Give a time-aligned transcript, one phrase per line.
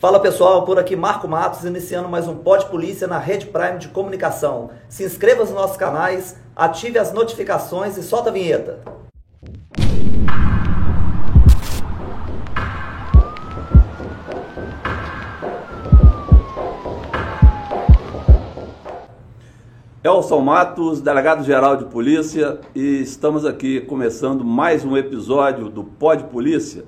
[0.00, 3.88] Fala pessoal, por aqui Marco Matos, iniciando mais um Pod Polícia na Rede Prime de
[3.88, 4.70] Comunicação.
[4.88, 8.78] Se inscreva nos nossos canais, ative as notificações e solta a vinheta.
[20.04, 26.84] Elson Matos, delegado-geral de polícia, e estamos aqui começando mais um episódio do Pod Polícia.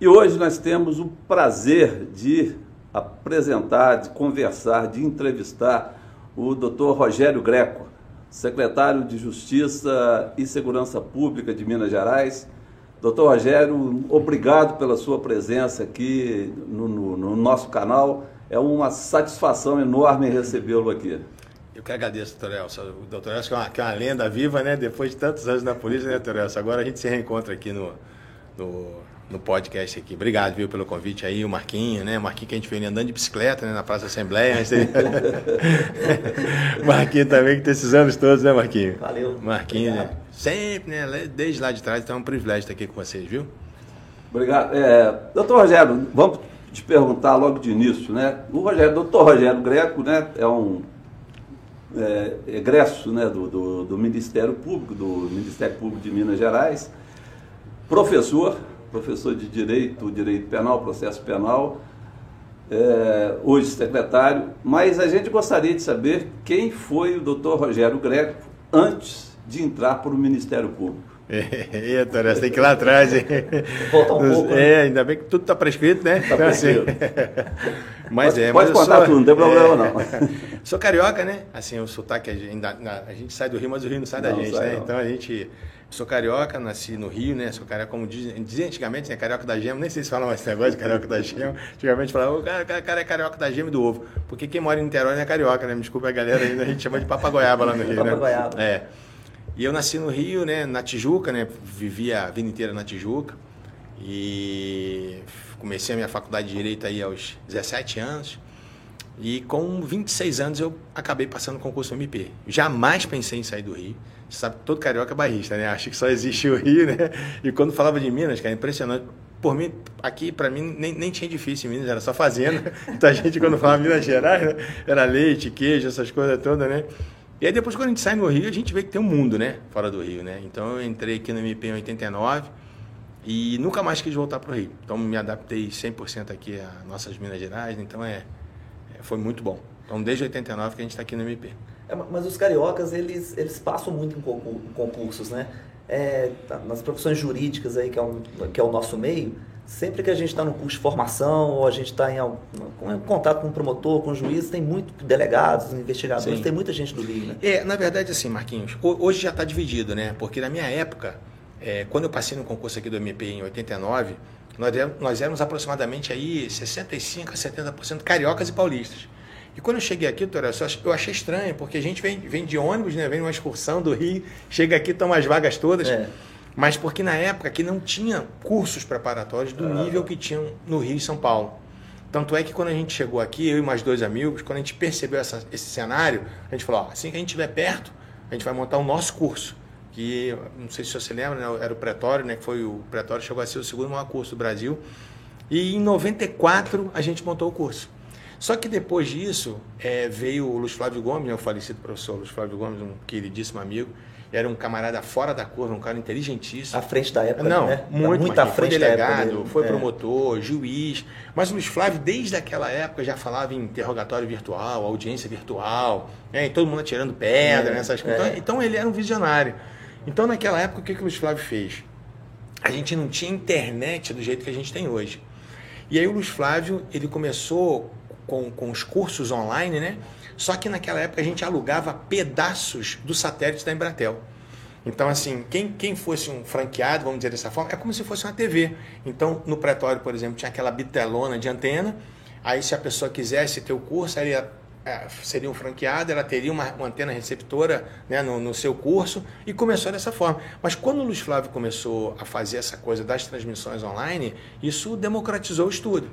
[0.00, 2.54] E hoje nós temos o prazer de
[2.94, 5.98] apresentar, de conversar, de entrevistar
[6.36, 6.92] o Dr.
[6.96, 7.88] Rogério Greco,
[8.30, 12.48] secretário de Justiça e Segurança Pública de Minas Gerais.
[13.02, 18.24] Doutor Rogério, obrigado pela sua presença aqui no, no, no nosso canal.
[18.48, 21.20] É uma satisfação enorme recebê-lo aqui.
[21.74, 22.82] Eu que agradeço, doutor Elcio.
[22.84, 24.76] O doutor Elcio que é, uma, que é uma lenda viva, né?
[24.76, 26.60] Depois de tantos anos na polícia, né, doutor Elcio?
[26.60, 27.94] Agora a gente se reencontra aqui no,
[28.56, 30.14] no no podcast aqui.
[30.14, 32.18] Obrigado, viu, pelo convite aí, o Marquinho, né?
[32.18, 34.56] O Marquinho que a gente veio andando de bicicleta né, na Praça Assembleia.
[36.84, 38.96] Marquinho também, que tem esses anos todos, né, Marquinho?
[38.98, 39.38] Valeu.
[39.42, 40.10] Marquinho, né?
[40.32, 41.28] sempre, né?
[41.34, 43.46] Desde lá de trás, então é um privilégio estar aqui com vocês, viu?
[44.32, 44.74] Obrigado.
[44.74, 46.40] É, doutor Rogério, vamos
[46.72, 48.38] te perguntar logo de início, né?
[48.52, 50.82] O Rogério, doutor Rogério Greco, né, é um
[51.96, 56.90] é, egresso né, do, do, do Ministério Público, do Ministério Público de Minas Gerais,
[57.88, 58.58] professor,
[58.90, 61.80] professor de Direito, Direito Penal, Processo Penal,
[62.70, 68.42] é, hoje secretário, mas a gente gostaria de saber quem foi o doutor Rogério Greco
[68.72, 71.08] antes de entrar para o Ministério Público.
[71.30, 73.24] É, Torres, tem que ir lá atrás, hein?
[73.92, 74.48] Volta um pouco.
[74.48, 74.72] Né?
[74.72, 76.20] É, ainda bem que tudo está prescrito, né?
[76.20, 76.86] Está prescrito.
[78.10, 79.04] mas pode, é, pode mas contar sou...
[79.04, 80.28] tudo, não tem problema não.
[80.64, 81.40] sou carioca, né?
[81.52, 84.22] Assim, o sotaque, a gente, a gente sai do Rio, mas o Rio não sai
[84.22, 84.74] da Não gente, sai, né?
[84.76, 84.82] não.
[84.84, 85.50] Então a gente
[85.90, 87.50] Sou carioca, nasci no Rio, né?
[87.50, 89.16] Sou carioca, como dizem, dizia antigamente, né?
[89.16, 89.80] Carioca da gema.
[89.80, 91.54] Nem sei se falam esse negócio de carioca da gema.
[91.74, 94.04] Antigamente falavam, o cara, cara, cara é carioca da gema e do ovo.
[94.28, 95.74] Porque quem mora em Niterói não é carioca, né?
[95.74, 98.10] Me desculpa a galera aí, a gente chama de papagoiaba lá no Rio, né?
[98.10, 98.62] Papagoiaba.
[98.62, 98.86] É.
[99.56, 100.66] E eu nasci no Rio, né?
[100.66, 101.48] Na Tijuca, né?
[101.64, 103.34] Vivi a vida inteira na Tijuca.
[104.00, 105.22] E
[105.58, 108.38] comecei a minha faculdade de Direito aí aos 17 anos.
[109.20, 112.30] E com 26 anos eu acabei passando no concurso MP.
[112.46, 113.96] Jamais pensei em sair do Rio.
[114.28, 115.66] Você sabe que todo carioca é barrista, né?
[115.68, 117.10] Acha que só existe o Rio, né?
[117.42, 119.04] E quando falava de Minas, cara, impressionante.
[119.40, 122.72] Por mim, aqui, para mim, nem, nem tinha difícil em Minas, era só fazenda.
[122.86, 124.66] Muita gente, quando falava Minas Gerais, né?
[124.86, 126.84] era leite, queijo, essas coisas todas, né?
[127.40, 129.04] E aí, depois, quando a gente sai no Rio, a gente vê que tem um
[129.04, 129.58] mundo, né?
[129.70, 130.40] Fora do Rio, né?
[130.44, 132.50] Então, eu entrei aqui no MP em 89
[133.24, 134.70] e nunca mais quis voltar para o Rio.
[134.84, 137.78] Então, me adaptei 100% aqui a nossas Minas Gerais.
[137.78, 138.22] Então, é, é,
[139.02, 139.58] foi muito bom.
[139.86, 141.50] Então, desde 89 que a gente está aqui no MP.
[141.88, 145.46] É, mas os cariocas, eles, eles passam muito em concur- em concursos, né?
[145.88, 148.20] É, tá, nas profissões jurídicas aí, que é, um,
[148.52, 151.66] que é o nosso meio, sempre que a gente está no curso de formação ou
[151.66, 155.72] a gente está em, em contato com um promotor, com um juiz, tem muito delegados,
[155.72, 156.42] investigadores, Sim.
[156.42, 157.36] tem muita gente do Rio, né?
[157.42, 160.14] É, na verdade, assim, Marquinhos, ho- hoje já está dividido, né?
[160.18, 161.18] Porque na minha época,
[161.58, 164.14] é, quando eu passei no concurso aqui do MP em 89,
[164.58, 169.08] nós, éramos- nós éramos aproximadamente aí 65% a 70% cariocas e paulistas.
[169.56, 172.18] E quando eu cheguei aqui, doutor, eu ach- eu achei estranho, porque a gente vem,
[172.20, 173.08] vem de ônibus, né?
[173.08, 175.88] Vem numa excursão do Rio, chega aqui, toma as vagas todas.
[175.88, 176.08] É.
[176.54, 180.96] Mas porque na época aqui não tinha cursos preparatórios do nível que tinham no Rio
[180.96, 181.54] e São Paulo.
[182.10, 184.60] Tanto é que quando a gente chegou aqui, eu e mais dois amigos, quando a
[184.60, 187.92] gente percebeu essa- esse cenário, a gente falou, ó, assim que a gente estiver perto,
[188.30, 189.56] a gente vai montar o nosso curso.
[189.98, 193.20] Que, não sei se você lembra, né, era o Pretório, né, que foi o Pretório,
[193.20, 194.78] chegou a ser o segundo maior curso do Brasil.
[195.50, 197.90] E em 94 a gente montou o curso.
[198.38, 202.30] Só que depois disso é, veio o Luiz Flávio Gomes, né, o falecido professor Luiz
[202.30, 203.90] Flávio Gomes, um queridíssimo amigo.
[204.32, 206.78] Era um camarada fora da curva, um cara inteligentíssimo.
[206.78, 207.82] À frente da época, Não, né?
[207.90, 209.48] muito, muito à frente foi da época delegado, dele.
[209.48, 209.66] foi É.
[209.66, 211.04] promotor, juiz.
[211.34, 216.46] Mas o Luiz Flávio, desde aquela época, já falava em interrogatório virtual, audiência virtual, né,
[216.46, 218.02] e todo mundo atirando pedra, É, né, essas é.
[218.04, 218.26] coisas.
[218.28, 219.56] Então, então ele era um visionário.
[220.08, 221.84] Então naquela época, o que, que o Luiz Flávio fez?
[222.62, 225.22] A gente não tinha internet do jeito que a gente tem hoje.
[225.90, 227.92] E aí o Luiz Flávio, ele começou
[228.26, 229.98] com, com os cursos online, né?
[230.34, 234.22] Só que naquela época a gente alugava pedaços do satélite da Embratel.
[234.86, 238.24] Então, assim, quem, quem fosse um franqueado, vamos dizer dessa forma, é como se fosse
[238.24, 238.74] uma TV.
[239.04, 241.94] Então, no pretório, por exemplo, tinha aquela bitelona de antena.
[242.42, 244.50] Aí, se a pessoa quisesse ter o curso, ela ia,
[245.22, 249.52] seria um franqueado, ela teria uma, uma antena receptora né, no, no seu curso e
[249.52, 250.40] começou dessa forma.
[250.62, 255.66] Mas quando o Luiz Flávio começou a fazer essa coisa das transmissões online, isso democratizou
[255.66, 256.08] o estudo.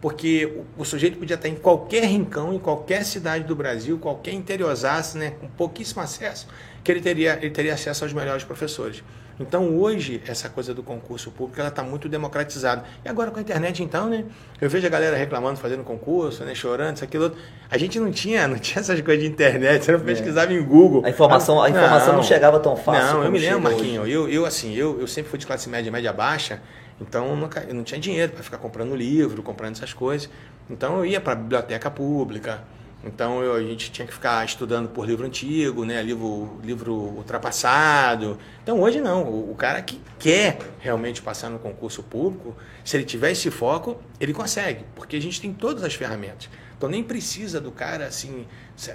[0.00, 0.46] Porque
[0.76, 5.16] o, o sujeito podia estar em qualquer rincão, em qualquer cidade do Brasil, qualquer interiorzaço,
[5.18, 6.46] né, com pouquíssimo acesso,
[6.84, 9.02] que ele teria, ele teria acesso aos melhores professores.
[9.38, 12.84] Então hoje essa coisa do concurso público ela está muito democratizada.
[13.04, 14.24] E agora com a internet então, né?
[14.60, 16.54] Eu vejo a galera reclamando, fazendo concurso, né?
[16.54, 17.38] Chorando, isso, aquilo, outro.
[17.70, 20.04] A gente não tinha, não tinha essas coisas de internet, você não é.
[20.04, 21.04] pesquisava em Google.
[21.04, 23.16] A informação, a informação não, não chegava tão fácil.
[23.16, 24.06] Não, eu me lembro, Marquinho.
[24.06, 26.60] Eu, eu assim, eu, eu sempre fui de classe média, média baixa.
[27.00, 30.30] Então eu, nunca, eu não tinha dinheiro para ficar comprando livro, comprando essas coisas.
[30.70, 32.60] Então eu ia para a biblioteca pública,
[33.06, 36.02] então eu, a gente tinha que ficar estudando por livro antigo, né?
[36.02, 38.36] livro, livro ultrapassado.
[38.62, 39.22] Então hoje não.
[39.22, 44.02] O, o, cara que quer realmente passar no concurso público, se ele tiver esse foco,
[44.18, 46.50] ele consegue, porque a gente tem todas as ferramentas.
[46.76, 48.46] Então nem precisa do cara assim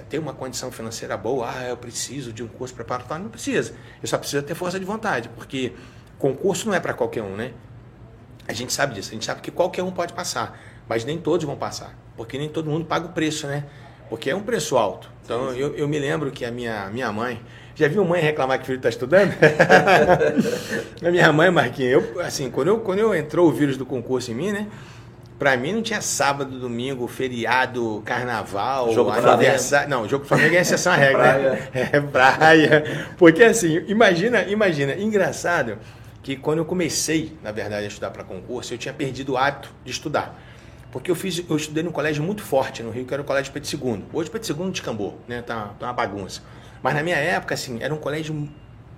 [0.08, 1.50] ter uma condição financeira boa.
[1.50, 3.24] Ah, eu preciso de um curso preparatório.
[3.24, 3.74] Não precisa.
[3.98, 5.72] Ele só precisa ter força de vontade, porque
[6.18, 7.52] concurso não é para qualquer um, né?
[8.46, 9.10] A gente sabe disso.
[9.10, 12.48] A gente sabe que qualquer um pode passar, mas nem todos vão passar, porque nem
[12.48, 13.64] todo mundo paga o preço, né?
[14.12, 15.08] Porque é um preço alto.
[15.24, 17.40] Então, eu, eu me lembro que a minha, minha mãe.
[17.74, 19.32] Já viu mãe reclamar que o filho está estudando?
[21.02, 24.30] a minha mãe, Marquinhos, eu, assim, quando, eu, quando eu entrou o vírus do concurso
[24.30, 24.66] em mim, né?
[25.38, 29.88] Pra mim não tinha sábado, domingo, feriado, carnaval, jogo aniversário.
[29.88, 31.68] Não, jogo do Flamengo é exceção à regra, né?
[31.94, 32.84] É praia.
[33.16, 35.78] Porque assim, imagina, imagina, engraçado
[36.22, 39.70] que quando eu comecei, na verdade, a estudar para concurso, eu tinha perdido o hábito
[39.82, 40.38] de estudar.
[40.92, 43.50] Porque eu fiz, eu estudei num colégio muito forte no Rio, que era o Colégio
[43.50, 44.04] Pedro II.
[44.12, 45.40] Hoje Pedro II descambou, né?
[45.40, 46.42] Tá, tá uma bagunça.
[46.82, 48.46] Mas na minha época, assim, era um colégio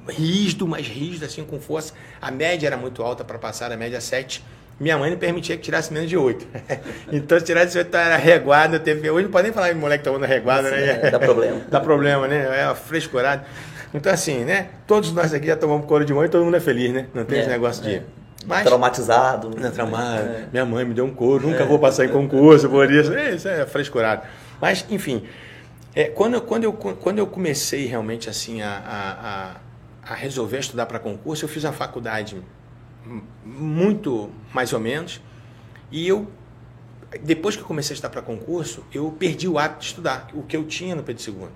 [0.08, 1.94] rígido, mais rígido, assim, com força.
[2.20, 4.44] A média era muito alta para passar, a média 7.
[4.80, 6.46] Minha mãe não permitia que tirasse menos de 8.
[7.12, 8.80] então, se tirasse 8, era reguada.
[8.80, 9.08] Teve...
[9.08, 11.06] Hoje não pode nem falar em moleque que tá tomando reguada, né?
[11.06, 11.60] É, dá problema.
[11.70, 12.70] dá problema, né?
[12.70, 13.44] É frescurado.
[13.94, 14.70] Então, assim, né?
[14.84, 17.06] Todos nós aqui já tomamos couro de mãe e todo mundo é feliz, né?
[17.14, 18.02] Não tem é, esse negócio de...
[18.46, 19.50] Mas, traumatizado.
[19.72, 20.20] Traumado.
[20.20, 20.48] É.
[20.52, 21.66] Minha mãe me deu um couro, nunca é.
[21.66, 23.12] vou passar em concurso por isso.
[23.12, 24.22] É, isso é frescurado.
[24.60, 25.24] Mas, enfim,
[25.94, 29.56] é, quando, quando, eu, quando eu comecei realmente assim a,
[30.04, 32.42] a, a resolver estudar para concurso, eu fiz a faculdade
[33.44, 35.20] muito mais ou menos.
[35.90, 36.28] E eu,
[37.22, 40.42] depois que eu comecei a estudar para concurso, eu perdi o hábito de estudar, o
[40.42, 41.48] que eu tinha no Pedro II.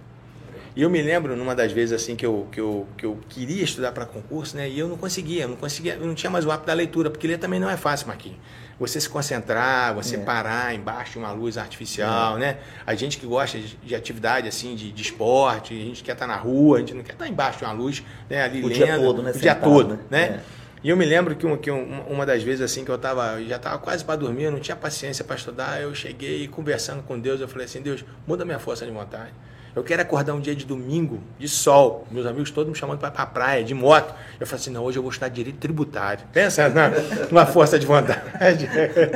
[0.79, 3.65] E eu me lembro numa das vezes assim que eu, que eu, que eu queria
[3.65, 4.69] estudar para concurso, né?
[4.69, 7.11] E eu não conseguia, eu não conseguia, eu não tinha mais o hábito da leitura,
[7.11, 8.39] porque ler também não é fácil, Marquinhos.
[8.79, 10.21] Você se concentrar, você é.
[10.21, 12.41] parar embaixo de uma luz artificial, é.
[12.41, 12.59] né?
[12.87, 16.29] A gente que gosta de, de atividade assim, de, de, esporte, a gente quer estar
[16.29, 18.45] na rua, a gente não quer estar embaixo de uma luz, né?
[18.45, 19.33] Ali o lendo, dia todo, né?
[19.35, 19.99] O dia todo, né?
[20.09, 20.23] né?
[20.23, 20.41] É.
[20.85, 23.43] E eu me lembro que, um, que um, uma das vezes assim que eu tava,
[23.43, 27.19] já estava quase para dormir, eu não tinha paciência para estudar, eu cheguei conversando com
[27.19, 29.33] Deus, eu falei assim, Deus, muda minha força de vontade.
[29.77, 33.09] Eu quero acordar um dia de domingo, de sol, meus amigos todos me chamando para
[33.09, 34.15] a praia, de moto.
[34.41, 36.25] Eu falei assim, não, hoje eu vou estudar direito tributário.
[36.33, 36.91] Pensa na,
[37.31, 38.69] numa força de vontade.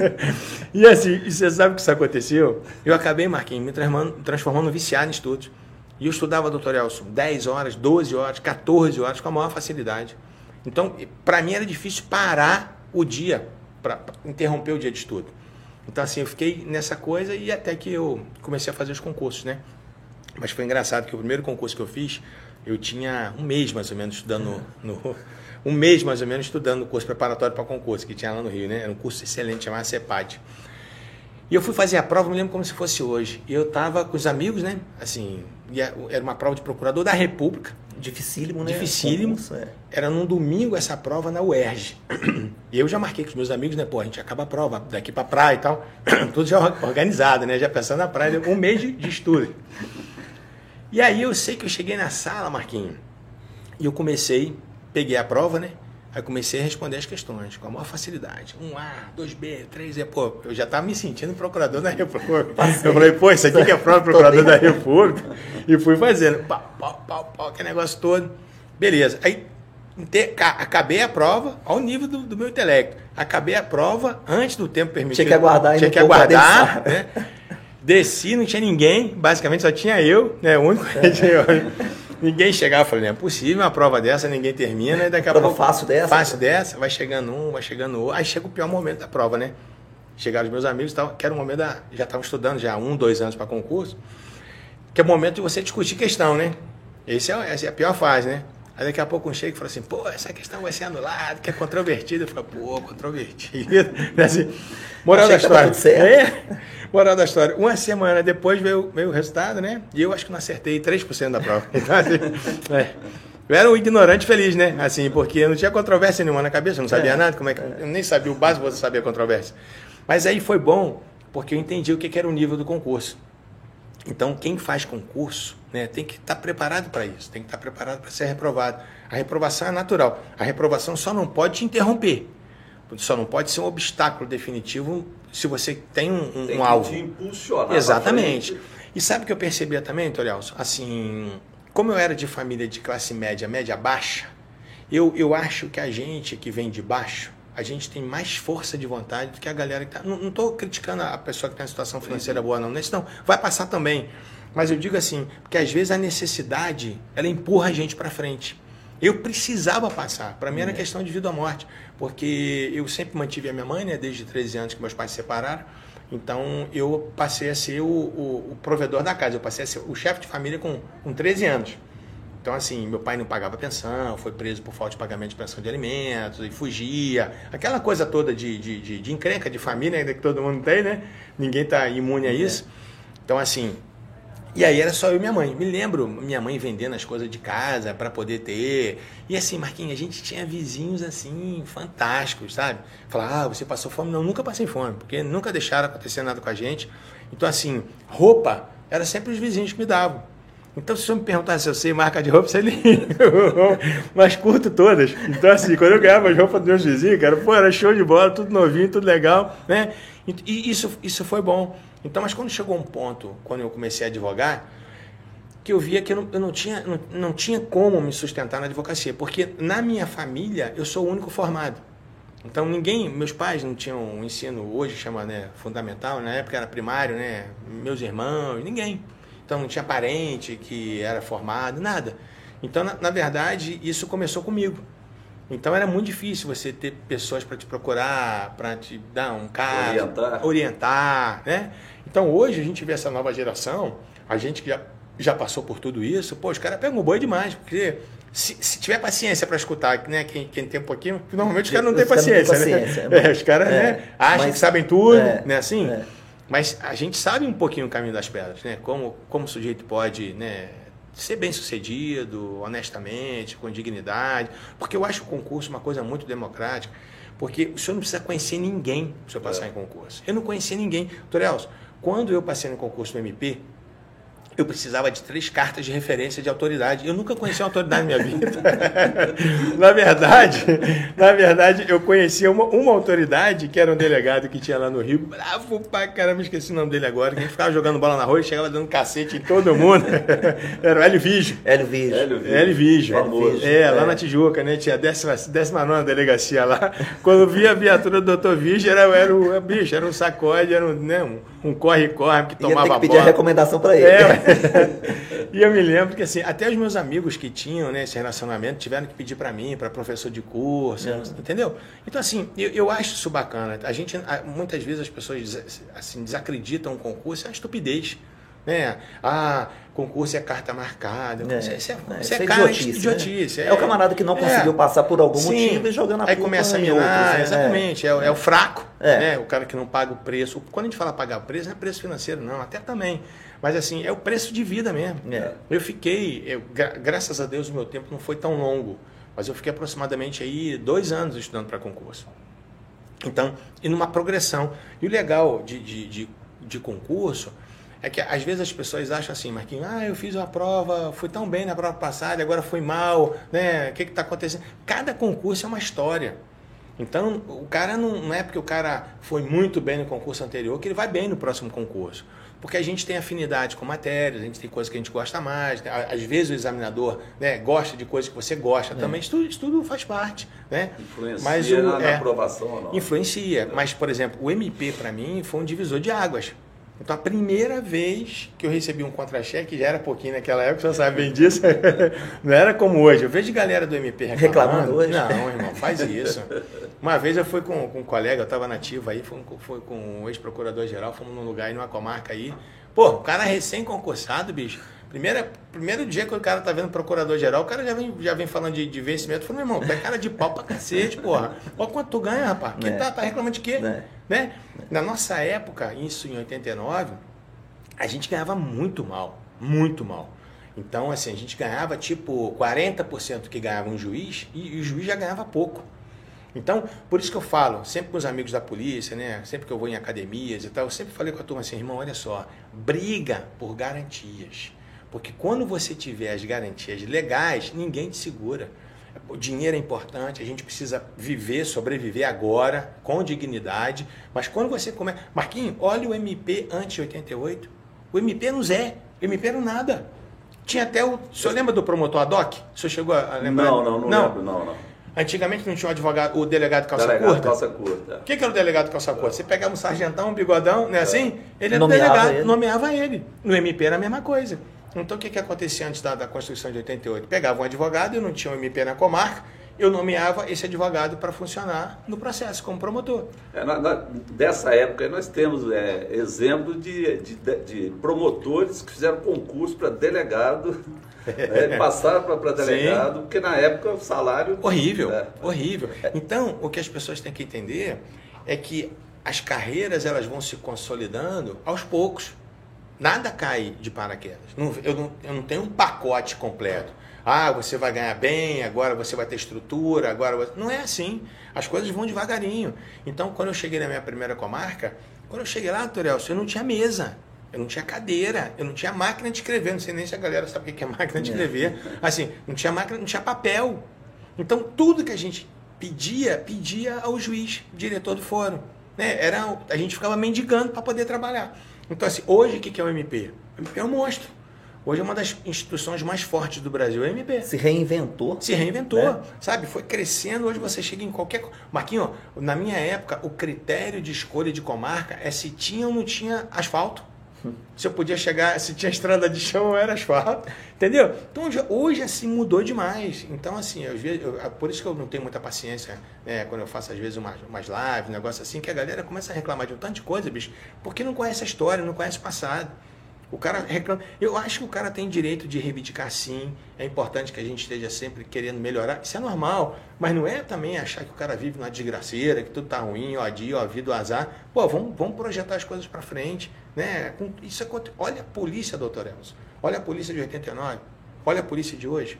[0.72, 2.62] e assim, e você sabe o que isso aconteceu?
[2.84, 5.50] Eu acabei, Marquinhos, me transformando, transformando viciado em estudos.
[5.98, 10.16] E eu estudava, doutor Elson, 10 horas, 12 horas, 14 horas, com a maior facilidade.
[10.66, 13.48] Então, para mim era difícil parar o dia,
[13.82, 15.26] para interromper o dia de estudo.
[15.88, 19.44] Então, assim, eu fiquei nessa coisa e até que eu comecei a fazer os concursos,
[19.44, 19.58] né?
[20.38, 22.20] Mas foi engraçado que o primeiro concurso que eu fiz,
[22.66, 25.16] eu tinha um mês mais ou menos estudando no, no
[25.64, 28.48] um mês mais ou menos estudando o curso preparatório para concurso que tinha lá no
[28.48, 28.82] Rio, né?
[28.82, 30.40] Era um curso excelente chamado CEPAD.
[31.50, 33.42] E eu fui fazer a prova, me lembro como se fosse hoje.
[33.46, 34.78] E eu estava com os amigos, né?
[34.98, 35.44] Assim,
[36.08, 37.76] era uma prova de procurador da República.
[37.98, 38.72] Dificílimo, né?
[38.72, 39.36] Dificílimo.
[39.52, 39.68] É.
[39.90, 41.96] Era num domingo essa prova na UERJ.
[42.72, 43.84] E eu já marquei com os meus amigos, né?
[43.84, 45.86] Pô, a gente acaba a prova daqui para praia e tal.
[46.32, 47.58] Tudo já organizado, né?
[47.58, 49.54] Já pensando na praia, um mês de estudo.
[50.92, 52.96] E aí eu sei que eu cheguei na sala, Marquinhos,
[53.80, 54.54] e eu comecei,
[54.92, 55.70] peguei a prova, né?
[56.14, 58.54] Aí comecei a responder as questões com a maior facilidade.
[58.62, 60.04] 1A, 2B, 3E.
[60.04, 62.52] Pô, eu já estava me sentindo procurador da República.
[62.84, 65.34] Eu falei, pô, isso aqui que é próprio procurador da República.
[65.66, 66.44] E fui fazendo.
[66.44, 68.30] Pau, pau, pau, pau, aquele negócio todo.
[68.78, 69.18] Beleza.
[69.22, 69.46] Aí
[70.58, 72.98] acabei a prova ao nível do, do, meu intelecto.
[73.16, 75.16] Acabei a prova antes do tempo permitido.
[75.16, 75.78] Tinha que aguardar.
[75.78, 76.82] Tinha que aguardar.
[76.84, 77.06] Né?
[77.82, 80.56] Desci, não tinha ninguém, basicamente só tinha eu, né?
[80.56, 81.44] O único que tinha.
[82.22, 85.48] Ninguém chegava, falei, não é possível uma prova dessa, ninguém termina, e daqui a prova
[85.48, 85.60] pouco.
[85.60, 86.06] fácil dessa?
[86.06, 88.14] Fácil dessa, vai chegando um, vai chegando outro.
[88.14, 89.50] Aí chega o pior momento da prova, né?
[90.16, 91.78] Chegaram os meus amigos, que era o momento da.
[91.92, 93.98] Já estavam estudando já um, dois anos para concurso,
[94.94, 96.52] que é o momento de você discutir questão, né?
[97.08, 98.44] Esse é, essa é a pior fase, né?
[98.76, 101.40] Aí daqui a pouco um chega e fala assim, pô, essa questão vai ser anulada,
[101.40, 102.24] que é controvertida.
[102.24, 103.92] Eu falo, pô, controvertida.
[104.24, 104.50] assim,
[105.04, 105.70] moral da história.
[105.90, 106.32] É,
[106.92, 107.56] Moral da história.
[107.56, 109.80] Uma semana depois veio, veio o resultado, né?
[109.94, 111.66] E eu acho que não acertei 3% da prova.
[111.72, 112.90] Então, assim, é.
[113.48, 114.76] Eu era um ignorante feliz, né?
[114.78, 117.54] Assim, porque não tinha controvérsia nenhuma na cabeça, eu não sabia é, nada, como é
[117.54, 117.60] que.
[117.60, 119.54] Eu nem sabia o básico, você sabia a controvérsia.
[120.06, 121.02] Mas aí foi bom,
[121.32, 123.18] porque eu entendi o que era o nível do concurso.
[124.06, 128.00] Então, quem faz concurso né, tem que estar preparado para isso, tem que estar preparado
[128.00, 128.82] para ser reprovado.
[129.08, 130.22] A reprovação é natural.
[130.38, 132.28] A reprovação só não pode te interromper.
[132.96, 136.90] Só não pode ser um obstáculo definitivo se você tem um, um, Tem que alvo.
[136.90, 138.58] te impulsionar Exatamente.
[138.94, 140.54] E sabe o que eu percebia também, Torielso?
[140.58, 141.32] Assim,
[141.72, 144.26] como eu era de família de classe média, média baixa,
[144.90, 148.78] eu, eu acho que a gente que vem de baixo, a gente tem mais força
[148.78, 150.02] de vontade do que a galera que tá.
[150.02, 152.70] Não estou criticando a pessoa que tem uma situação financeira boa, não.
[152.70, 153.04] Não isso, não.
[153.26, 154.08] Vai passar também.
[154.54, 158.60] Mas eu digo assim, porque às vezes a necessidade, ela empurra a gente para frente.
[159.00, 160.36] Eu precisava passar.
[160.38, 161.66] Para mim era questão de vida ou morte.
[161.98, 163.96] Porque eu sempre mantive a minha mãe, né?
[163.98, 165.64] Desde 13 anos que meus pais se separaram.
[166.10, 169.36] Então eu passei a ser o, o- o provedor da casa.
[169.36, 171.76] Eu passei a ser o chefe de família com, com 13 anos.
[172.42, 175.62] Então, assim, meu pai não pagava pensão, foi preso por falta de pagamento de pensão
[175.62, 177.32] de alimentos e fugia.
[177.52, 180.82] Aquela coisa toda de, de, de, de encrenca de família ainda que todo mundo tem,
[180.82, 181.04] né?
[181.38, 182.66] Ninguém tá imune a isso.
[183.24, 183.76] Então, assim,
[184.56, 185.54] e aí era só eu e minha mãe.
[185.54, 189.00] Me lembro minha mãe vendendo as coisas de casa para poder ter.
[189.28, 192.80] E assim, Marquinhos, a gente tinha vizinhos assim, fantásticos, sabe?
[193.08, 194.10] Falar, ah, você passou fome?
[194.10, 196.90] Não, nunca passei fome, porque nunca deixaram acontecer nada com a gente.
[197.32, 200.31] Então, assim, roupa, era sempre os vizinhos que me davam.
[200.76, 203.06] Então, se você me perguntasse se eu sei marca de roupa, você liga.
[204.14, 205.14] Mas curto todas.
[205.28, 208.02] Então, assim, quando eu ganhava as roupas dos meus vizinhos, cara, pô, era show de
[208.02, 209.92] bola, tudo novinho, tudo legal, né?
[210.26, 211.76] E isso, isso foi bom.
[212.04, 214.66] Então, mas quando chegou um ponto, quando eu comecei a advogar,
[215.62, 218.60] que eu via que eu não, eu não tinha, não, não tinha como me sustentar
[218.60, 221.80] na advocacia, porque na minha família eu sou o único formado.
[222.44, 226.66] Então ninguém, meus pais não tinham um ensino hoje chama né, fundamental, na época era
[226.66, 227.46] primário, né?
[227.68, 229.00] Meus irmãos, ninguém.
[229.52, 232.14] Então não tinha parente que era formado, nada.
[232.62, 234.78] Então na, na verdade isso começou comigo.
[235.50, 239.90] Então era muito difícil você ter pessoas para te procurar, para te dar um caso,
[239.90, 240.46] Orientar.
[240.46, 241.70] orientar, né?
[242.06, 244.80] Então hoje a gente vê essa nova geração, a gente que já,
[245.18, 247.96] já passou por tudo isso, pô, os caras pegam o boi demais, porque
[248.32, 251.84] se, se tiver paciência para escutar, né, quem, quem tem um pouquinho, normalmente os caras
[251.84, 253.18] não têm paciência, paciência, né?
[253.18, 253.26] é.
[253.28, 255.90] É, os caras, É, né, acham mas- que sabem tudo, é, né, assim?
[255.90, 256.02] é.
[256.52, 258.76] Mas a gente sabe um pouquinho o caminho das pedras, né?
[258.82, 260.68] Como, como o sujeito pode, né?
[261.14, 264.50] Ser bem sucedido, honestamente, com dignidade.
[264.78, 266.92] Porque eu acho o concurso uma coisa muito democrática.
[267.38, 270.22] Porque o senhor não precisa conhecer ninguém para o senhor passar em concurso.
[270.26, 271.10] Eu não conhecia ninguém.
[271.30, 271.70] Torelso,
[272.02, 273.58] quando eu passei no concurso do MP,
[274.56, 277.06] eu precisava de três cartas de referência de autoridade.
[277.06, 278.52] Eu nunca conheci uma autoridade na minha vida.
[279.78, 280.64] na verdade,
[281.16, 285.00] na verdade, eu conhecia uma, uma autoridade que era um delegado que tinha lá no
[285.00, 288.16] Rio, bravo pra caramba, esqueci o nome dele agora, que a gente ficava jogando bola
[288.16, 290.04] na rua e chegava dando cacete em todo mundo.
[290.82, 291.56] era o Hélio Vigio.
[291.64, 292.16] Hélio Vídeo.
[292.16, 293.16] Hélio Vigio.
[293.62, 294.76] É, lá na Tijuca, né?
[294.76, 296.92] Tinha a 19 delegacia lá.
[297.22, 298.54] Quando via a viatura do Dr.
[298.56, 302.52] Vigio, era, era, o, bicho, era um sacode, era um né, um- um corre-corre que
[302.54, 303.22] Ia tomava ter que pedir bola.
[303.22, 304.06] a recomendação para ele.
[304.06, 304.41] É,
[305.52, 308.78] e eu me lembro que assim, até os meus amigos que tinham né, esse relacionamento
[308.78, 311.16] tiveram que pedir para mim, para professor de curso, É.
[311.38, 311.76] entendeu?
[312.06, 313.78] Então assim, eu, eu acho isso bacana.
[313.84, 315.58] A gente, muitas vezes as pessoas
[315.94, 318.18] assim, desacreditam o concurso, é uma estupidez.
[318.64, 318.96] Né?
[319.20, 321.42] Ah, concurso é carta marcada.
[321.52, 322.96] É, isso é, isso é, é, isso é é cara, idiotice, né?
[322.96, 323.60] idiotice.
[323.60, 326.76] É o camarada que não conseguiu passar por algum motivo e jogando a Aí começa
[326.76, 327.42] a minar, outros, né?
[327.42, 328.06] exatamente.
[328.06, 329.18] É, o- é o fraco, É.
[329.18, 329.38] né?
[329.38, 330.62] o cara que não paga o preço.
[330.70, 333.20] Quando a gente fala pagar o preço, não é preço financeiro, não, até também.
[333.62, 335.20] Mas assim, é o preço de vida mesmo.
[335.32, 335.54] É.
[335.70, 338.98] Eu fiquei, eu, gra- graças a Deus, o meu tempo não foi tão longo,
[339.36, 342.26] mas eu fiquei aproximadamente aí dois anos estudando para concurso.
[343.24, 344.72] Então, e numa progressão.
[345.00, 346.28] E o legal de, de, de,
[346.60, 347.52] de concurso
[348.02, 351.28] é que às vezes as pessoas acham assim, Marquinhos, ah, eu fiz uma prova, fui
[351.28, 353.90] tão bem na prova passada, agora fui mal, né?
[353.90, 354.64] O que está acontecendo?
[354.84, 356.36] Cada concurso é uma história.
[356.98, 360.78] Então, o cara não, não é porque o cara foi muito bem no concurso anterior
[360.80, 362.26] que ele vai bem no próximo concurso.
[362.62, 365.40] Porque a gente tem afinidade com matérias, a gente tem coisas que a gente gosta
[365.40, 365.82] mais.
[365.82, 365.90] né?
[366.10, 369.20] Às vezes o examinador né, gosta de coisas que você gosta também.
[369.20, 370.48] Isso, tudo- isso tudo faz parte.
[370.70, 370.90] Né?
[370.98, 372.14] Influencia Mas o- na, na é.
[372.14, 372.94] aprovação ou não?
[372.94, 373.68] Influencia.
[373.74, 376.54] Mas, por exemplo, o MP para mim foi um divisor de águas.
[377.00, 380.94] Então, a primeira vez que eu recebi um contra-cheque, já era pouquinho naquela época, você
[380.94, 381.60] sabe bem disso,
[382.44, 383.24] não era como hoje.
[383.24, 384.46] Eu vejo galera do MP reclamando.
[384.92, 385.10] Reclamando hoje.
[385.10, 386.40] Não, irmão, faz isso.
[387.00, 389.80] Uma vez eu fui com, com um colega, eu estava nativo aí, fui, com- fui
[389.80, 392.54] com um ex-procurador-geral, fomos num lugar aí, numa comarca aí.
[392.94, 394.80] Pô, o cara recém-concursado, bicho.
[395.08, 398.46] Primeira, primeiro dia que o cara tá vendo procurador-geral, o cara já vem, já vem
[398.46, 399.42] falando de, de vencimento.
[399.42, 401.52] Eu falei, meu irmão, tu é cara de pau pra cacete, porra.
[401.76, 402.74] Olha quanto tu ganha, rapaz.
[402.80, 402.92] Que É.
[402.92, 403.72] tá, tá reclamando de quê?
[403.82, 404.02] É.
[404.28, 404.52] Né?
[404.90, 407.14] Na nossa época, isso em 89,
[407.96, 410.30] a gente ganhava muito mal, muito mal.
[410.76, 415.04] Então, assim, a gente ganhava tipo 40% que ganhava um juiz e, e o juiz
[415.04, 415.82] já ganhava pouco.
[416.54, 419.42] Então, por isso que eu falo, sempre com os amigos da polícia, né?
[419.44, 421.76] Sempre que eu vou em academias e tal, eu sempre falei com a turma assim,
[421.76, 424.72] irmão, olha só, briga por garantias.
[425.10, 428.70] Porque quando você tiver as garantias legais, ninguém te segura.
[429.28, 434.06] O dinheiro é importante, a gente precisa viver, sobreviver agora, com dignidade.
[434.34, 435.18] Mas quando você começa.
[435.34, 437.68] Marquinhos, olha o MP antes de 88.
[438.12, 440.06] O MP não Zé, o MP não nada.
[440.64, 441.14] Tinha até o.
[441.14, 442.54] O senhor lembra do promotor Adoc?
[442.74, 443.64] O senhor chegou a lembrar?
[443.64, 444.22] Não, não, não, não.
[444.28, 444.74] lembro, não, não.
[445.14, 447.42] Antigamente não tinha o advogado, o delegado calça delegado curta?
[447.48, 448.16] calça curta.
[448.16, 449.32] O que, que era o delegado calça curta?
[449.36, 451.38] Você pegava um sargentão, um bigodão, né assim?
[451.60, 452.44] Ele era Nomeava delegado, ele.
[452.44, 453.26] nomeava ele.
[453.44, 454.58] No MP era a mesma coisa.
[454.94, 457.26] Então o que, que acontecia antes da, da Constituição de 88?
[457.28, 459.42] Pegava um advogado, eu não tinha um MP na comarca,
[459.78, 463.24] eu nomeava esse advogado para funcionar no processo como promotor.
[463.54, 467.34] É, na- na- dessa época nós temos é, exemplo de, de,
[467.64, 470.84] de promotores que fizeram concurso para delegado,
[471.26, 474.58] né, passaram para delegado, porque na época o salário.
[474.60, 475.26] Horrível, É.
[475.42, 475.88] horrível.
[476.14, 477.96] Então, o que as pessoas têm que entender
[478.46, 478.92] é que
[479.24, 482.34] as carreiras elas vão se consolidando aos poucos.
[483.02, 484.38] Nada cai de paraquedas.
[484.56, 486.92] Não- eu, não, eu não tenho um pacote completo.
[487.26, 490.52] Ah, você vai ganhar bem, agora você vai ter estrutura, agora você...
[490.56, 491.20] Não é assim.
[491.52, 492.74] As coisas vão devagarinho.
[493.04, 494.96] Então, quando eu cheguei na minha primeira comarca,
[495.28, 497.18] quando eu cheguei lá, Torel, eu não tinha mesa.
[497.52, 500.18] Eu não tinha cadeira, eu não tinha máquina de escrever, não sei nem se a
[500.18, 501.98] galera sabe o que é máquina de escrever.
[502.00, 503.82] Assim, não tinha máquina, não tinha papel.
[504.38, 505.48] Então, tudo que a gente
[505.80, 508.60] pedia, pedia ao juiz, diretor do fórum.
[508.96, 509.16] Né?
[509.20, 511.58] Era, a gente ficava mendigando para poder trabalhar.
[511.92, 513.30] Então, assim, hoje o que é o MP?
[513.58, 514.28] O MP é um monstro.
[514.84, 517.42] Hoje é uma das instituições mais fortes do Brasil, é o MP.
[517.42, 518.36] Se reinventou.
[518.40, 519.20] Se reinventou, Né?
[519.40, 519.66] sabe?
[519.66, 520.46] Foi crescendo.
[520.46, 521.44] Hoje você chega em qualquer.
[521.70, 526.02] Marquinho, na minha época, o critério de escolha de comarca é se tinha ou não
[526.02, 527.04] tinha asfalto.
[527.76, 530.48] Se eu podia chegar, se tinha estrada de chão era asfalto.
[530.76, 531.14] Entendeu?
[531.30, 533.26] Então hoje, assim mudou demais.
[533.30, 536.66] Então, assim, vezes, eu- por isso que eu não tenho muita paciência né, quando eu
[536.66, 539.66] faço, às vezes, umas, umas lives, um negócio assim, que a galera começa a reclamar
[539.66, 542.70] de um tanto de coisa, bicho, porque não conhece a história, não conhece o passado.
[543.32, 544.02] O cara reclama.
[544.20, 546.52] Eu acho que o cara tem direito de reivindicar sim.
[546.78, 549.00] É importante que a gente esteja sempre querendo melhorar.
[549.02, 549.76] Isso é normal.
[549.98, 553.16] Mas não é também achar que o cara vive numa desgraceira, que tudo tá ruim,
[553.16, 554.28] ó dia, ó vida, ó azar.
[554.52, 556.52] Pô, vamos, vamos projetar as coisas para frente.
[556.76, 557.14] Né?
[557.42, 559.34] Isso aconte- Olha a polícia, doutor Elcio.
[559.62, 560.78] Olha a polícia de 89.
[561.24, 562.18] Olha a polícia de hoje.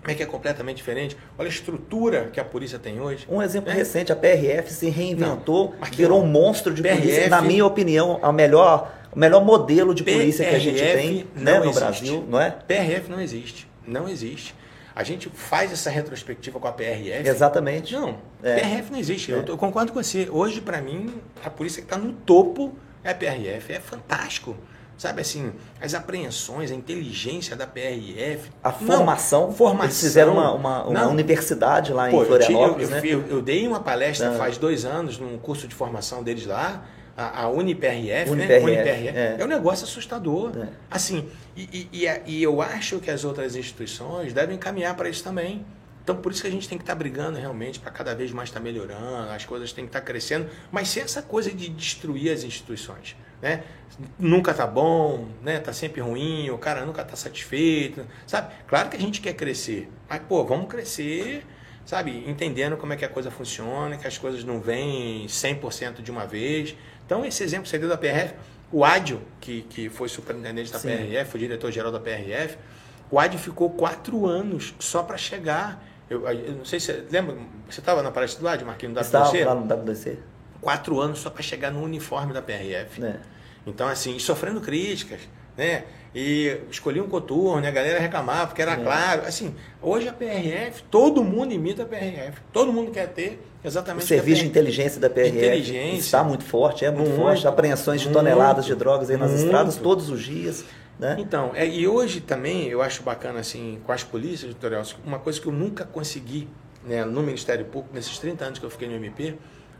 [0.00, 1.14] Como é que é completamente diferente?
[1.36, 3.26] Olha a estrutura que a polícia tem hoje.
[3.28, 3.74] Um exemplo É.
[3.74, 7.04] recente, a PRF se reinventou, Não, virou um monstro de polícia.
[7.06, 10.96] PRF Na minha opinião, a melhor, o melhor modelo de polícia que a gente PRF
[10.96, 11.80] tem não né, no existe.
[11.80, 12.50] Brasil, não é?
[12.50, 13.68] PRF não existe.
[13.86, 14.54] Não existe.
[14.94, 17.26] A gente faz essa retrospectiva com a PRF.
[17.28, 17.94] Exatamente.
[17.94, 18.56] Não, É.
[18.60, 19.32] PRF não existe.
[19.32, 19.36] É.
[19.36, 20.28] Eu, eu concordo com você.
[20.30, 23.72] Hoje, para mim, a polícia que está no topo é a PRF.
[23.72, 24.56] É fantástico.
[24.98, 28.50] Sabe assim, as apreensões, a inteligência da PRF.
[28.62, 29.86] A Não, formação, formação.
[29.86, 31.10] eles fizeram uma, uma, uma Não.
[31.12, 33.02] universidade lá Pô, em tive- eu, Florianópolis, eu, né?
[33.04, 34.34] eu- eu dei uma palestra Ah.
[34.34, 36.84] faz dois anos num curso de formação deles lá,
[37.16, 38.82] a, a UniPRF, UniPRF, né?
[38.82, 39.08] UniPRF.
[39.08, 39.36] é.
[39.38, 39.44] É.
[39.44, 40.52] um negócio assustador.
[40.56, 40.68] É.
[40.90, 45.22] Assim, e, e- e e eu acho que as outras instituições devem caminhar para isso
[45.24, 45.64] também.
[46.02, 48.48] Então, por isso que a gente tem que estar brigando realmente para cada vez mais
[48.48, 52.42] estar melhorando, as coisas têm que estar crescendo, mas sem essa coisa de destruir as
[52.42, 53.14] instituições.
[53.40, 53.62] Né?
[54.18, 55.60] Nunca tá bom, né?
[55.60, 58.52] tá sempre ruim, o cara nunca tá satisfeito, sabe?
[58.66, 61.44] Claro que a gente quer crescer, mas, pô, vamos crescer,
[61.84, 62.24] sabe?
[62.26, 66.26] Entendendo como é que a coisa funciona, que as coisas não vêm 100% de uma
[66.26, 66.74] vez.
[67.10, 68.34] Então, esse exemplo que você deu da PRF,
[68.70, 70.90] o Ádio, que, que foi superintendente da Sim.
[70.96, 72.56] PRF, foi diretor-geral da PRF,
[73.10, 75.84] o Ádio ficou quatro anos só para chegar.
[76.08, 77.36] Eu, eu não sei se você lembra,
[77.68, 79.44] você estava na palestra do Ádio, Marquinhos, Estava WC?
[79.44, 80.18] lá no WC.
[80.60, 83.00] Quatro anos só para chegar no uniforme da PRF.
[83.00, 83.18] Né?
[83.66, 85.18] Então, assim, sofrendo críticas,
[85.56, 85.82] né?
[86.14, 88.76] E escolhi um coturno, a galera reclamava porque era É.
[88.76, 89.22] claro.
[89.22, 92.40] Assim, hoje a PRF, todo mundo imita a PRF.
[92.52, 95.98] Todo mundo quer ter exatamente o serviço de PRF inteligência da PRF inteligência.
[95.98, 97.46] está muito forte, é muito, Muito, forte.
[97.46, 99.44] Apreensões de muito, toneladas de drogas aí nas muito.
[99.44, 100.64] estradas todos os dias.
[100.98, 101.16] Né?
[101.18, 105.18] Então, é, e hoje também eu acho bacana, assim, com as polícias, doutor Elcio, uma
[105.18, 106.46] coisa que eu nunca consegui
[106.84, 109.34] né, no Ministério Público, nesses 30 anos que eu fiquei no MP,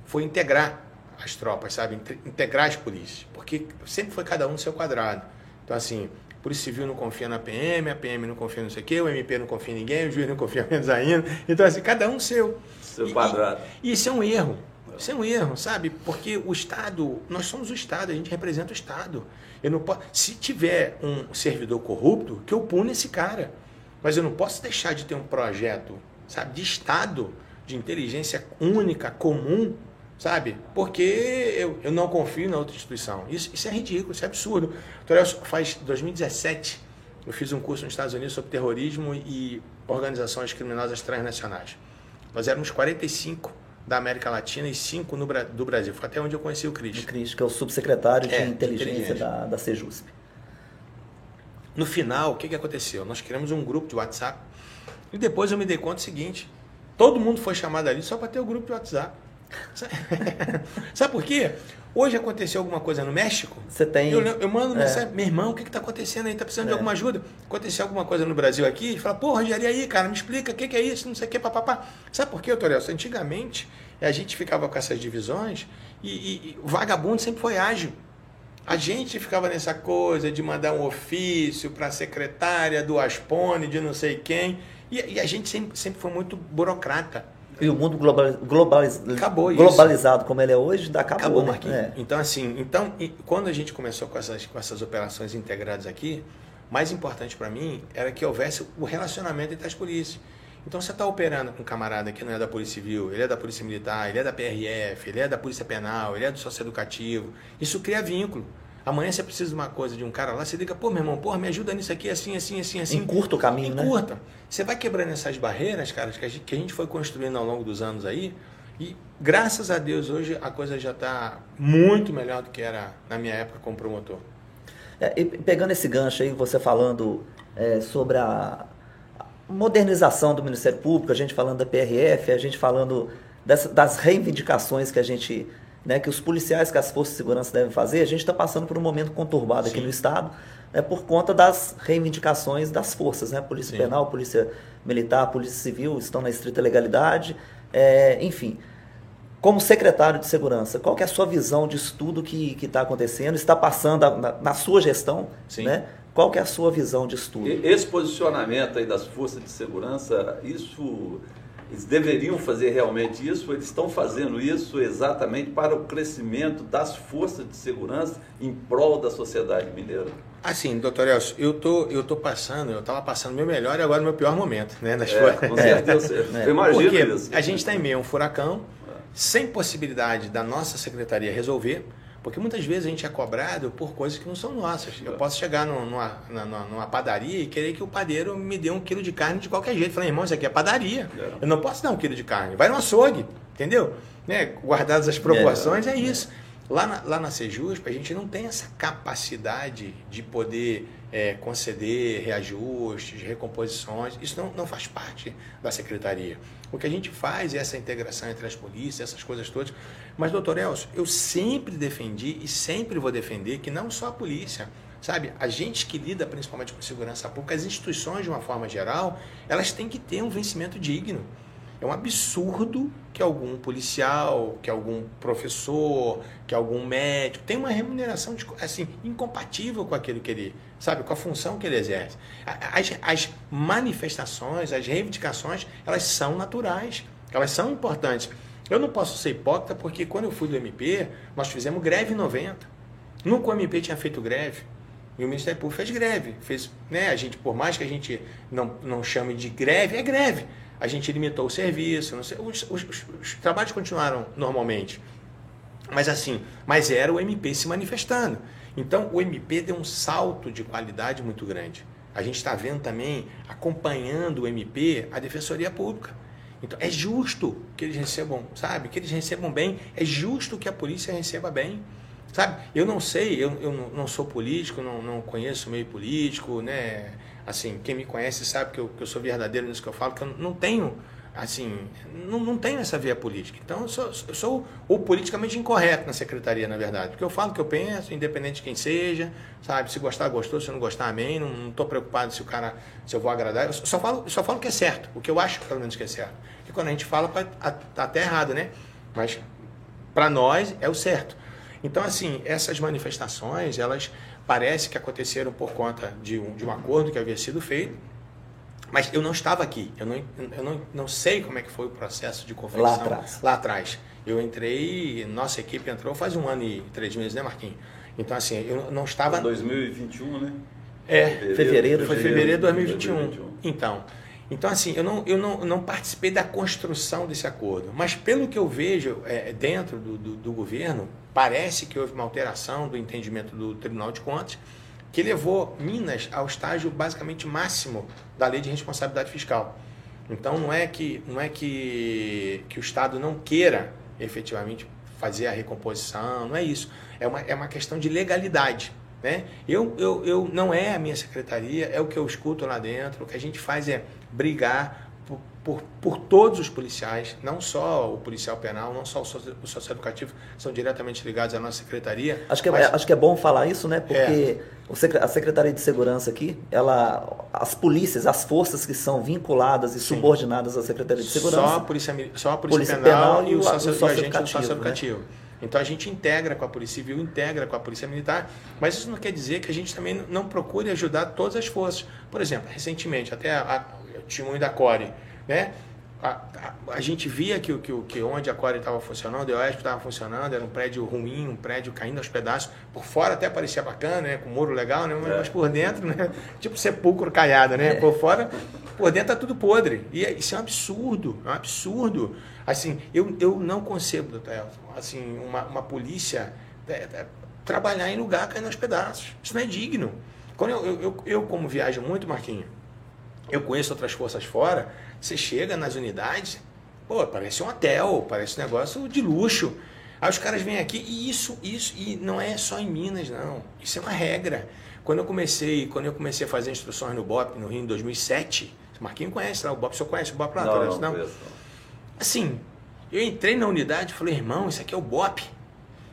[0.07, 0.83] foi integrar
[1.23, 1.97] as tropas, sabe?
[1.97, 3.27] Inte- Integrar as polícias.
[3.35, 5.23] Porque sempre foi cada um no seu quadrado.
[5.65, 8.83] Então, assim, a Polícia Civil não confia na PM, a PM não confia no sei
[8.83, 11.23] o quê, o MP não confia em ninguém, o juiz não confia menos ainda.
[11.47, 12.59] Então, assim, cada um seu.
[12.95, 13.61] Seu E- quadrado.
[13.83, 14.57] E, isso é um erro.
[14.99, 15.89] Isso é um erro, sabe?
[15.91, 19.25] Porque o Estado, nós somos o Estado, a gente representa o Estado.
[19.63, 23.53] Eu não posso, se tiver um servidor corrupto, que eu pune esse cara.
[24.03, 27.33] Mas eu não posso deixar de ter um projeto, sabe, de Estado,
[27.67, 29.75] de inteligência única, comum,
[30.19, 30.57] sabe?
[30.75, 31.03] Porque
[31.57, 33.25] eu, eu não confio na outra instituição.
[33.29, 34.73] Isso, isso é ridículo, isso é absurdo.
[35.09, 36.81] Elcio, faz 2017,
[37.27, 41.77] eu fiz um curso nos Estados Unidos sobre terrorismo e organizações criminosas transnacionais.
[42.35, 43.53] Nós éramos 45
[43.87, 45.93] da América Latina e cinco no, do Brasil.
[45.93, 47.03] Foi até onde eu conheci o Cris.
[47.03, 50.07] O Cris, que é o subsecretário de é, inteligência, inteligência, Da, da Sejusp.
[51.75, 53.05] No final, o que, que aconteceu?
[53.05, 54.39] Nós criamos um grupo de WhatsApp
[55.13, 56.49] e depois eu me dei conta do seguinte:
[56.97, 59.17] todo mundo foi chamado ali só para ter o grupo de WhatsApp.
[60.95, 61.53] Sabe por quê?
[61.93, 63.57] Hoje aconteceu alguma coisa no México.
[63.69, 64.13] Você tem.
[64.13, 64.79] Eu, eu mando é.
[64.79, 66.33] mensagem, meu irmão, o que está acontecendo aí?
[66.33, 66.69] Está precisando é.
[66.69, 67.21] de alguma ajuda?
[67.47, 68.99] Aconteceu alguma coisa no Brasil aqui?
[68.99, 71.31] Fala, pô, Rogério, aí, cara, me explica o que, que, é isso, não sei o
[71.31, 71.89] que, papapá.
[72.13, 72.93] Sabe por quê, Torelso?
[72.93, 73.69] Antigamente,
[74.01, 75.67] a gente ficava com essas divisões
[76.03, 77.93] e, e, e o vagabundo sempre foi ágil.
[78.65, 83.81] A gente ficava nessa coisa de mandar um ofício para a secretária do Aspone, de
[83.81, 84.61] não sei quem,
[84.93, 87.25] e, e a gente sempre, sempre foi muito burocrata.
[87.61, 90.27] E o mundo global, globaliz, acabou globalizado isso.
[90.27, 91.17] como ele é hoje, acabou.
[91.17, 91.49] Acabou, né?
[91.49, 91.77] Marquinhos.
[91.77, 91.93] É.
[91.97, 92.93] Então, assim, então,
[93.27, 96.25] quando a gente começou com essas, com essas operações integradas aqui,
[96.71, 100.21] mais importante para mim era que houvesse o relacionamento entre as polícias.
[100.67, 103.29] Então, você está operando com um camarada que não é da Polícia Civil, ele é
[103.29, 106.39] da Polícia Militar, ele é da PRF, ele é da Polícia Penal, ele é do
[106.39, 107.33] Socioeducativo.
[107.61, 108.45] Isso cria vínculo.
[108.91, 111.17] Amanhã você precisa de uma coisa de um cara lá, você liga, pô, meu irmão,
[111.17, 112.99] porra, me ajuda nisso aqui, assim, assim, assim, assim.
[112.99, 113.85] Encurta o caminho, né?
[113.85, 114.21] Encurta.
[114.49, 117.45] Você vai quebrando essas barreiras, cara, que a, gente, que a gente foi construindo ao
[117.45, 118.35] longo dos anos aí.
[118.81, 123.17] E graças a Deus hoje a coisa já está muito melhor do que era na
[123.17, 124.19] minha época como promotor.
[125.01, 127.25] É, e pegando esse gancho aí, você falando
[127.55, 128.67] é, sobre a
[129.49, 133.09] modernização do Ministério Público, a gente falando da PRF, a gente falando
[133.47, 135.47] das, das reivindicações que a gente
[135.85, 138.67] né, que os policiais, que as forças de segurança devem fazer, a gente está passando
[138.67, 139.75] por um momento conturbado Sim.
[139.75, 140.31] aqui no Estado,
[140.73, 143.83] né, por conta das reivindicações das forças, né, Polícia Sim.
[143.83, 144.51] Penal, Polícia
[144.85, 147.37] Militar, Polícia Civil estão na estrita legalidade,
[147.73, 148.59] é, enfim.
[149.41, 153.57] Como secretário de Segurança, qual é a sua visão de estudo que está acontecendo, está
[153.57, 155.65] passando a, na, na, sua gestão, Sim.
[155.65, 155.87] né?
[156.13, 157.49] Qual é a sua visão de estudo?
[157.49, 161.21] Esse posicionamento aí das forças de segurança, isso
[161.71, 167.49] eles deveriam fazer realmente isso, eles estão fazendo isso exatamente para o crescimento das forças
[167.49, 170.07] de segurança em prol da sociedade mineira.
[170.43, 174.03] Assim, doutor Elcio, eu tô, eu tô passando, eu estava passando meu melhor e agora
[174.03, 174.97] meu pior momento, né?
[174.97, 176.27] Nas é, com certeza.
[176.35, 176.47] É.
[176.47, 177.31] Eu imagino Porque isso.
[177.33, 178.63] A gente está em meio a um furacão,
[179.13, 181.87] sem possibilidade da nossa secretaria resolver.
[182.23, 184.95] Porque muitas vezes a gente é cobrado por coisas que não são nossas.
[185.03, 188.79] Eu posso chegar numa, numa, numa, padaria e querer que o padeiro me dê um
[188.79, 189.95] quilo de carne de qualquer jeito.
[189.95, 191.11] Falei, irmão, isso aqui é padaria.
[191.19, 191.33] É.
[191.41, 192.57] Eu não posso dar um quilo de carne.
[192.57, 193.95] Vai no açougue, entendeu?
[194.27, 194.53] Né?
[194.63, 196.29] Guardadas as proporções, é, é isso.
[196.69, 202.23] Lá na, lá na Sejusp, a gente não tem essa capacidade de poder é, conceder
[202.23, 204.17] reajustes, recomposições.
[204.23, 206.39] Isso não, não faz parte da secretaria.
[206.71, 209.73] O que a gente faz é essa integração entre as polícias, essas coisas todas.
[210.21, 214.69] Mas, doutor Elcio, eu sempre defendi e sempre vou defender que não só a polícia,
[215.01, 215.33] sabe?
[215.41, 219.73] A gente que lida principalmente com segurança pública, as instituições de uma forma geral, elas
[219.73, 221.25] têm que ter um vencimento digno.
[221.81, 228.37] É um absurdo que algum policial, que algum professor, que algum médico tenha uma remuneração
[228.61, 232.19] assim incompatível com aquilo que ele sabe, com a função que ele exerce.
[232.45, 238.29] As, as manifestações, as reivindicações, elas são naturais, elas são importantes.
[238.71, 242.17] Eu não posso ser hipócrita porque quando eu fui do MP, nós fizemos greve em
[242.17, 242.67] 90.
[243.25, 244.63] Nunca o MP tinha feito greve.
[245.19, 246.37] E o Ministério Público fez greve.
[246.41, 250.03] Fez, né, a gente, por mais que a gente não, não chame de greve, é
[250.03, 250.47] greve.
[250.79, 255.01] A gente limitou o serviço, sei, os, os, os, os trabalhos continuaram normalmente.
[255.91, 258.39] Mas assim, mas era o MP se manifestando.
[258.77, 261.85] Então o MP deu um salto de qualidade muito grande.
[262.15, 266.15] A gente está vendo também, acompanhando o MP, a Defensoria Pública.
[266.63, 268.89] Então, é justo que eles recebam, sabe?
[268.89, 269.79] Que eles recebam bem.
[269.97, 271.83] É justo que a polícia receba bem.
[272.33, 272.63] Sabe?
[272.75, 277.13] Eu não sei, eu, eu não sou político, não, não conheço meio político, né?
[277.47, 280.15] Assim, quem me conhece sabe que eu, que eu sou verdadeiro nisso que eu falo,
[280.15, 280.97] que eu não tenho,
[281.35, 283.59] assim, não, não tenho essa via política.
[283.65, 287.11] Então, eu sou, eu sou o politicamente incorreto na secretaria, na verdade.
[287.11, 289.91] Porque eu falo o que eu penso, independente de quem seja, sabe?
[289.91, 291.39] Se gostar, gostou, se não gostar, amém.
[291.39, 292.75] Não estou preocupado se o cara,
[293.07, 293.67] se eu vou agradar.
[293.67, 295.97] Eu só falo, só falo o que é certo, o que eu acho, pelo menos,
[295.97, 296.35] que é certo.
[296.59, 298.71] Porque quando a gente fala, tá até errado, né?
[299.15, 299.39] Mas,
[300.15, 301.37] para nós, é o certo.
[301.83, 304.11] Então, assim, essas manifestações, elas
[304.47, 307.97] parece que aconteceram por conta de um, de um acordo que havia sido feito,
[308.93, 310.25] mas eu não estava aqui, eu não,
[310.57, 313.41] eu não, não sei como é que foi o processo de confecção lá atrás.
[313.43, 313.99] Lá atrás.
[314.27, 317.77] Eu entrei, nossa equipe entrou faz um ano e três meses, né, Marquinhos?
[318.19, 319.41] Então, assim, eu não estava...
[319.41, 320.53] 2021, né?
[321.09, 323.15] É, fevereiro, fevereiro foi fevereiro de 2021.
[323.15, 323.51] 2021.
[323.65, 324.05] Então,
[324.51, 328.59] então, assim, eu não, eu não, não participei da construção desse acordo, mas pelo que
[328.59, 333.55] eu vejo é, dentro do, do, do, governo, parece que houve uma alteração do entendimento
[333.55, 334.59] do Tribunal de Contas
[335.13, 338.07] que levou Minas ao estágio basicamente máximo
[338.39, 339.79] da lei de responsabilidade fiscal.
[340.29, 344.87] Então não é que não é que, que o Estado não queira efetivamente
[345.19, 346.91] fazer a recomposição, não é isso.
[347.19, 348.93] É uma, é uma questão de legalidade.
[349.23, 349.45] Né?
[349.69, 353.25] Eu, eu, eu não é a minha secretaria, é o que eu escuto lá dentro.
[353.25, 355.11] O que a gente faz é brigar
[355.63, 359.67] por, por todos os policiais, não só o policial penal, não só o, socio, o
[359.67, 362.45] socioeducativo, são diretamente ligados à nossa secretaria.
[362.49, 362.95] Acho que, é, mas...
[362.95, 364.01] acho que é bom falar isso, né?
[364.01, 364.65] Porque é.
[364.91, 370.17] A Secretaria de Segurança aqui, ela, as polícias, as forças que são vinculadas e Sim.
[370.17, 371.63] subordinadas à Secretaria de Segurança.
[371.63, 374.39] Só a Polícia, só a polícia, polícia penal, penal, e o, socio, o, o agente
[374.39, 375.19] do socioeducativo.
[375.19, 375.25] Né?
[375.63, 378.51] Então a gente integra com a Polícia Civil, integra com a Polícia Militar,
[378.81, 382.07] mas isso não quer dizer que a gente também não procure ajudar todas as forças.
[382.31, 385.13] Por exemplo, recentemente, até a, a, o testemunho da Core,
[385.47, 385.73] né?
[386.23, 389.79] A, a, a, gente via que, que, que onde a Core estava funcionando, o EOSP
[389.79, 392.71] estava funcionando, era um prédio ruim, um prédio caindo aos pedaços.
[392.93, 394.37] Por fora até parecia bacana, né?
[394.37, 395.15] com muro legal, né?
[395.15, 395.39] mas, é.
[395.39, 396.31] mas por dentro, né?
[396.61, 397.93] tipo sepulcro caiado, né?
[397.93, 397.95] É.
[397.95, 398.51] Por fora,
[398.99, 400.07] por dentro tá tudo podre.
[400.13, 402.37] E é, isso é um absurdo, é um absurdo.
[402.67, 406.53] Assim, eu, eu não concebo, doutor Elton, assim, uma, uma polícia
[406.87, 407.27] é, é,
[407.65, 409.35] trabalhar em lugar caindo aos pedaços.
[409.43, 410.13] Isso não é digno.
[410.55, 412.67] Quando eu, eu, eu, eu como viajo muito, Marquinhos,
[413.51, 416.59] eu conheço outras forças fora, você chega nas unidades,
[417.07, 419.77] pô, parece um hotel, parece um negócio de luxo.
[420.21, 423.63] Aí os caras vêm aqui e isso, isso, e não é só em Minas, não.
[423.83, 424.69] Isso é uma regra.
[425.03, 428.75] Quando eu comecei, quando eu comecei a fazer instruções no BOP no Rio em 2007,
[429.01, 430.65] o Marquinhos conhece lá, o BOP, o senhor conhece o BOP lá?
[430.65, 431.27] Não, não, não?
[432.19, 432.61] Assim,
[433.11, 435.43] eu entrei na unidade e falei, irmão, isso aqui é o BOP.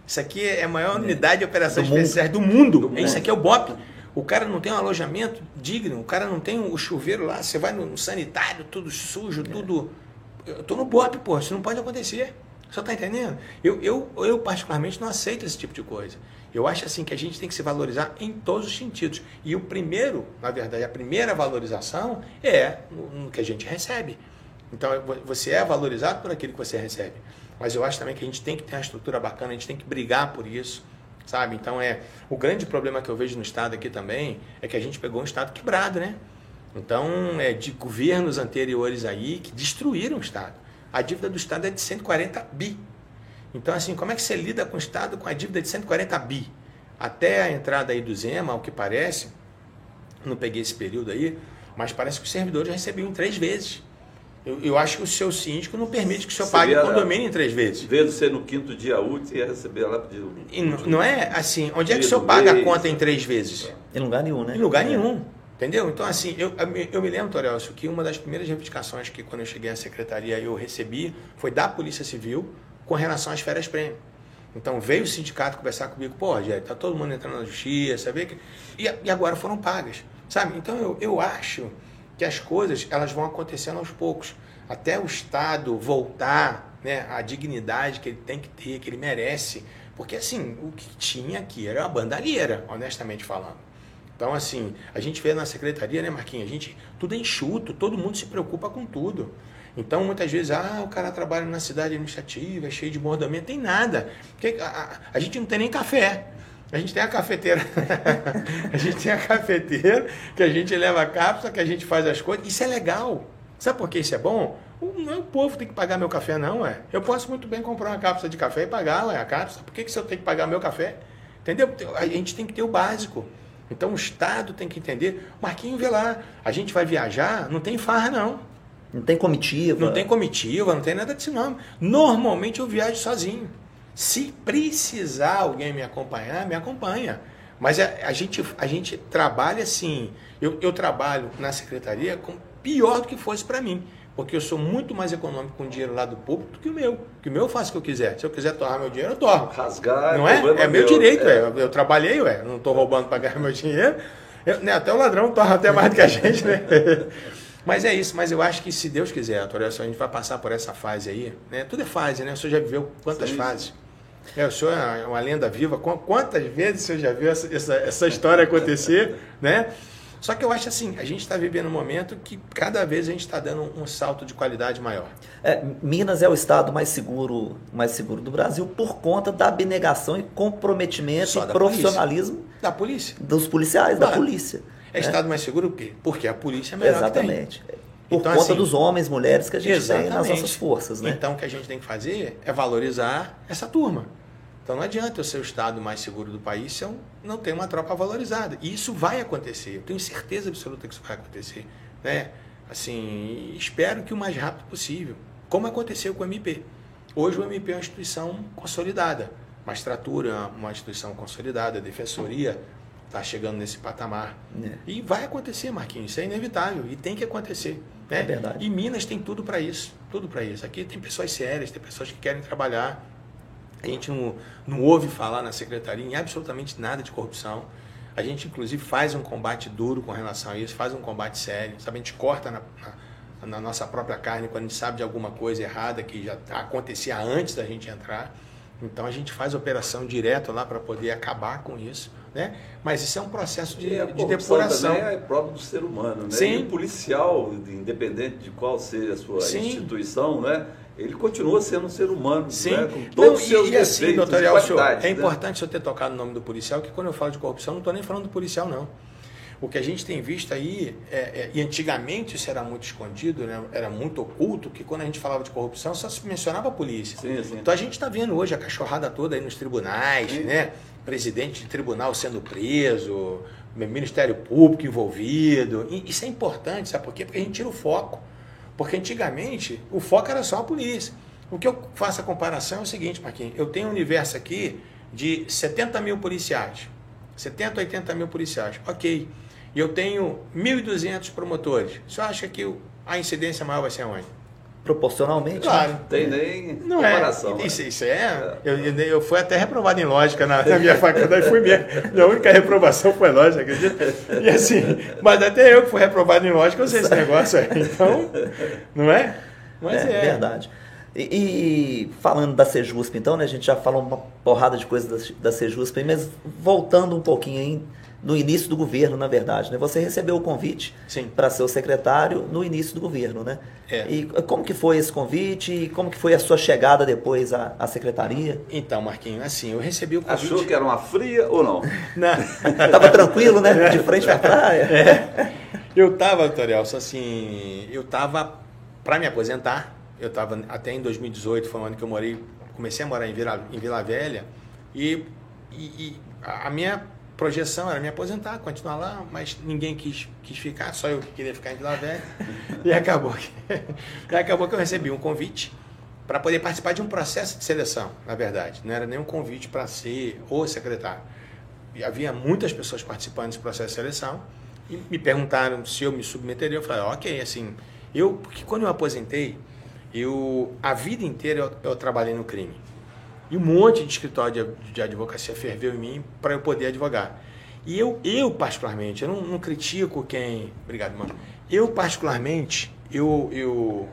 [0.08, 2.80] Isso aqui é a maior unidade de operações do especiais do mundo.
[2.80, 3.00] do mundo.
[3.00, 3.74] Isso aqui é o BOP.
[4.18, 7.60] O cara não tem um alojamento digno, o cara não tem o chuveiro lá, você
[7.60, 9.44] vai no sanitário, tudo sujo, é.
[9.44, 9.92] tudo.
[10.44, 12.34] Eu tô no BOP, pô, isso não pode acontecer.
[12.68, 13.38] Você tá entendendo?
[13.64, 16.18] Eu, eu, eu, particularmente, não aceito esse tipo de coisa.
[16.52, 19.22] Eu acho assim que a gente tem que se valorizar em todos os sentidos.
[19.46, 24.18] E o primeiro, na verdade, a primeira valorização é no, no que a gente recebe.
[24.74, 24.90] Então,
[25.26, 27.18] você é valorizado por aquilo que você recebe.
[27.60, 29.68] Mas eu acho também que a gente tem que ter uma estrutura bacana, a gente
[29.68, 30.84] tem que brigar por isso
[31.28, 31.56] sabe?
[31.56, 34.80] Então é o grande problema que eu vejo no estado aqui também é que a
[34.80, 36.16] gente pegou um estado quebrado, né?
[36.76, 40.56] Então é de governos anteriores aí que destruíram o estado.
[40.92, 42.80] A dívida do estado é de 140 bi.
[43.54, 46.18] Então assim, como é que você lida com o estado com a dívida de 140
[46.20, 46.52] bi?
[47.00, 49.30] Até a entrada aí do Zema, ao que parece,
[50.26, 51.38] não peguei esse período aí,
[51.76, 53.84] mas parece que os servidores recebiam três vezes.
[54.48, 57.28] Eu, eu, acho que o seu síndico não permite que o senhor pague o condomínio
[57.28, 57.84] em três vezes.
[57.84, 61.70] Vendo ser no quinto dia útil, ia receber lá de, e não, não é assim,
[61.76, 63.70] onde é que o senhor paga a conta em três vezes?
[63.94, 64.56] Em lugar nenhum, né?
[64.56, 64.90] Em lugar é.
[64.90, 65.22] nenhum.
[65.58, 65.90] Entendeu?
[65.90, 66.54] Então, assim, eu,
[66.94, 70.40] eu me lembro, Torelcio, que uma das primeiras reivindicações que quando eu cheguei à secretaria
[70.40, 72.48] eu recebi foi da Polícia Civil
[72.86, 73.98] com relação às férias prêmio.
[74.56, 78.38] Então veio o sindicato conversar comigo, pô, Rogério, tá todo mundo entrando na justiça, sabe?
[78.78, 80.58] E, e agora foram pagas, sabe?
[80.58, 81.70] Então eu, eu acho
[82.18, 84.36] que as coisas elas vão acontecendo aos poucos.
[84.68, 89.64] Até o Estado voltar né, à dignidade que ele tem que ter, que ele merece.
[89.96, 93.58] Porque, assim, o que tinha aqui era uma bandalheira, honestamente falando.
[94.16, 96.48] Então, assim, a gente vê na secretaria, né, Marquinhos?
[96.48, 99.34] A gente, tudo é enxuto, todo mundo se preocupa com tudo.
[99.76, 103.60] Então, muitas vezes, ah, o cara trabalha na cidade administrativa, é cheio de bordamento, tem
[103.60, 104.12] nada.
[104.32, 106.28] Porque a, a, a gente não tem nem café.
[106.72, 107.62] A gente tem a cafeteira.
[108.72, 112.06] a gente tem a cafeteira, que a gente leva a cápsula, que a gente faz
[112.06, 112.46] as coisas.
[112.46, 113.26] Isso é legal.
[113.58, 114.60] Sabe por que isso é bom?
[114.82, 116.80] Não é o povo tem que pagar meu café, não, é.
[116.94, 119.64] Eu posso muito bem comprar uma cápsula de café e pagar ué, a cápsula.
[119.64, 120.98] Por que, que você tem que pagar meu café?
[121.42, 121.74] Entendeu?
[121.96, 123.26] A gente tem que ter o básico.
[123.72, 125.32] Então o Estado tem que entender.
[125.42, 126.18] Marquinho, vê lá.
[126.44, 128.40] A gente vai viajar, não tem farra, não.
[128.94, 129.84] Não tem comitiva.
[129.84, 131.58] Não tem comitiva, não tem nada disso, não.
[131.80, 133.50] Normalmente eu viajo sozinho.
[133.98, 137.20] Se precisar alguém me acompanhar, me acompanha.
[137.60, 140.12] Mas a, a gente, a gente trabalha assim.
[140.40, 143.88] Eu, eu trabalho na secretaria com pior do que fosse para mim.
[144.16, 146.72] Porque eu sou muito mais econômico com o dinheiro lá do público do que o
[146.72, 147.00] meu.
[147.24, 148.20] Que o meu eu faço o que eu quiser.
[148.20, 149.48] Se eu quiser torrar meu dinheiro, eu torro.
[149.48, 150.42] Rasgar, não é?
[150.62, 151.40] É meu, direito, é.
[151.40, 152.44] Eu, eu trabalhei, ué.
[152.44, 153.96] Não estou roubando para ganhar meu dinheiro.
[154.46, 156.64] Eu, né, até o ladrão torra até mais do que a gente, né?
[157.66, 160.54] Mas é isso, mas eu acho que se Deus quiser, a gente vai passar por
[160.54, 161.34] essa fase aí.
[161.52, 161.66] Né?
[161.66, 162.32] Tudo é fase, né?
[162.32, 163.36] O senhor já viveu quantas Sim.
[163.36, 163.74] fases?
[164.36, 165.78] É, o senhor é uma lenda viva.
[165.78, 169.68] Quantas vezes o senhor já viu essa, essa, essa história acontecer, né?
[170.20, 173.12] Só que eu acho assim, a gente está vivendo um momento que cada vez a
[173.12, 175.08] gente está dando um salto de qualidade maior.
[175.44, 180.18] É, Minas é o estado mais seguro, mais seguro do Brasil por conta da abnegação
[180.18, 182.62] e comprometimento Só e profissionalismo polícia.
[182.62, 184.12] da polícia, dos policiais, claro.
[184.12, 184.62] da polícia.
[184.92, 185.94] É, é estado mais seguro por quê?
[186.02, 187.64] Porque a polícia é melhor Exatamente.
[188.10, 190.10] Por então, conta assim, dos homens, mulheres que a gente exatamente.
[190.10, 191.10] tem nas nossas forças, né?
[191.10, 194.06] Então o que a gente tem que fazer é valorizar essa turma.
[194.64, 197.56] Então não adianta eu ser o estado mais seguro do país se eu não tenho
[197.56, 198.58] uma tropa valorizada.
[198.62, 199.76] E isso vai acontecer.
[199.76, 201.66] Eu tenho certeza absoluta que isso vai acontecer.
[202.04, 202.32] Né?
[202.70, 205.16] assim, espero que o mais rápido possível,
[205.50, 206.64] como aconteceu com o MP.
[207.16, 209.32] Hoje o MP é uma instituição consolidada,
[209.66, 212.60] magistratura uma instituição consolidada, a defensoria
[213.06, 214.38] está chegando nesse patamar.
[214.62, 214.72] É.
[214.86, 217.82] E vai acontecer, Marquinhos, isso é inevitável e tem que acontecer.
[218.10, 218.66] É verdade.
[218.66, 220.66] E Minas tem tudo para isso, tudo para isso.
[220.66, 223.04] Aqui tem pessoas sérias, tem pessoas que querem trabalhar.
[223.84, 227.66] A gente não, não ouve falar na secretaria em absolutamente nada de corrupção.
[228.16, 231.80] A gente, inclusive, faz um combate duro com relação a isso, faz um combate sério.
[231.80, 231.98] Sabe?
[231.98, 232.62] A gente corta na,
[233.42, 236.38] na, na nossa própria carne quando a gente sabe de alguma coisa errada que já
[236.52, 238.34] acontecia antes da gente entrar.
[238.82, 242.12] Então a gente faz operação direto lá para poder acabar com isso.
[242.34, 242.56] Né?
[242.84, 244.94] Mas isso é um processo de, de depuração.
[244.94, 246.24] É próprio do ser humano.
[246.24, 246.32] Né?
[246.32, 246.54] Sim.
[246.54, 249.60] E o policial, independente de qual seja a sua Sim.
[249.60, 250.68] instituição, né?
[250.98, 252.72] ele continua sendo um ser humano, Sim.
[252.72, 252.90] Né?
[252.92, 255.10] com todos os seus e, assim, doutor Elcio, É né?
[255.12, 257.76] importante o senhor ter tocado no nome do policial, que quando eu falo de corrupção,
[257.76, 258.88] não estou nem falando do policial, não.
[259.60, 263.46] O que a gente tem visto aí, é, é, e antigamente isso era muito escondido,
[263.46, 263.64] né?
[263.72, 267.18] era muito oculto, que quando a gente falava de corrupção só se mencionava a polícia.
[267.18, 267.58] Sim, sim.
[267.60, 270.74] Então a gente está vendo hoje a cachorrada toda aí nos tribunais, né?
[271.04, 273.42] presidente de tribunal sendo preso,
[273.76, 275.88] Ministério Público envolvido.
[275.90, 277.26] E isso é importante, sabe por quê?
[277.26, 278.20] Porque a gente tira o foco.
[278.76, 281.14] Porque antigamente o foco era só a polícia.
[281.50, 284.80] O que eu faço a comparação é o seguinte, Marquinhos, eu tenho um universo aqui
[285.14, 286.90] de 70 mil policiais.
[287.38, 288.80] 70, 80 mil policiais.
[288.86, 289.28] Ok.
[289.76, 292.00] E eu tenho 1.200 promotores.
[292.08, 292.74] Você acha que
[293.06, 294.26] a incidência maior vai ser aonde?
[294.84, 295.60] Proporcionalmente?
[295.60, 295.92] Claro.
[295.92, 297.12] Não tem nem não é.
[297.12, 297.60] comparação.
[297.60, 297.66] É.
[297.66, 298.08] Isso, isso é.
[298.08, 298.58] é.
[298.64, 301.86] Eu, eu fui até reprovado em lógica na, na minha faculdade, fui mesmo.
[302.14, 304.14] Minha única reprovação foi lógica, acredita?
[304.42, 304.84] E assim,
[305.22, 307.68] mas até eu que fui reprovado em lógica, eu sei esse negócio aí.
[307.76, 308.32] Então,
[308.96, 309.36] não é?
[309.82, 310.12] Mas é.
[310.12, 310.22] é.
[310.22, 310.70] verdade.
[311.16, 315.30] E, e, falando da Sejusp, então, né, a gente já falou uma porrada de coisas
[315.30, 317.82] da, da Sejusp, mas voltando um pouquinho aí
[318.28, 319.72] no início do governo, na verdade.
[319.72, 319.78] Né?
[319.78, 320.94] Você recebeu o convite
[321.34, 323.58] para ser o secretário no início do governo, né?
[323.90, 324.06] É.
[324.10, 327.74] E como que foi esse convite e como que foi a sua chegada depois à,
[327.80, 328.60] à secretaria?
[328.70, 330.46] Então, Marquinhos, assim, eu recebi o convite...
[330.46, 331.82] Achou que era uma fria ou não?
[332.18, 332.34] não.
[332.86, 333.92] Estava tranquilo, né?
[333.92, 334.82] De frente para a praia.
[334.84, 335.54] É.
[335.96, 338.60] Eu estava, Torielso, assim, eu estava
[339.06, 342.44] para me aposentar, eu estava até em 2018, foi o ano que eu morei,
[342.76, 344.44] comecei a morar em Vila, em Vila Velha,
[344.94, 345.26] e,
[345.72, 347.04] e, e a minha
[347.38, 351.54] projeção era me aposentar, continuar lá, mas ninguém quis, quis ficar, só eu que queria
[351.54, 352.24] ficar em Vila Velha.
[352.84, 353.50] e acabou que,
[354.30, 355.72] e acabou que eu recebi um convite
[356.26, 358.82] para poder participar de um processo de seleção, na verdade.
[358.84, 361.22] Não era nenhum convite para ser o secretário.
[361.96, 364.42] E havia muitas pessoas participando desse processo de seleção
[364.90, 366.80] e me perguntaram se eu me submeteria.
[366.80, 367.76] Eu falei, ok, assim,
[368.14, 369.58] eu, porque quando eu aposentei,
[370.14, 372.76] eu, a vida inteira eu, eu trabalhei no crime.
[373.50, 377.42] E um monte de escritório de, advocacia ferveu em mim para eu poder advogar.
[377.86, 380.74] E eu, eu particularmente, eu não, não, critico quem.
[380.84, 381.34] Obrigado, mano.
[381.72, 384.10] Eu, particularmente, eu, eu,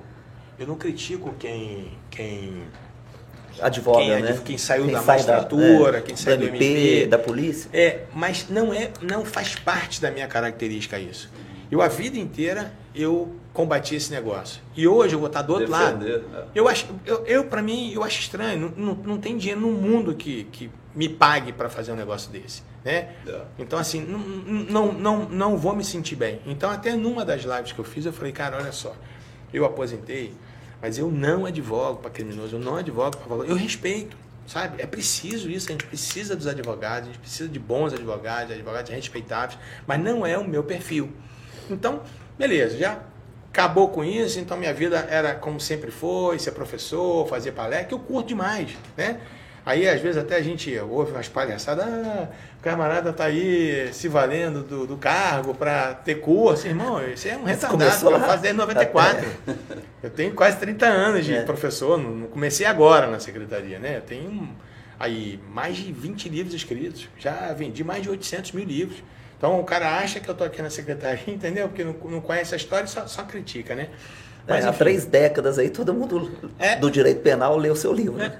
[0.58, 1.90] eu não critico quem.
[2.10, 2.62] quem
[3.60, 4.40] advoga, quem, né?
[4.44, 7.68] Quem saiu quem da magistratura, é, quem saiu do MP, MP, da polícia.
[7.72, 11.30] É, mas não é, não faz parte da minha característica isso.
[11.70, 14.62] Eu a vida inteira eu combati esse negócio.
[14.76, 16.36] E hoje eu vou estar do outro Defender, lado.
[16.36, 16.44] É.
[16.54, 18.72] Eu acho, eu, eu para mim, eu acho estranho.
[18.76, 22.30] Não, não, não, tem dinheiro no mundo que, que me pague para fazer um negócio
[22.30, 23.10] desse, né?
[23.26, 23.40] É.
[23.58, 26.40] Então assim, não, não, não, não vou me sentir bem.
[26.46, 28.94] Então até numa das lives que eu fiz, eu falei, cara, olha só,
[29.52, 30.32] eu aposentei,
[30.80, 33.48] mas eu não advogo para criminoso, eu não advogo para valor.
[33.48, 34.80] Eu respeito, sabe?
[34.80, 38.90] É preciso isso, a gente precisa dos advogados, a gente precisa de bons advogados, advogados
[38.90, 41.12] respeitáveis, mas não é o meu perfil.
[41.70, 42.02] Então,
[42.38, 42.98] beleza, já
[43.50, 47.94] acabou com isso, então minha vida era como sempre foi, ser professor, fazer palestra, que
[47.94, 49.20] eu curto demais, né?
[49.66, 54.08] Aí, às vezes, até a gente ouve umas palhaçadas, ah, o camarada tá aí se
[54.08, 56.66] valendo do, do cargo para ter curso.
[56.66, 59.26] Irmão, isso é um retardado, eu faço desde 94.
[60.02, 61.42] Eu tenho quase 30 anos de é.
[61.42, 63.96] professor, não comecei agora na secretaria, né?
[63.96, 64.54] Eu tenho
[65.00, 69.02] aí mais de 20 livros escritos, já vendi mais de 800 mil livros.
[69.36, 71.68] Então o cara acha que eu estou aqui na secretaria, entendeu?
[71.68, 73.90] Porque não, não conhece a história e só, só critica, né?
[74.46, 77.92] Mas, é, há três décadas aí todo mundo é, do direito penal leu o seu
[77.92, 78.20] livro.
[78.20, 78.28] É.
[78.28, 78.38] Né?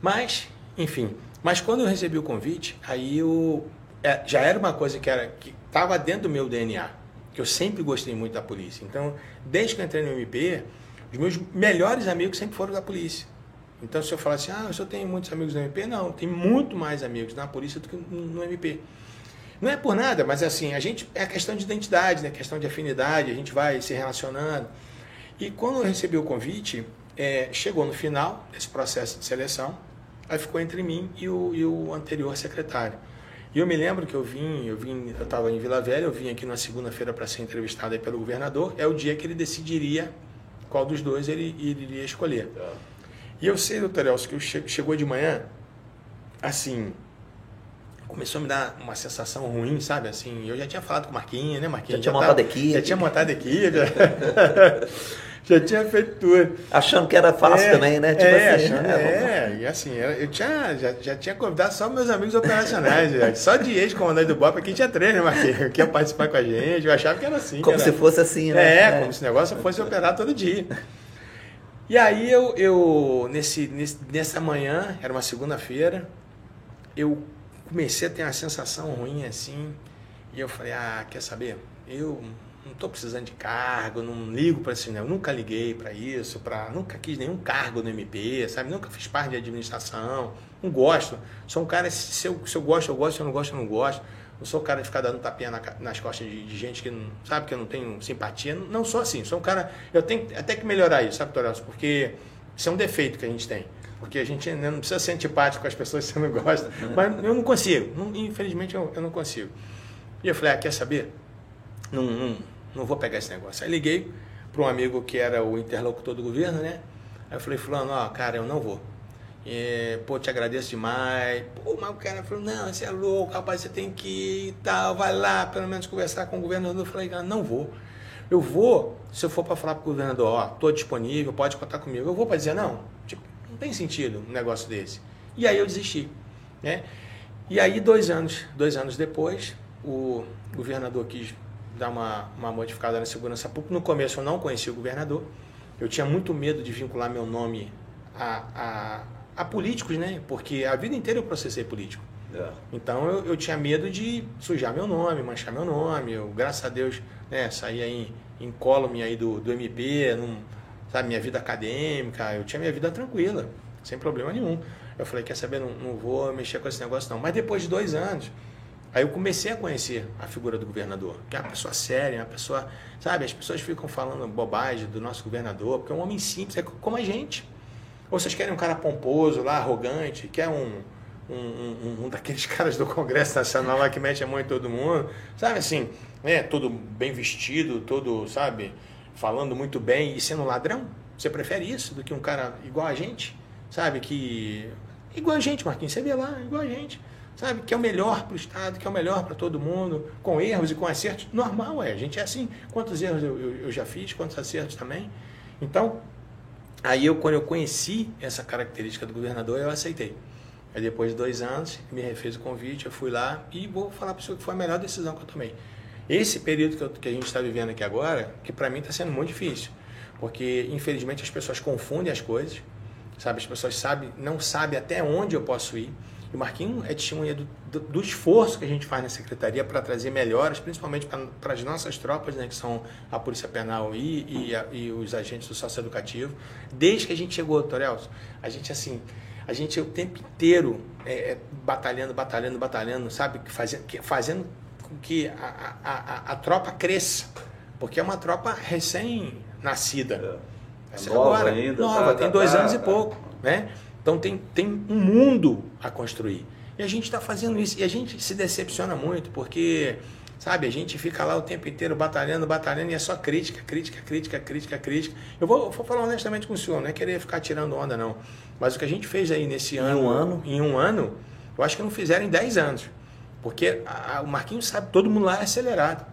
[0.00, 1.16] Mas, enfim.
[1.42, 3.66] Mas quando eu recebi o convite, aí eu
[4.02, 6.90] é, já era uma coisa que era que estava dentro do meu DNA,
[7.32, 8.84] que eu sempre gostei muito da polícia.
[8.84, 10.62] Então, desde que eu entrei no MP,
[11.12, 13.26] os meus melhores amigos sempre foram da polícia.
[13.82, 16.28] Então, se eu falar assim, ah, eu só tenho muitos amigos no MP, não, tem
[16.28, 18.80] muito mais amigos na polícia do que no MP.
[19.62, 22.30] Não é por nada, mas assim, a gente é questão de identidade, né?
[22.30, 24.66] questão de afinidade, a gente vai se relacionando.
[25.38, 26.84] E quando eu recebi o convite,
[27.16, 29.78] é, chegou no final desse processo de seleção,
[30.28, 32.98] aí ficou entre mim e o, e o anterior secretário.
[33.54, 36.12] E eu me lembro que eu vim, eu vim, eu estava em Vila Velha, eu
[36.12, 38.74] vim aqui na segunda-feira para ser entrevistado pelo governador.
[38.76, 40.10] É o dia que ele decidiria
[40.68, 42.50] qual dos dois ele, ele iria escolher.
[43.40, 45.42] E eu sei, doutor Elcio, que che chegou de manhã,
[46.40, 46.92] assim,
[48.12, 50.08] começou a me dar uma sensação ruim, sabe?
[50.08, 51.98] Assim, eu já tinha falado com o Marquinhos, né, Marquinhos?
[51.98, 52.72] Já tinha montado tava, equipe.
[52.72, 53.72] Já tinha montado equipe.
[55.44, 56.58] já tinha feito tudo.
[56.70, 58.14] Achando que era fácil é, também, né?
[58.14, 61.88] Tipo é, assim, achando, é, é, e assim, eu tinha, já, já tinha convidado só
[61.88, 65.72] meus amigos operacionais, só de ex-comandante do BOP, aqui tinha três, né, Marquinhos?
[65.72, 67.62] Que ia participar com a gente, eu achava que era assim.
[67.62, 67.84] Como era...
[67.84, 68.76] se fosse assim, né?
[68.76, 70.66] É, é, como se o negócio fosse operar todo dia.
[71.88, 76.08] E aí eu, eu nesse, nesse, nessa manhã, era uma segunda-feira,
[76.96, 77.18] eu
[77.72, 79.74] comecei a ter uma sensação ruim assim,
[80.34, 81.56] e eu falei, ah, quer saber?
[81.88, 82.22] Eu
[82.64, 86.68] não estou precisando de cargo, não ligo para isso, eu nunca liguei para isso, pra,
[86.68, 88.70] nunca quis nenhum cargo no MP, sabe?
[88.70, 91.18] Nunca fiz parte de administração, não gosto.
[91.46, 93.58] Sou um cara, se eu, se eu gosto, eu gosto, se eu não gosto, eu
[93.58, 94.02] não gosto.
[94.38, 96.90] Não sou o cara de ficar dando tapinha na, nas costas de, de, gente que
[96.90, 98.56] não sabe que eu não tenho simpatia.
[98.56, 99.24] Não, não, sou assim.
[99.24, 99.70] Sou um cara.
[99.94, 101.62] Eu tenho até que melhorar isso, sabe, Torelso?
[101.62, 102.16] Porque
[102.56, 103.64] isso é um defeito que a gente tem.
[104.02, 106.68] Porque a gente né, não precisa ser antipático com as pessoas que você não gosta.
[106.96, 107.96] Mas eu não consigo.
[107.96, 109.48] Não, infelizmente eu, eu, não consigo.
[110.24, 111.12] E eu falei, ah, quer saber?
[111.92, 112.36] Não, não,
[112.74, 113.64] não vou pegar esse negócio.
[113.64, 114.12] Aí liguei
[114.52, 116.80] para um amigo que era o interlocutor do governo, né?
[117.30, 118.80] Aí eu falei, fulano, ó, cara, eu não vou.
[119.46, 121.44] É, pô, te agradeço demais.
[121.62, 124.52] Pô, mas o cara falou, não, você é louco, rapaz, você tem que ir e
[124.64, 126.80] tal, vai lá, pelo menos conversar com o governador.
[126.80, 127.70] Eu falei, não vou.
[128.28, 131.78] Eu vou, se eu for para falar para o governador, ó, tô disponível, pode contar
[131.78, 132.08] comigo.
[132.08, 133.22] Eu vou para dizer, não, tipo,
[133.62, 135.00] tem sentido um negócio desse.
[135.36, 136.08] E aí eu desisti,
[136.62, 136.82] né?
[137.48, 139.54] E aí, dois anos, dois anos depois,
[139.84, 141.34] o governador quis
[141.78, 143.74] dar uma, uma modificada na segurança pública.
[143.74, 145.22] No começo eu não conhecia o governador,
[145.80, 147.72] eu tinha muito medo de vincular meu nome
[148.14, 149.04] a, a
[149.36, 150.20] a políticos, né?
[150.28, 152.02] Porque a vida inteira eu processei político.
[152.34, 152.50] É.
[152.72, 156.12] Então eu, eu, tinha medo de sujar meu nome, manchar meu nome.
[156.12, 160.38] Eu, graças a Deus, né, saí aí incólume aí do, do MP, num,
[160.92, 163.48] sabe, minha vida acadêmica, eu tinha minha vida tranquila,
[163.82, 164.60] sem problema nenhum.
[164.98, 167.18] Eu falei, quer saber, não, não vou mexer com esse negócio não.
[167.18, 168.30] Mas depois de dois anos,
[168.92, 172.26] aí eu comecei a conhecer a figura do governador, que é uma pessoa séria, uma
[172.26, 172.68] pessoa,
[173.00, 176.62] sabe, as pessoas ficam falando bobagem do nosso governador, porque é um homem simples, é
[176.62, 177.48] como a gente.
[178.10, 180.82] Ou vocês querem um cara pomposo lá, arrogante, quer um,
[181.30, 184.68] um, um, um, daqueles caras do Congresso Nacional lá que mete a mão em todo
[184.68, 185.88] mundo, sabe assim,
[186.22, 188.72] né, todo bem vestido, todo, sabe,
[189.14, 190.86] falando muito bem e sendo ladrão?
[191.16, 193.38] Você prefere isso do que um cara igual a gente,
[193.70, 194.68] sabe, que
[195.14, 197.00] igual a gente, Marquinhos, você vê lá, igual a gente,
[197.36, 200.10] sabe, que é o melhor para o Estado, que é o melhor para todo mundo,
[200.22, 203.56] com erros e com acertos, normal é, a gente é assim, quantos erros eu, eu,
[203.62, 205.10] eu já fiz, quantos acertos também,
[205.60, 206.00] então
[206.84, 210.16] Aí eu, quando eu conheci essa característica do governador, eu aceitei.
[210.74, 214.14] Aí depois de dois anos, me refez o convite, eu fui lá e vou falar
[214.14, 215.54] para o senhor que foi a melhor decisão que eu tomei.
[216.08, 218.92] Esse período que, eu, que a gente está vivendo aqui agora, que para mim está
[218.92, 219.70] sendo muito difícil,
[220.18, 222.62] porque infelizmente as pessoas confundem as coisas,
[223.18, 223.38] sabe?
[223.38, 225.92] As pessoas sabem, não sabem até onde eu posso ir.
[226.32, 229.62] E o Marquinho é testemunha do, do, do, esforço que a gente faz na secretaria
[229.62, 234.48] para trazer melhoras, principalmente para as nossas tropas, né, que são a Polícia Penal e,
[234.48, 236.34] e, a, e os agentes do socioeducativo.
[236.72, 238.10] Desde que a gente chegou, Torelso,
[238.42, 239.00] a gente assim,
[239.46, 243.40] a gente o tempo inteiro é, é, batalhando, batalhando, batalhando, sabe?
[243.50, 244.46] Fazendo, fazendo
[244.92, 247.26] com que a, a, a, a tropa cresça,
[247.78, 250.38] porque é uma tropa recém-nascida.
[250.48, 250.52] É.
[250.94, 252.78] É nova agora, ainda, nova, tá, tem tá, dois tá, anos tá.
[252.78, 253.70] e pouco, né?
[254.02, 256.44] Então tem, tem um mundo a construir.
[256.78, 257.78] E a gente está fazendo isso.
[257.78, 259.96] E a gente se decepciona muito, porque,
[260.38, 264.02] sabe, a gente fica lá o tempo inteiro batalhando, batalhando, e é só crítica, crítica,
[264.02, 265.16] crítica, crítica, crítica.
[265.40, 268.16] Eu vou, vou falar honestamente com o senhor, não é querer ficar tirando onda, não.
[268.60, 269.98] Mas o que a gente fez aí nesse ano.
[269.98, 270.42] Em um ano?
[270.44, 271.16] Em um ano,
[271.56, 272.90] eu acho que não fizeram em 10 anos.
[273.42, 276.06] Porque a, o Marquinhos sabe, todo mundo lá é acelerado.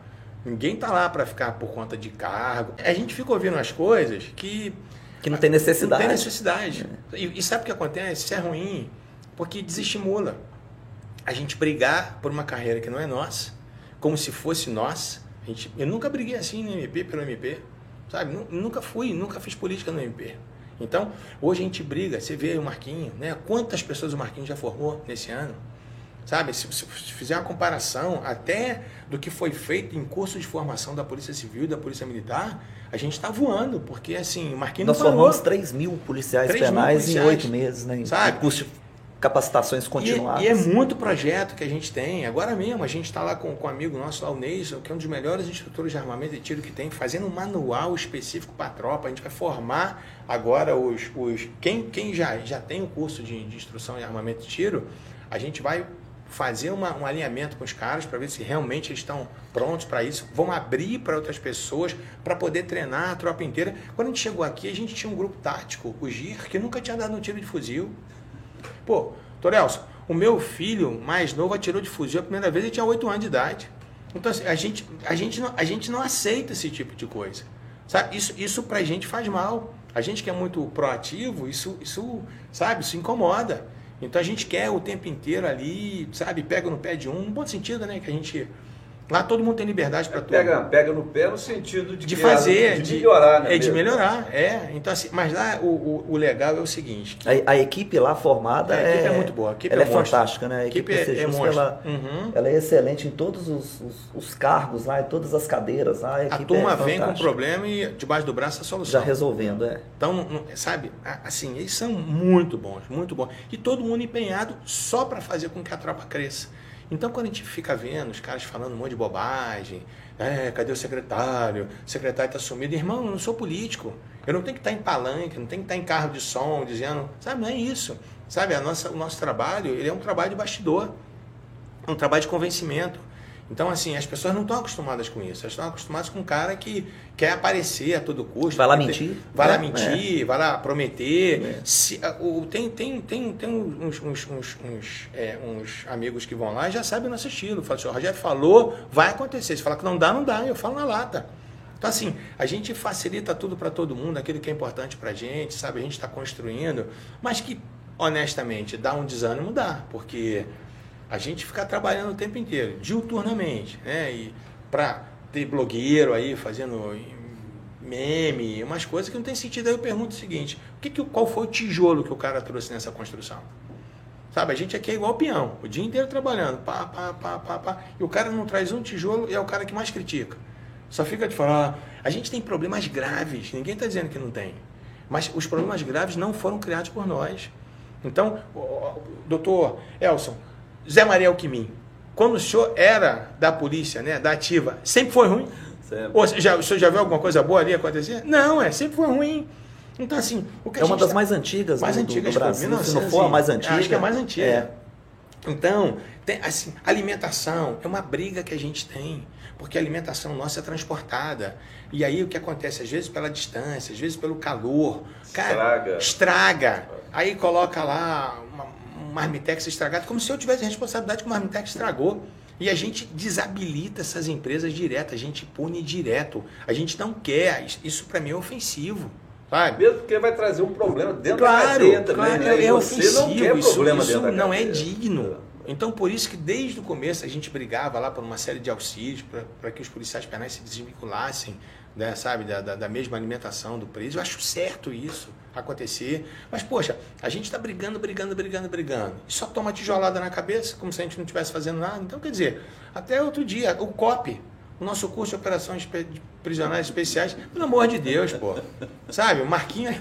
[0.43, 2.73] Ninguém tá lá para ficar por conta de cargo.
[2.83, 4.73] A gente fica ouvindo as coisas que
[5.21, 6.01] que não tem necessidade.
[6.01, 6.87] Não tem necessidade.
[7.11, 7.17] É.
[7.17, 8.23] E, e, sabe o que acontece?
[8.23, 8.89] Isso é ruim,
[9.35, 10.37] porque desestimula
[11.25, 13.51] a gente brigar por uma carreira que não é nossa,
[13.99, 15.21] como se fosse nossa.
[15.43, 17.59] A gente, eu nunca briguei assim no MP pelo MP,
[18.09, 18.33] sabe?
[18.49, 20.35] Nunca fui, nunca fiz política no MP.
[20.79, 21.11] Então,
[21.41, 23.35] hoje a gente briga, você vê o Marquinho, né?
[23.45, 25.53] Quantas pessoas o Marquinho já formou nesse ano?
[26.25, 30.93] Sabe, se, se, fizer uma comparação até do que foi feito em curso de formação
[30.93, 34.87] da Polícia Civil e da Polícia Militar, a gente está voando, porque assim, o Marquinhos
[34.87, 38.05] Nós formamos 3 mil policiais 3 penais mil policiais, em oito meses, né?
[38.05, 38.37] Sabe?
[38.37, 38.69] Em curso de
[39.19, 40.41] capacitações continuadas.
[40.41, 42.25] E, e, é muito projeto que a gente tem.
[42.25, 44.91] Agora mesmo, a gente está lá com, com um amigo nosso, lá, o Neison, que
[44.91, 48.53] é um dos melhores instrutores de armamento e tiro que tem, fazendo um manual específico
[48.53, 49.07] para a tropa.
[49.07, 51.11] A gente vai formar agora os.
[51.15, 54.87] os quem, quem já, já tem o curso de, de instrução em armamento e tiro,
[55.29, 55.85] a gente vai
[56.29, 60.03] fazer uma, um alinhamento com os caras para ver se realmente eles estão prontos para
[60.03, 60.27] isso.
[60.33, 63.75] Vão abrir para outras pessoas para poder treinar a tropa inteira.
[63.95, 66.79] Quando a gente chegou aqui, a gente tinha um grupo tático, o GIR, que nunca
[66.79, 67.91] tinha dado um tiro de fuzil.
[68.85, 72.85] Pô, Torelson, o meu filho mais novo atirou de fuzil a primeira vez e tinha
[72.85, 73.69] 8 anos de idade.
[74.13, 77.43] Então, assim, a gente, a, gente não, a gente não aceita esse tipo de coisa.
[77.87, 78.15] Sabe?
[78.15, 79.73] Isso, isso pra gente faz mal.
[79.93, 82.21] A gente que é muito proativo, isso, isso,
[82.51, 83.67] sabe, isso incomoda.
[84.01, 87.31] Então a gente quer o tempo inteiro ali, sabe, pega no pé de um, no
[87.31, 87.99] bom sentido, né?
[87.99, 88.47] Que a gente
[89.09, 90.29] Lá todo mundo tem liberdade para tudo.
[90.29, 93.55] Pega, pega no pé no sentido de, de fazer, de, de, melhorar, né?
[93.55, 94.69] É, de melhorar, é.
[94.75, 97.17] Então, assim, mas lá o, o, o legal é o seguinte.
[97.25, 99.49] A, a, equipe lá formada é, a equipe é, é muito boa.
[99.49, 100.61] A equipe ela é, é fantástica, né?
[100.61, 102.31] A equipe, equipe é, é ela, uhum.
[102.35, 106.17] ela é excelente em todos os, os, os, cargos lá, em todas as cadeiras lá.
[106.17, 108.99] A, a turma vem com um problema e debaixo do braço a solução.
[108.99, 109.81] Já resolvendo, é.
[109.97, 110.91] Então, sabe,
[111.23, 113.29] assim, eles são muito bons, muito bons.
[113.51, 116.59] E todo mundo empenhado só para fazer com que a tropa cresça.
[116.91, 119.83] Então, quando a gente fica vendo os caras falando um monte de bobagem,
[120.17, 121.67] é, cadê o secretário?
[121.85, 122.73] O secretário está sumido.
[122.73, 123.93] Irmão, eu não sou político.
[124.25, 126.65] Eu não tenho que estar em palanque, não tenho que estar em carro de som,
[126.65, 127.09] dizendo.
[127.19, 127.97] Sabe, não é isso.
[128.27, 130.91] Sabe, a nossa, o nosso trabalho ele é um trabalho de bastidor,
[131.87, 132.99] um trabalho de convencimento.
[133.51, 135.41] Então, assim, as pessoas não estão acostumadas com isso.
[135.41, 136.85] Elas estão acostumadas com um cara que
[137.17, 138.57] quer aparecer a todo custo.
[138.57, 139.17] Vai lá mentir.
[139.33, 140.25] Vai lá é, mentir, é.
[140.25, 141.43] vai lá prometer.
[141.43, 141.61] É.
[141.63, 146.53] Se, o, tem, tem, tem, tem uns, uns, uns, uns, é, uns, amigos que vão
[146.53, 147.63] lá e já sabem o nosso estilo.
[147.63, 149.57] Fala assim, o Rogério falou, vai acontecer.
[149.57, 150.45] Se fala que não dá, não dá.
[150.45, 151.25] Eu falo na lata.
[151.79, 155.13] Então, assim, a gente facilita tudo para todo mundo, aquilo que é importante para a
[155.13, 155.79] gente, sabe?
[155.79, 156.87] A gente está construindo,
[157.21, 157.59] mas que,
[157.97, 159.85] honestamente, dá um desânimo, dá.
[159.89, 160.45] Porque
[161.09, 164.11] a gente fica trabalhando o tempo inteiro, diuturnamente, né?
[164.11, 164.33] E
[164.69, 166.95] para ter blogueiro aí fazendo
[167.81, 169.67] meme, umas coisas que não tem sentido.
[169.67, 172.41] Aí eu pergunto o seguinte: o que, que, qual foi o tijolo que o cara
[172.41, 173.39] trouxe nessa construção?
[174.31, 177.57] Sabe, a gente aqui é igual peão, o dia inteiro trabalhando, pá, pá, pá, pá,
[177.57, 180.37] pá, e o cara não traz um tijolo e é o cara que mais critica.
[180.87, 184.29] Só fica de falar, ah, a gente tem problemas graves, ninguém está dizendo que não
[184.29, 184.53] tem.
[185.09, 187.49] Mas os problemas graves não foram criados por nós.
[188.03, 188.39] Então,
[189.27, 190.37] doutor Elson,
[190.89, 191.69] Zé Maria Alquimim,
[192.15, 195.47] quando o senhor era da polícia, né, da ativa, sempre foi ruim?
[195.87, 196.11] Sempre.
[196.13, 198.23] Ou já, o senhor já viu alguma coisa boa ali acontecer?
[198.25, 199.47] Não, é, sempre foi ruim.
[199.97, 201.13] Então, assim, o que É uma das tá...
[201.13, 203.75] mais antigas mais do, antigas do Brasil, se não for a mais antiga.
[203.75, 204.45] Acho que é a mais antiga.
[204.45, 204.69] É.
[205.47, 209.27] Então, tem, assim, alimentação é uma briga que a gente tem,
[209.57, 211.57] porque a alimentação nossa é transportada.
[211.91, 212.81] E aí o que acontece?
[212.81, 215.03] Às vezes pela distância, às vezes pelo calor.
[215.33, 215.97] Cara, estraga.
[215.97, 216.89] Estraga.
[217.11, 218.41] Aí coloca lá
[219.09, 222.23] uma, marmitex estragado, como se eu tivesse responsabilidade que o marmitex estragou.
[222.59, 226.43] E a gente desabilita essas empresas direto, a gente pune direto.
[226.67, 229.09] A gente não quer, isso para mim é ofensivo.
[229.49, 229.83] Sabe?
[229.83, 232.25] Mesmo porque vai trazer um problema dentro claro, da cadeia também.
[232.25, 232.57] Claro, né?
[232.57, 235.37] é, é ofensivo, não quer isso, problema isso dentro não é digno.
[235.65, 238.69] Então, por isso que desde o começo a gente brigava lá por uma série de
[238.69, 239.23] auxílios
[239.61, 241.55] para que os policiais penais se desvinculassem,
[241.95, 244.17] né, sabe, da, da, da mesma alimentação do preso.
[244.17, 246.29] Eu acho certo isso acontecer.
[246.51, 249.15] Mas, poxa, a gente está brigando, brigando, brigando, brigando.
[249.27, 251.99] E só toma tijolada na cabeça, como se a gente não estivesse fazendo nada.
[252.01, 252.61] Então, quer dizer,
[252.93, 254.41] até outro dia, o COP,
[254.79, 255.87] o nosso curso de operações
[256.41, 258.55] prisionais especiais, pelo amor de Deus, pô.
[259.09, 259.97] Sabe, o Marquinhos.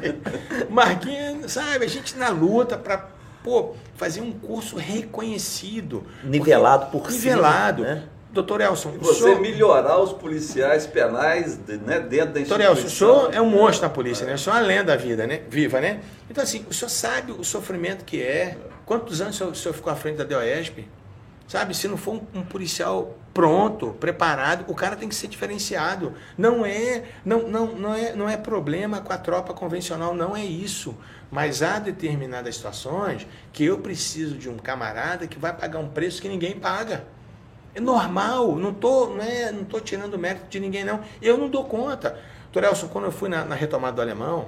[0.68, 3.08] Marquinhos, sabe, a gente na luta para
[3.42, 6.04] pô, fazer um curso reconhecido.
[6.24, 7.82] Nivelado por Nivelado.
[7.82, 8.08] Cima, né?
[8.30, 9.40] Doutor Elson, e você senhor...
[9.40, 12.58] melhorar os policiais penais né, dentro da instituição.
[12.58, 14.34] Doutor Elson, o senhor é um monstro na polícia, né?
[14.34, 15.42] O senhor é uma lenda vida, né?
[15.48, 16.00] viva, né?
[16.30, 18.58] Então, assim, o senhor sabe o sofrimento que é.
[18.84, 20.86] Quantos anos o senhor, o senhor ficou à frente da DOESP?
[21.48, 26.12] Sabe, se não for um, um, policial pronto, preparado, o cara tem que ser diferenciado.
[26.36, 30.44] Não é, não, não, não é, não é problema com a tropa convencional, não é
[30.44, 30.94] isso.
[31.30, 36.20] Mas há determinadas situações que eu preciso de um camarada que vai pagar um preço
[36.20, 37.06] que ninguém paga.
[37.74, 41.00] É normal, não tô, não é, não tô tirando mérito de ninguém não.
[41.20, 42.18] Eu não dou conta.
[42.52, 44.46] Torelson, quando eu fui na, na, retomada do alemão,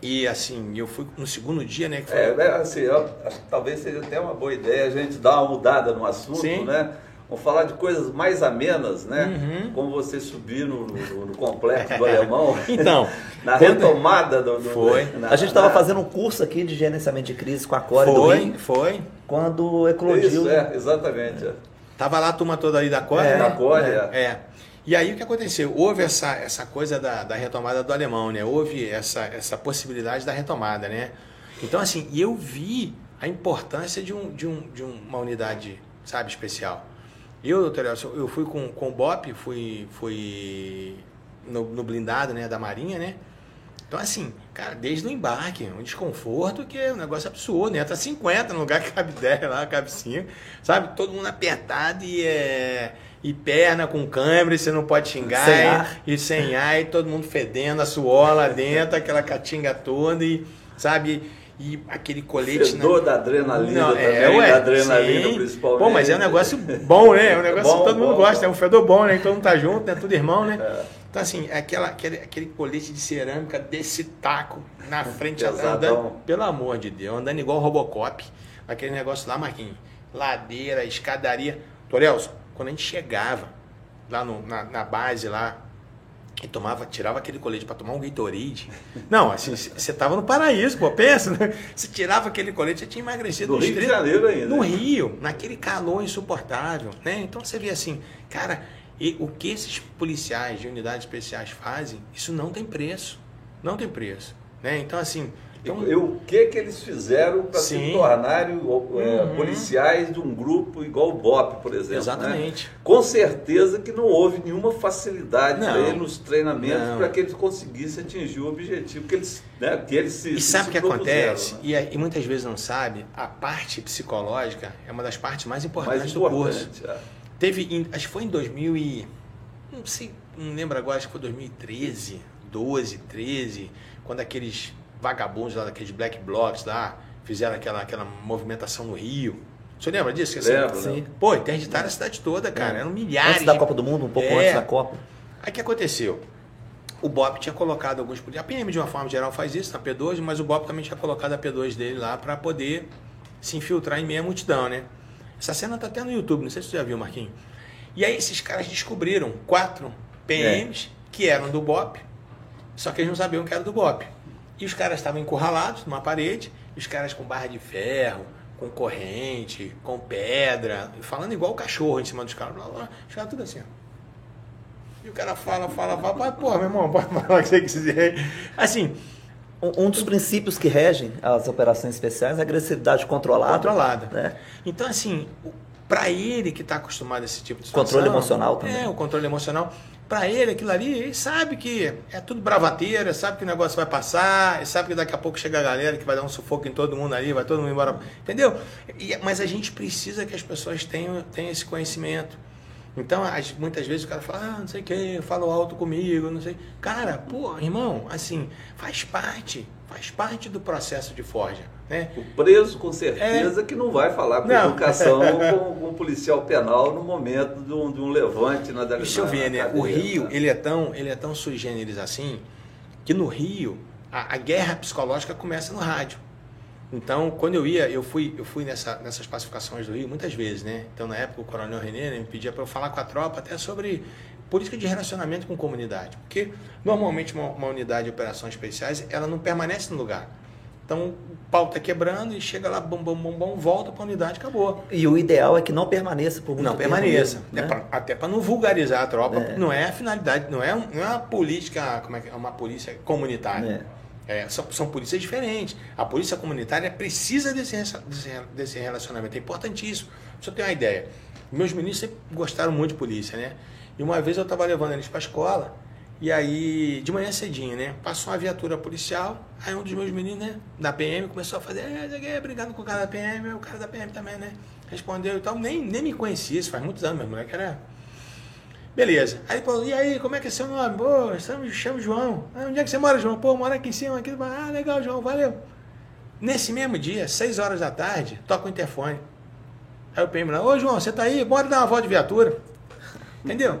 [0.00, 2.02] e assim, eu fui no segundo dia, né?
[2.02, 2.18] Que foi...
[2.18, 5.50] É, assim, eu, acho que talvez seja até uma boa ideia a gente dar uma
[5.50, 6.64] mudada no assunto, Sim.
[6.64, 6.92] né?
[7.28, 9.26] Vamos falar de coisas mais amenas, né?
[9.26, 9.72] Uhum.
[9.74, 12.56] Como você subir no, no, no complexo do alemão.
[12.66, 13.06] Então,
[13.44, 14.58] na retomada do.
[14.58, 15.04] do foi.
[15.18, 18.10] Na, a gente estava fazendo um curso aqui de gerenciamento de crise com a Core
[18.10, 18.58] foi, do Rio.
[18.58, 19.02] Foi.
[19.26, 20.26] Quando eclodiu.
[20.26, 21.44] Isso, é, exatamente.
[21.44, 21.52] É.
[21.98, 23.26] Tava lá a turma toda aí da Core?
[23.26, 24.20] É, da Core, é.
[24.22, 24.40] é.
[24.86, 25.74] E aí o que aconteceu?
[25.76, 28.44] Houve essa, essa coisa da, da retomada do alemão, né?
[28.44, 31.10] Houve essa, essa possibilidade da retomada, né?
[31.60, 36.86] Então, assim, eu vi a importância de, um, de, um, de uma unidade, sabe, especial.
[37.42, 40.96] Eu, doutor Elson, eu fui com, com o BOP, fui, fui
[41.46, 43.16] no, no blindado né, da Marinha, né?
[43.88, 47.74] Então, assim, cara, desde o embarque, um desconforto que é um negócio absurdo.
[47.74, 50.28] Entra 50 no lugar que cabe 10 lá, cabe 5.
[50.62, 50.94] Sabe?
[50.94, 52.92] Todo mundo apertado e é.
[53.24, 55.44] E perna com câmera, e você não pode xingar.
[55.44, 56.00] Sem ar.
[56.06, 60.46] E, sem ar, e todo mundo fedendo, a suor lá dentro, aquela catinga toda, e,
[60.76, 61.28] sabe?
[61.58, 62.72] E aquele colete.
[62.72, 65.34] Fedor da adrenalina Não, também, é, ué, da adrenalina sim.
[65.34, 65.78] principalmente.
[65.80, 67.32] Pô, mas é um negócio bom, né?
[67.32, 68.46] É um negócio Bom, que todo mundo bom, gosta, bom.
[68.46, 69.18] é um fedor bom, né?
[69.20, 69.96] Todo mundo tá junto, né?
[69.96, 70.58] Tudo irmão, né?
[70.60, 70.97] É.
[71.10, 76.42] Então, assim, é aquela, aquele, aquele colete de cerâmica desse taco na frente, andando, pelo
[76.42, 78.24] amor de Deus, andando igual Robocop,
[78.66, 79.76] aquele negócio lá, Marquinhos,
[80.12, 81.62] ladeira, escadaria.
[81.88, 83.48] Torelson, quando a gente chegava
[84.10, 85.64] lá no- na, na base lá,
[86.42, 88.70] e tomava, tirava aquele colete para tomar um Gatorade.
[89.10, 91.52] Não, assim, você tava no paraíso, pô, pensa, né?
[91.74, 94.46] Você tirava aquele colete, você tinha emagrecido No Rio de 30 Janeiro ainda.
[94.46, 97.18] no Rio, naquele calor insuportável, né?
[97.22, 98.00] Então você vê assim,
[98.30, 98.62] cara,
[99.00, 103.18] e o que esses policiais de unidades especiais fazem, isso não tem preço.
[103.62, 104.78] Não tem preço, né?
[104.78, 109.36] Então assim, então, E o que que eles fizeram para se tornarem é, Uhum.
[109.36, 111.90] policiais de um grupo igual o BOP, por exemplo?
[111.94, 111.98] né?
[111.98, 112.70] Exatamente.
[112.84, 115.66] Com certeza que não houve nenhuma facilidade Não.
[115.72, 119.96] para eles nos treinamentos para que eles conseguissem atingir o objetivo que eles, né, que
[119.96, 121.54] eles se E sabe o que acontece?
[121.54, 121.60] né?
[121.64, 125.64] E, é- e muitas vezes não sabe, a parte psicológica é uma das partes mais
[125.64, 126.70] importantes Mais do curso.
[126.84, 126.96] é.
[127.38, 129.06] Teve, em- acho que foi em 2000 e...
[129.72, 132.20] Não sei, não lembro agora, acho que foi 2013,
[132.50, 133.70] 12, 13,
[134.04, 139.40] quando aqueles vagabundos lá, daqueles black blocs lá, fizeram aquela, aquela movimentação no Rio.
[139.78, 140.32] Você lembra disso?
[140.32, 141.06] Que, assim, Lembro, Sim.
[141.20, 142.78] Pô, interditaram a cidade toda, cara.
[142.78, 143.32] Eram milhares.
[143.36, 144.38] Antes da Copa do Mundo, um pouco É.
[144.40, 144.96] antes da Copa.
[145.42, 146.20] Aí o que aconteceu?
[147.00, 148.44] O BOP tinha colocado alguns policiais.
[148.44, 150.96] A PM, de uma forma geral, faz isso na P2, mas o BOP também tinha
[150.96, 152.88] colocado a P2 dele lá para poder
[153.40, 154.82] se infiltrar em meia multidão, né?
[155.38, 157.30] Essa cena tá até no YouTube, não sei se você já viu, Marquinhos.
[157.94, 159.92] E aí esses caras descobriram quatro
[160.26, 161.98] PMs que eram do BOP,
[162.76, 164.06] só que eles não sabiam que era do BOP.
[164.58, 168.26] E os caras estavam encurralados numa parede, os caras com barra de ferro,
[168.58, 172.54] com corrente, com pedra, falando igual o cachorro em cima dos caras.
[172.54, 173.78] Blá, blá, os caras tudo assim, ó.
[175.04, 178.14] E o cara fala, fala, fala, porra, meu irmão, pode falar o que você quiser.
[178.56, 178.96] Assim,
[179.60, 183.54] Um, dos princípios que regem as operações especiais é a agressividade controlada.
[183.54, 184.06] controlada.
[184.12, 184.36] Né?
[184.64, 185.26] Então, assim,
[185.88, 187.84] para ele que está acostumado a esse tipo de situação...
[187.84, 188.84] Controle emocional também.
[188.84, 189.72] É, o controle emocional.
[190.08, 193.84] Para ele, aquilo ali, ele sabe que é tudo bravateira, sabe que o negócio vai
[193.84, 196.66] passar, ele sabe que daqui a pouco chega a galera que vai dar um sufoco
[196.66, 197.98] em todo mundo ali, vai todo mundo embora.
[198.22, 198.56] Entendeu?
[198.98, 202.38] E- mas a gente precisa que as pessoas tenham, tenham esse conhecimento.
[203.00, 206.30] Então, as- muitas vezes o cara fala, ah, não sei o que, fala alto comigo,
[206.30, 206.56] não sei.
[206.80, 212.10] Cara, pô, irmão, assim, faz parte, faz parte do processo de forja, né?
[212.16, 214.54] O preso, com certeza, que não vai falar com É.
[214.58, 214.70] Não.
[214.70, 215.20] educação
[215.50, 219.26] com, com um policial penal no momento de um, de um levante na Deixa eu
[219.26, 219.70] ver, né?
[219.74, 220.30] O Rio, né?
[220.32, 222.40] ele é tão, ele é tão sui generis assim,
[223.04, 223.78] que no Rio,
[224.12, 226.18] a, a guerra psicológica começa no rádio.
[226.92, 230.62] Então, quando eu ia, eu fui, eu fui nessa, nessas pacificações do Rio muitas vezes,
[230.62, 230.86] né?
[230.94, 233.40] Então, na época, o Coronel René né, me pedia para eu falar com a tropa
[233.40, 234.02] até sobre
[234.48, 236.16] política de relacionamento com comunidade.
[236.16, 236.50] Porque,
[236.82, 240.30] normalmente, uma, uma unidade de operações especiais, ela não permanece no lugar.
[240.86, 244.06] Então, o pau tá quebrando e chega lá, bom, bom, bom, bom, volta para a
[244.06, 244.82] unidade, acabou.
[244.90, 247.34] E o ideal é que não permaneça por muito Não tempo permaneça.
[247.40, 247.60] mesmo, né?
[247.60, 249.36] É pra- até para não vulgarizar a tropa.
[249.38, 249.58] É.
[249.58, 252.32] Não é a finalidade, não é, não é uma política, como é que é?
[252.34, 253.84] Uma polícia comunitária.
[253.84, 253.97] É,
[254.48, 255.76] são, são polícias diferentes.
[255.96, 257.76] A polícia comunitária precisa desse,
[258.54, 259.34] desse, relacionamento.
[259.34, 260.10] É importantíssimo.
[260.44, 261.08] Eu ter uma ideia.
[261.50, 263.56] Meus meninos sempre gostaram muito de polícia, né?
[263.98, 265.76] E uma vez eu estava levando eles para a escola,
[266.20, 267.94] e aí, de manhã cedinho, né?
[268.02, 271.80] Passou uma viatura policial, aí um dos meus meninos, né, da PM, começou a fazer,
[271.80, 274.52] é, é, é, brigando com o cara da PM, o cara da PM também, né?
[274.88, 277.78] Respondeu e tal, nem, nem me conhecia, isso faz muitos anos, meu moleque era.
[278.98, 279.38] Beleza.
[279.48, 280.98] Aí falou, e aí, como é que é seu nome?
[280.98, 282.48] Pô, chamo, chamo João.
[282.52, 283.38] Ah, onde é que você mora, João?
[283.38, 284.36] Pô, eu moro aqui em cima, aqui.
[284.40, 285.56] Ah, legal, João, valeu.
[286.40, 289.20] Nesse mesmo dia, 6 horas da tarde, toca o interfone.
[290.16, 291.44] Aí o PM lá, ô João, você tá aí?
[291.44, 292.58] Bora dar uma volta de viatura.
[293.44, 293.80] Entendeu?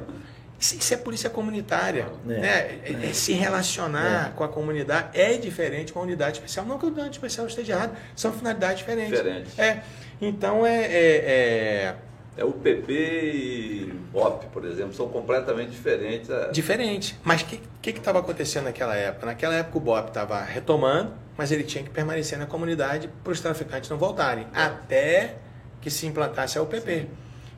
[0.56, 2.06] Isso, isso é polícia comunitária.
[2.24, 2.48] É, né?
[2.84, 6.64] É- é se relacionar com a comunidade é diferente com a unidade especial.
[6.64, 9.18] Não que a unidade especial esteja errada, são finalidades diferentes.
[9.18, 9.58] Diferentes.
[9.58, 9.82] É.
[10.20, 11.94] Então é-
[12.38, 16.30] é- é É o PP e BOP, por exemplo, são completamente diferentes.
[16.30, 17.18] é, Diferente.
[17.24, 17.58] Mas o que
[17.92, 19.26] que estava acontecendo naquela época?
[19.26, 23.40] Naquela época o BOP estava retomando, mas ele tinha que permanecer na comunidade para os
[23.40, 25.36] traficantes não voltarem, até
[25.80, 27.08] que se implantasse a UPP.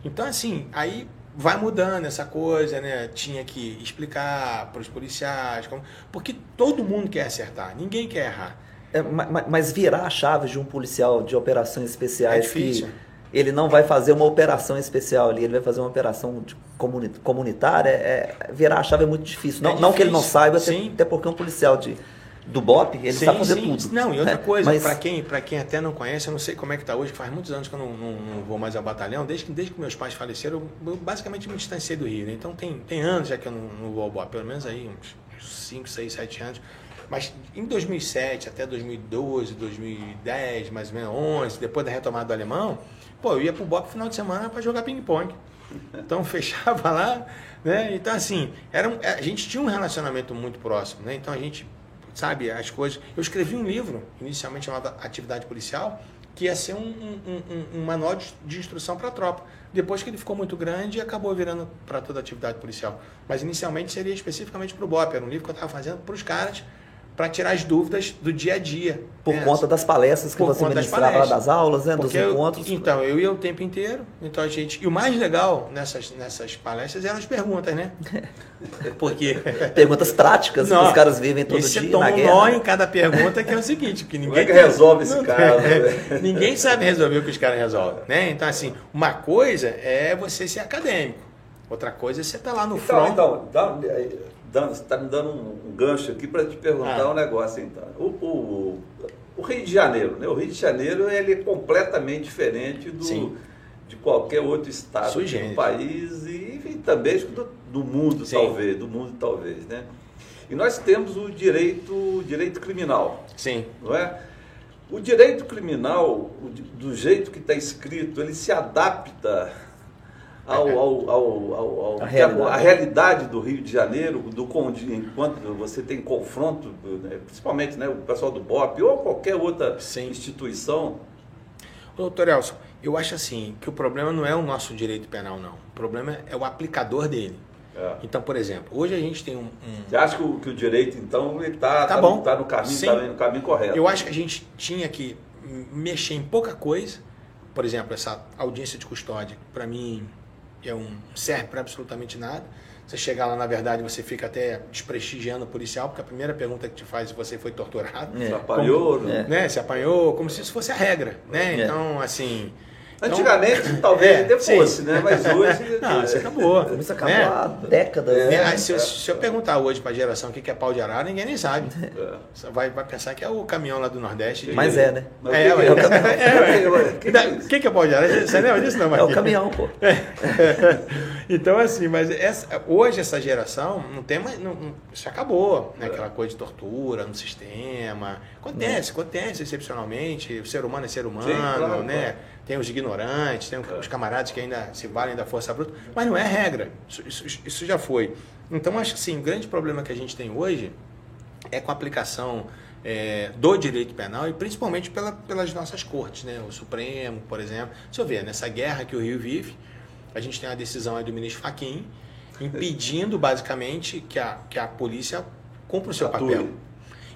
[0.05, 1.07] Então, assim, aí
[1.37, 3.09] vai mudando essa coisa, né?
[3.09, 8.57] Tinha que explicar para os policiais, como- porque todo mundo quer acertar, ninguém quer errar.
[8.93, 12.87] É, ma- ma- mas virar a chave de um policial de operações especiais É difícil.
[12.89, 12.93] que
[13.33, 16.43] ele não vai fazer uma operação especial ali, ele vai fazer uma operação
[17.23, 19.63] comunitária, é, é- virar a chave é muito difícil.
[19.63, 21.97] Não, É não que ele não difícil, saiba, até, até porque um policial de,
[22.47, 23.77] do BOP, ele sim, sabe fazer sim.
[23.77, 23.95] tudo.
[23.95, 26.39] Não, e outra É, coisa, mas- para quem, pra quem até não conhece, eu não
[26.39, 28.59] sei como é que está hoje, faz muitos anos que eu não, não- não vou
[28.59, 31.97] mais ao batalhão, desde que, desde que meus pais faleceram, eu, eu basicamente me distanciei
[31.97, 32.33] do Rio, né?
[32.33, 34.91] Então tem, tem anos já que eu não, não vou ao BOP, pelo menos aí
[35.39, 36.61] uns 5, 6, 7 anos.
[37.09, 42.79] Mas em 2007 até 2012, 2010, mais ou menos 11, depois da retomada do alemão,
[43.21, 45.35] pô, eu ia pro BOP final de semana para jogar ping-pong.
[45.95, 47.27] Então fechava lá,
[47.65, 47.95] né?
[47.95, 51.15] Então assim, era um- a gente tinha um relacionamento muito próximo, né?
[51.15, 51.67] Então a gente
[52.15, 53.01] sabe as coisas.
[53.17, 56.03] Eu escrevi um livro inicialmente chamado Atividade Policial,
[56.35, 57.43] que ia ser um, um-
[57.77, 59.45] um- um manual de, de instrução para a tropa.
[59.73, 63.01] Depois que ele ficou muito grande, acabou virando para toda a atividade policial.
[63.29, 65.15] Mas inicialmente seria especificamente para o BOP.
[65.15, 66.65] Era um livro que eu estava fazendo para os caras,
[67.21, 69.03] para tirar as dúvidas do dia a dia.
[69.23, 69.43] Por né?
[69.45, 71.39] conta das palestras que Por você das ministrava lá palestras.
[71.45, 72.71] das aulas, né, dos Porque eu- encontros.
[72.71, 74.07] então, eu ia o tempo inteiro.
[74.23, 74.83] Então a gente.
[74.83, 77.93] E o mais legal nessas, nessas palestras eram as perguntas, né?
[78.99, 79.35] Porque.
[79.75, 82.31] Perguntas práticas que Não, os caras vivem todo você dia toma na um guerra.
[82.31, 82.57] nó né?
[82.57, 85.61] em cada pergunta que é o seguinte, Como ninguém é que resolve esse caso?
[85.61, 85.79] tem.
[85.83, 86.19] né?
[86.23, 88.31] ninguém sabe resolver o que os caras resolvem, né?
[88.31, 91.19] Então assim, uma coisa é você ser acadêmico,
[91.69, 93.13] outra coisa é você estar lá no Então, front.
[93.13, 93.77] então dá,
[94.53, 97.11] dá, você está me dando um, um gancho aqui para te perguntar Ah.
[97.11, 97.63] um negócio.
[97.63, 97.85] Então.
[97.99, 98.81] O, o,
[99.37, 100.27] o Rio de Janeiro, né?
[100.29, 103.37] O Rio de Janeiro ele é completamente diferente do, Sim.
[103.89, 108.37] de qualquer outro estado do país e, enfim, também do, do mundo, Sim.
[108.37, 108.77] talvez.
[108.79, 109.85] Do mundo, talvez, né?
[110.51, 113.25] E nós temos o direito, o direito criminal.
[113.37, 113.65] Sim.
[113.83, 114.21] não é?
[114.91, 116.31] O direito criminal,
[116.75, 119.53] do jeito que está escrito, ele se adapta
[120.47, 122.51] ao, ao, ao, ao, ao- A realidade.
[122.51, 124.45] à realidade do Rio de Janeiro, do
[124.93, 130.09] enquanto você tem confronto, né, principalmente né, o pessoal do BOP ou qualquer outra Sim.
[130.09, 130.97] instituição.
[131.97, 135.53] Doutor Elson, eu acho assim que o problema não é o nosso direito penal, não.
[135.53, 137.39] O problema é o aplicador dele.
[137.77, 137.97] É.
[138.03, 140.55] Então, por exemplo, hoje a gente tem um- um, Você acha que o, que o
[140.55, 142.23] direito, então, está Tá bom.
[142.39, 142.87] no caminho, Sim.
[142.87, 143.77] tá no caminho correto?
[143.77, 145.17] Eu acho que a gente tinha que
[145.73, 146.99] mexer em pouca coisa.
[147.55, 150.09] Por exemplo, essa audiência de custódia, para mim,
[150.69, 152.45] é um serve para absolutamente nada.
[152.87, 156.69] Você chegar lá, na verdade, você fica até desprestigiando o policial, porque a primeira pergunta
[156.69, 158.33] que te faz é se você foi torturado, É.
[158.33, 159.21] apanhou, Como- né?
[159.21, 159.29] é.
[159.29, 159.49] né?
[159.49, 161.61] Se apanhou, como se isso fosse a regra, né?
[161.61, 161.65] É.
[161.65, 162.53] Então, assim...
[163.03, 164.57] então- Antigamente, talvez É, até sim.
[164.59, 165.01] fosse, né?
[165.03, 165.79] Mas hoje...
[165.81, 166.75] Não, isso acabou.
[166.79, 167.25] Isso acabou né?
[167.25, 168.17] há décadas.
[168.17, 168.57] É, né?
[168.57, 171.05] se, eu, se eu perguntar hoje para a geração o que é pau de arara,
[171.05, 171.69] ninguém nem sabe.
[171.83, 172.15] É.
[172.35, 174.47] Você Vai, vai pensar que é o caminhão lá do Nordeste.
[174.47, 175.05] de- Mas é, né?
[175.23, 175.75] Mas É, o que ué.
[175.75, 175.81] que
[177.09, 177.23] É.
[177.23, 177.29] É.
[177.29, 178.27] O que é é pau de arara?
[178.27, 179.15] Você lembra disso, não, É o Marquinhos?
[179.15, 179.69] caminhão, pô.
[181.29, 184.39] então, assim, mas essa- hoje essa geração não tem mais.
[184.39, 185.87] Não, não- isso acabou, né?
[185.87, 188.19] Aquela coisa de tortura no sistema.
[188.41, 190.39] Acontece, acontece excepcionalmente.
[190.41, 191.95] O ser humano é ser humano, Sim, claro, né?
[192.03, 192.17] claro.
[192.47, 196.17] Tem os ignorantes, tem os camaradas que ainda se valem da força bruta, mas não
[196.17, 196.71] é regra.
[196.89, 198.15] Isso, isso- isso já foi.
[198.51, 200.73] Então, acho que sim, o grande problema que a gente tem hoje
[201.53, 202.47] é com a aplicação
[202.83, 206.43] é, do direito penal e principalmente pela- pelas nossas cortes, né?
[206.49, 207.75] O Supremo, por exemplo.
[207.85, 209.55] Deixa eu ver, nessa guerra que o Rio vive,
[210.15, 211.87] a gente tem a decisão aí do ministro Fachin
[212.41, 215.23] impedindo basicamente que a, que a polícia
[215.69, 216.21] cumpra o seu Atue.
[216.31, 216.49] papel.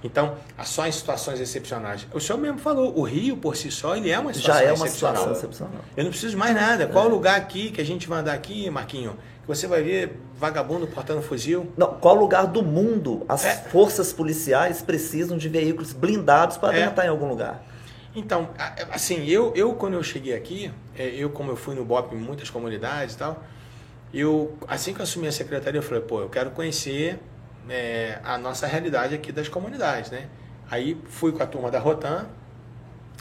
[0.05, 2.07] Então, só em situações excepcionais.
[2.13, 4.73] O senhor mesmo falou, o Rio por si só ele é uma situação Já é
[4.73, 5.17] uma excepcional.
[5.17, 5.85] situação excepcional.
[5.97, 6.87] Eu não preciso de mais nada.
[6.87, 9.17] Qual lugar aqui que a gente vai andar aqui, Marquinho?
[9.41, 11.73] Que você vai ver vagabundo portando fuzil.
[11.77, 13.55] Não, qual lugar do mundo as É.
[13.55, 17.07] forças policiais precisam de veículos blindados para É.
[17.07, 17.65] em algum lugar?
[18.15, 18.51] Então,
[18.93, 22.19] assim, eu, eu quando eu cheguei aqui, é, eu como eu fui no BOP em
[22.19, 23.43] muitas comunidades e tal,
[24.13, 27.19] eu, assim que eu assumi a secretaria, eu falei, pô, eu quero conhecer
[27.69, 30.29] é, a nossa realidade aqui das comunidades, né?
[30.71, 32.27] Aí fui com a turma da Rotan,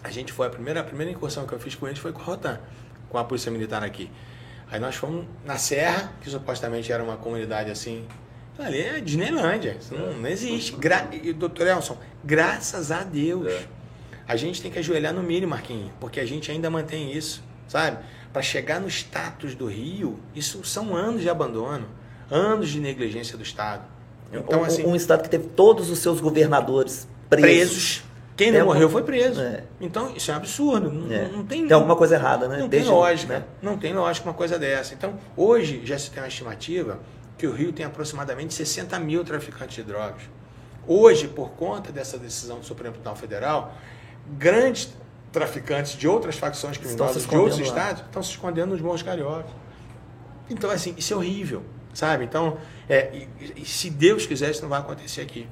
[0.03, 2.21] a gente foi, a primeira, a primeira incursão que eu fiz com eles foi com
[2.21, 2.59] a Rotan,
[3.09, 4.11] com a Polícia Militar aqui.
[4.69, 8.07] Aí nós fomos na Serra, que supostamente era uma comunidade assim,
[8.57, 10.75] ali é Disneylândia, isso não, não existe.
[10.75, 13.51] Gra e, doutor Elson, graças a Deus.
[13.51, 13.67] É.
[14.27, 17.97] A gente tem que ajoelhar no milho, Marquinhos, porque a gente ainda mantém isso, sabe?
[18.31, 21.87] Para chegar no status do Rio, isso são anos de abandono,
[22.31, 23.83] anos de negligência do Estado.
[24.33, 27.45] Então, um, assim, um estado que teve todos os seus governadores presos.
[27.49, 28.03] presos.
[28.35, 29.39] Quem não Tem morreu foi preso.
[29.41, 29.63] É.
[29.79, 30.91] Então, isso é um absurdo.
[30.91, 31.27] Não, É.
[31.27, 32.57] não tem, Tem alguma coisa errada, né?
[32.57, 33.39] Não Desde- tem lógica.
[33.39, 33.45] né?
[33.61, 34.93] Não tem lógica uma coisa dessa.
[34.95, 36.99] Então, hoje já se tem uma estimativa
[37.37, 40.21] que o Rio tem aproximadamente 60 mil traficantes de drogas.
[40.87, 43.73] Hoje, por conta dessa decisão do Supremo Tribunal Federal,
[44.37, 44.89] grandes
[45.31, 47.65] traficantes de outras facções criminosas de outros lá.
[47.65, 49.51] estados estão se escondendo nos morros cariocas.
[50.49, 51.63] Então, assim, isso é horrível,
[51.93, 52.23] sabe?
[52.23, 52.57] Então,
[52.89, 55.47] é, e, e se Deus quiser, isso não vai acontecer aqui.